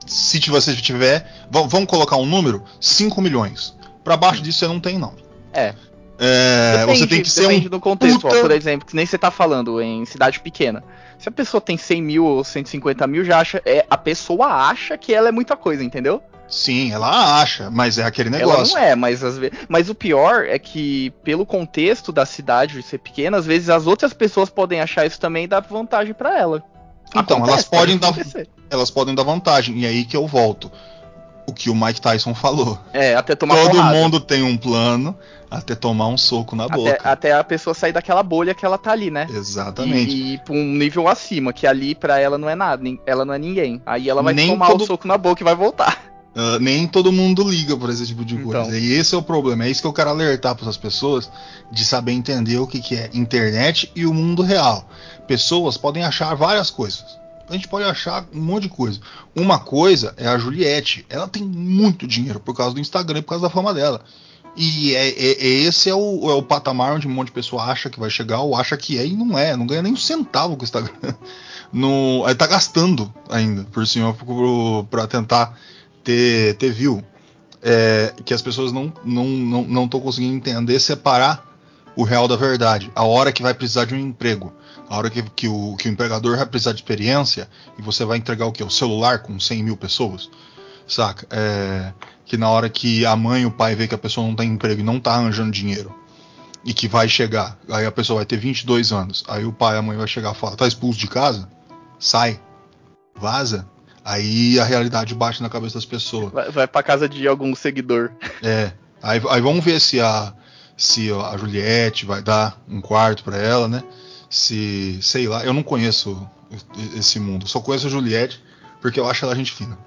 Se 0.06 0.40
você 0.48 0.74
tiver, 0.74 1.46
vamos 1.50 1.86
colocar 1.86 2.16
um 2.16 2.24
número, 2.24 2.64
5 2.80 3.20
milhões. 3.20 3.76
Para 4.04 4.16
baixo 4.16 4.42
disso 4.42 4.60
você 4.60 4.68
não 4.68 4.80
tem, 4.80 4.98
não. 4.98 5.14
É. 5.52 5.74
é 6.18 6.78
depende, 6.78 6.98
você 6.98 7.06
tem 7.06 7.22
que 7.22 7.30
ser 7.30 7.46
um. 7.46 7.60
do 7.60 7.80
contexto, 7.80 8.20
puta... 8.20 8.36
ó, 8.36 8.40
por 8.40 8.50
exemplo, 8.50 8.86
que 8.86 8.96
nem 8.96 9.06
você 9.06 9.18
tá 9.18 9.30
falando 9.30 9.80
em 9.80 10.04
cidade 10.04 10.40
pequena. 10.40 10.82
Se 11.18 11.28
a 11.28 11.32
pessoa 11.32 11.60
tem 11.60 11.76
100 11.76 12.02
mil 12.02 12.24
ou 12.24 12.44
150 12.44 13.06
mil, 13.06 13.24
já 13.24 13.40
acha. 13.40 13.60
É, 13.66 13.84
a 13.90 13.96
pessoa 13.96 14.46
acha 14.46 14.96
que 14.96 15.12
ela 15.12 15.28
é 15.28 15.32
muita 15.32 15.56
coisa, 15.56 15.82
entendeu? 15.82 16.22
Sim, 16.48 16.92
ela 16.92 17.42
acha, 17.42 17.70
mas 17.70 17.98
é 17.98 18.04
aquele 18.04 18.30
negócio. 18.30 18.76
Ela 18.76 18.80
não 18.80 18.90
é, 18.90 18.94
mas 18.94 19.22
às 19.22 19.36
vezes. 19.36 19.58
Mas 19.68 19.90
o 19.90 19.94
pior 19.94 20.46
é 20.46 20.58
que, 20.58 21.10
pelo 21.22 21.44
contexto 21.44 22.10
da 22.10 22.24
cidade 22.24 22.82
ser 22.82 22.98
pequena, 22.98 23.36
às 23.36 23.44
vezes 23.44 23.68
as 23.68 23.86
outras 23.86 24.14
pessoas 24.14 24.48
podem 24.48 24.80
achar 24.80 25.04
isso 25.04 25.20
também 25.20 25.44
e 25.44 25.46
dar 25.46 25.60
vantagem 25.60 26.14
para 26.14 26.38
ela. 26.38 26.62
Então, 27.10 27.38
Acontece, 27.38 27.52
elas 27.52 27.64
podem 27.64 27.98
dar. 27.98 28.14
Elas 28.70 28.90
podem 28.90 29.14
dar 29.14 29.24
vantagem, 29.24 29.78
e 29.78 29.84
é 29.84 29.88
aí 29.88 30.04
que 30.04 30.16
eu 30.16 30.26
volto 30.26 30.70
o 31.48 31.52
que 31.52 31.70
o 31.70 31.74
Mike 31.74 31.98
Tyson 31.98 32.34
falou. 32.34 32.78
É, 32.92 33.14
até 33.14 33.34
tomar 33.34 33.56
Todo 33.56 33.70
porrada. 33.70 33.96
mundo 33.96 34.20
tem 34.20 34.42
um 34.42 34.54
plano 34.54 35.16
até 35.50 35.74
tomar 35.74 36.08
um 36.08 36.18
soco 36.18 36.54
na 36.54 36.68
boca. 36.68 36.90
Até, 36.90 37.08
até, 37.08 37.32
a 37.32 37.42
pessoa 37.42 37.72
sair 37.72 37.90
daquela 37.90 38.22
bolha 38.22 38.54
que 38.54 38.66
ela 38.66 38.76
tá 38.76 38.92
ali, 38.92 39.10
né? 39.10 39.26
Exatamente. 39.30 40.14
E, 40.14 40.20
e 40.20 40.34
ir 40.34 40.40
pra 40.40 40.52
um 40.52 40.74
nível 40.74 41.08
acima, 41.08 41.50
que 41.50 41.66
ali 41.66 41.94
para 41.94 42.20
ela 42.20 42.36
não 42.36 42.50
é 42.50 42.54
nada, 42.54 42.82
ela 43.06 43.24
não 43.24 43.32
é 43.32 43.38
ninguém. 43.38 43.80
Aí 43.86 44.10
ela 44.10 44.22
vai 44.22 44.34
Nem 44.34 44.50
tomar 44.50 44.66
todo... 44.68 44.82
o 44.82 44.86
soco 44.86 45.08
na 45.08 45.16
boca 45.16 45.42
e 45.42 45.44
vai 45.44 45.54
voltar. 45.54 46.04
Uh, 46.36 46.60
nem 46.60 46.86
todo 46.86 47.10
mundo 47.10 47.42
liga 47.48 47.74
por 47.78 47.88
esse 47.88 48.06
tipo 48.06 48.26
de 48.26 48.36
coisa. 48.36 48.60
Então. 48.60 48.78
E 48.78 48.92
esse 48.92 49.14
é 49.14 49.18
o 49.18 49.22
problema. 49.22 49.64
É 49.64 49.70
isso 49.70 49.80
que 49.80 49.86
eu 49.86 49.92
quero 49.92 50.10
alertar 50.10 50.54
para 50.54 50.68
as 50.68 50.76
pessoas 50.76 51.30
de 51.72 51.82
saber 51.82 52.12
entender 52.12 52.58
o 52.58 52.66
que, 52.66 52.80
que 52.80 52.94
é 52.94 53.08
internet 53.14 53.90
e 53.96 54.04
o 54.04 54.12
mundo 54.12 54.42
real. 54.42 54.86
Pessoas 55.26 55.78
podem 55.78 56.04
achar 56.04 56.34
várias 56.34 56.70
coisas 56.70 57.18
a 57.48 57.52
gente 57.52 57.68
pode 57.68 57.84
achar 57.84 58.26
um 58.32 58.40
monte 58.40 58.64
de 58.64 58.68
coisa. 58.68 59.00
Uma 59.34 59.58
coisa 59.58 60.14
é 60.16 60.26
a 60.26 60.38
Juliette. 60.38 61.06
Ela 61.08 61.26
tem 61.26 61.42
muito 61.42 62.06
dinheiro 62.06 62.38
por 62.38 62.54
causa 62.54 62.74
do 62.74 62.80
Instagram, 62.80 63.22
por 63.22 63.30
causa 63.30 63.48
da 63.48 63.50
fama 63.50 63.72
dela. 63.72 64.02
E 64.56 64.94
é, 64.94 65.08
é, 65.08 65.32
é 65.32 65.48
esse 65.64 65.88
é 65.88 65.94
o, 65.94 66.30
é 66.30 66.34
o, 66.34 66.42
patamar 66.42 66.92
onde 66.92 67.06
um 67.06 67.10
monte 67.10 67.28
de 67.28 67.32
pessoa 67.32 67.64
acha 67.64 67.88
que 67.88 68.00
vai 68.00 68.10
chegar 68.10 68.40
ou 68.40 68.56
acha 68.56 68.76
que 68.76 68.98
é 68.98 69.06
e 69.06 69.14
não 69.14 69.38
é. 69.38 69.56
Não 69.56 69.66
ganha 69.66 69.82
nem 69.82 69.92
um 69.92 69.96
centavo 69.96 70.56
com 70.56 70.62
o 70.62 70.64
Instagram. 70.64 70.92
No, 71.70 72.24
aí 72.24 72.34
tá 72.34 72.46
gastando 72.46 73.12
ainda 73.28 73.62
por 73.64 73.86
cima 73.86 74.16
para 74.88 75.06
tentar 75.06 75.54
ter, 76.02 76.56
ter 76.56 76.72
view. 76.72 77.04
É, 77.62 78.14
que 78.24 78.32
as 78.32 78.40
pessoas 78.40 78.72
não 78.72 78.86
estão 78.86 79.04
não, 79.04 79.26
não, 79.26 79.62
não 79.64 79.88
conseguindo 79.88 80.34
entender, 80.34 80.80
separar 80.80 81.46
o 81.94 82.04
real 82.04 82.26
da 82.26 82.36
verdade. 82.36 82.90
A 82.94 83.04
hora 83.04 83.30
que 83.30 83.42
vai 83.42 83.52
precisar 83.52 83.84
de 83.84 83.94
um 83.94 83.98
emprego 83.98 84.50
a 84.88 84.96
hora 84.96 85.10
que, 85.10 85.22
que, 85.22 85.48
o, 85.48 85.76
que 85.76 85.88
o 85.88 85.92
empregador 85.92 86.36
vai 86.36 86.46
precisar 86.46 86.72
de 86.72 86.78
experiência 86.78 87.48
e 87.78 87.82
você 87.82 88.04
vai 88.04 88.18
entregar 88.18 88.46
o 88.46 88.52
que? 88.52 88.62
O 88.62 88.70
celular 88.70 89.20
com 89.20 89.38
100 89.38 89.62
mil 89.62 89.76
pessoas? 89.76 90.30
Saca? 90.86 91.26
É, 91.30 91.92
que 92.24 92.36
na 92.36 92.48
hora 92.48 92.68
que 92.68 93.04
a 93.04 93.14
mãe 93.14 93.42
e 93.42 93.46
o 93.46 93.50
pai 93.50 93.74
vê 93.74 93.86
que 93.86 93.94
a 93.94 93.98
pessoa 93.98 94.26
não 94.26 94.34
tem 94.34 94.50
emprego 94.50 94.80
e 94.80 94.84
não 94.84 94.98
tá 94.98 95.14
arranjando 95.14 95.50
dinheiro 95.50 95.94
e 96.64 96.72
que 96.72 96.88
vai 96.88 97.08
chegar, 97.08 97.58
aí 97.70 97.86
a 97.86 97.92
pessoa 97.92 98.18
vai 98.18 98.26
ter 98.26 98.36
22 98.36 98.92
anos, 98.92 99.24
aí 99.28 99.44
o 99.44 99.52
pai 99.52 99.76
e 99.76 99.78
a 99.78 99.82
mãe 99.82 99.96
vai 99.96 100.08
chegar 100.08 100.32
e 100.32 100.34
falar: 100.34 100.56
tá 100.56 100.66
expulso 100.66 100.98
de 100.98 101.06
casa? 101.06 101.48
Sai, 101.98 102.40
vaza. 103.14 103.66
Aí 104.04 104.58
a 104.58 104.64
realidade 104.64 105.14
bate 105.14 105.42
na 105.42 105.50
cabeça 105.50 105.74
das 105.74 105.84
pessoas. 105.84 106.32
Vai, 106.32 106.50
vai 106.50 106.66
pra 106.66 106.82
casa 106.82 107.08
de 107.08 107.28
algum 107.28 107.54
seguidor. 107.54 108.10
É. 108.42 108.72
Aí, 109.02 109.20
aí 109.28 109.40
vamos 109.40 109.64
ver 109.64 109.80
se 109.80 110.00
a, 110.00 110.32
se 110.76 111.10
a 111.12 111.36
Juliette 111.36 112.06
vai 112.06 112.22
dar 112.22 112.58
um 112.68 112.80
quarto 112.80 113.22
para 113.22 113.36
ela, 113.36 113.68
né? 113.68 113.82
Se, 114.28 114.98
sei 115.02 115.26
lá, 115.26 115.44
eu 115.44 115.52
não 115.52 115.62
conheço 115.62 116.28
esse 116.96 117.18
mundo, 117.18 117.48
só 117.48 117.60
conheço 117.60 117.86
a 117.86 117.90
Juliette 117.90 118.42
porque 118.80 119.00
eu 119.00 119.08
acho 119.08 119.24
ela 119.24 119.34
gente 119.34 119.52
fina. 119.52 119.78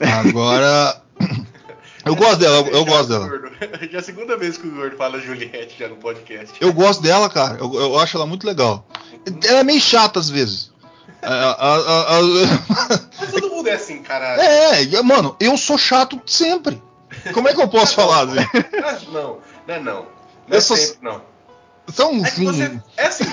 Agora, 0.00 1.02
eu 2.04 2.16
gosto 2.16 2.36
dela, 2.36 2.56
eu, 2.56 2.66
eu 2.68 2.84
gosto 2.84 3.08
dela. 3.08 3.28
Já 3.90 3.98
é 3.98 4.00
a 4.00 4.02
segunda 4.02 4.36
vez 4.36 4.56
que 4.56 4.66
o 4.66 4.70
Gordo 4.70 4.96
fala 4.96 5.20
Juliette 5.20 5.76
já 5.78 5.88
no 5.88 5.96
podcast. 5.96 6.56
Eu 6.60 6.72
gosto 6.72 7.02
dela, 7.02 7.28
cara, 7.28 7.58
eu, 7.58 7.72
eu 7.74 7.98
acho 7.98 8.16
ela 8.16 8.26
muito 8.26 8.46
legal. 8.46 8.86
Ela 9.44 9.60
é 9.60 9.64
meio 9.64 9.80
chata 9.80 10.18
às 10.18 10.30
vezes. 10.30 10.70
A, 11.22 12.20
Mas 13.18 13.30
todo 13.32 13.50
mundo 13.50 13.68
é 13.68 13.72
assim, 13.72 14.02
caralho. 14.02 14.40
É, 14.42 15.02
mano, 15.02 15.36
eu 15.38 15.56
sou 15.58 15.76
chato 15.76 16.20
sempre. 16.24 16.82
Como 17.34 17.48
é 17.48 17.54
que 17.54 17.60
eu 17.60 17.68
posso 17.68 17.94
falar? 17.94 18.22
Assim? 18.22 19.10
Não, 19.12 19.38
não 19.66 19.74
é 19.74 19.80
não. 19.80 19.94
Não 19.94 20.06
é 20.48 20.56
eu 20.56 20.60
sempre, 20.62 20.98
não. 21.02 21.22
Então, 21.86 22.24
é, 22.24 22.30
você, 22.30 22.80
é 22.96 23.06
assim, 23.06 23.24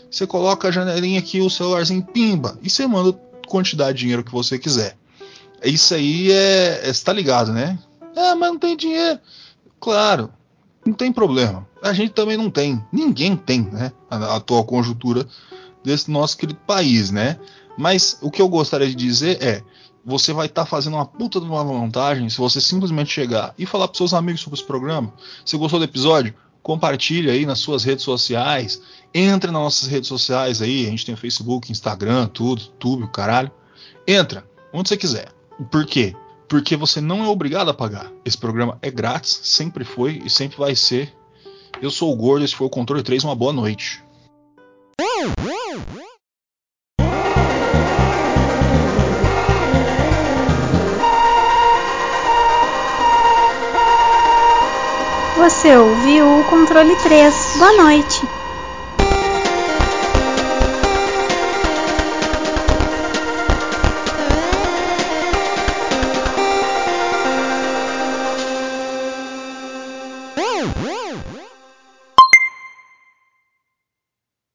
Você 0.10 0.28
coloca 0.28 0.68
a 0.68 0.72
janelinha 0.72 1.20
aqui, 1.20 1.42
o 1.42 1.50
celularzinho 1.50 2.04
pimba, 2.04 2.58
e 2.64 2.70
você 2.70 2.86
manda 2.88 3.14
quantidade 3.48 3.98
de 3.98 4.02
dinheiro 4.02 4.24
que 4.24 4.32
você 4.32 4.58
quiser. 4.58 4.96
Isso 5.64 5.94
aí 5.94 6.32
é. 6.32 6.90
é 6.90 6.94
tá 6.94 7.12
ligado, 7.12 7.52
né? 7.52 7.78
Ah, 8.16 8.36
mas 8.36 8.52
não 8.52 8.60
tem 8.60 8.78
dinheiro. 8.78 9.20
Claro, 9.80 10.32
não 10.86 10.94
tem 10.94 11.12
problema. 11.12 11.68
A 11.82 11.94
gente 11.94 12.12
também 12.12 12.38
não 12.38 12.50
tem. 12.50 12.84
Ninguém 12.92 13.36
tem, 13.36 13.62
né? 13.62 13.92
A, 14.10 14.36
atual 14.36 14.64
conjuntura 14.64 15.28
desse 15.84 16.10
nosso 16.10 16.38
querido 16.38 16.60
país, 16.66 17.12
né? 17.12 17.40
Mas 17.78 18.18
o 18.22 18.30
que 18.30 18.42
eu 18.42 18.50
gostaria 18.50 18.88
de 18.88 18.96
dizer 18.96 19.42
é: 19.42 19.64
você 20.10 20.34
vai 20.34 20.48
estar 20.48 20.64
tá 20.64 20.70
fazendo 20.70 20.96
uma 20.96 21.06
puta 21.06 21.40
de 21.40 21.46
uma 21.46 21.64
vantagem 21.64 22.28
se 22.30 22.38
você 22.40 22.60
simplesmente 22.60 23.12
chegar 23.12 23.54
e 23.58 23.66
falar 23.66 23.88
para 23.88 23.98
seus 23.98 24.12
amigos 24.12 24.42
sobre 24.42 24.58
esse 24.58 24.66
programa. 24.66 25.14
Se 25.46 25.56
gostou 25.56 25.80
do 25.80 25.86
episódio, 25.86 26.34
compartilhe 26.64 27.30
aí 27.30 27.46
nas 27.46 27.60
suas 27.60 27.84
redes 27.84 28.04
sociais, 28.04 28.82
entre 29.14 29.52
nas 29.52 29.62
nossas 29.62 29.88
redes 29.88 30.08
sociais 30.08 30.64
aí, 30.64 30.88
a 30.88 30.90
gente 30.90 31.06
tem 31.06 31.16
Facebook, 31.16 31.72
Instagram, 31.72 32.28
tudo, 32.28 32.64
YouTube, 32.64 33.08
caralho. 33.12 33.52
Entra, 34.08 34.44
onde 34.74 34.90
você 34.90 34.98
quiser. 34.98 35.32
Por 35.72 35.86
quê? 35.86 36.16
Porque 36.48 36.76
você 36.76 37.00
não 37.00 37.24
é 37.24 37.28
obrigado 37.28 37.70
a 37.70 37.74
pagar. 37.74 38.12
Esse 38.26 38.38
programa 38.38 38.80
é 38.82 38.90
grátis, 38.90 39.40
sempre 39.44 39.86
foi 39.86 40.24
e 40.26 40.30
sempre 40.30 40.58
vai 40.58 40.76
ser. 40.76 41.14
Eu 41.80 41.92
sou 41.92 42.12
o 42.12 42.16
Gordo, 42.16 42.44
esse 42.44 42.56
foi 42.56 42.66
o 42.66 42.72
Controle 42.72 43.04
3, 43.04 43.24
uma 43.24 43.36
boa 43.36 43.54
noite. 43.54 44.04
Você 55.60 55.76
ouviu 55.76 56.26
controle 56.50 56.96
3. 56.96 57.58
Boa 57.58 57.74
noite. 57.84 58.39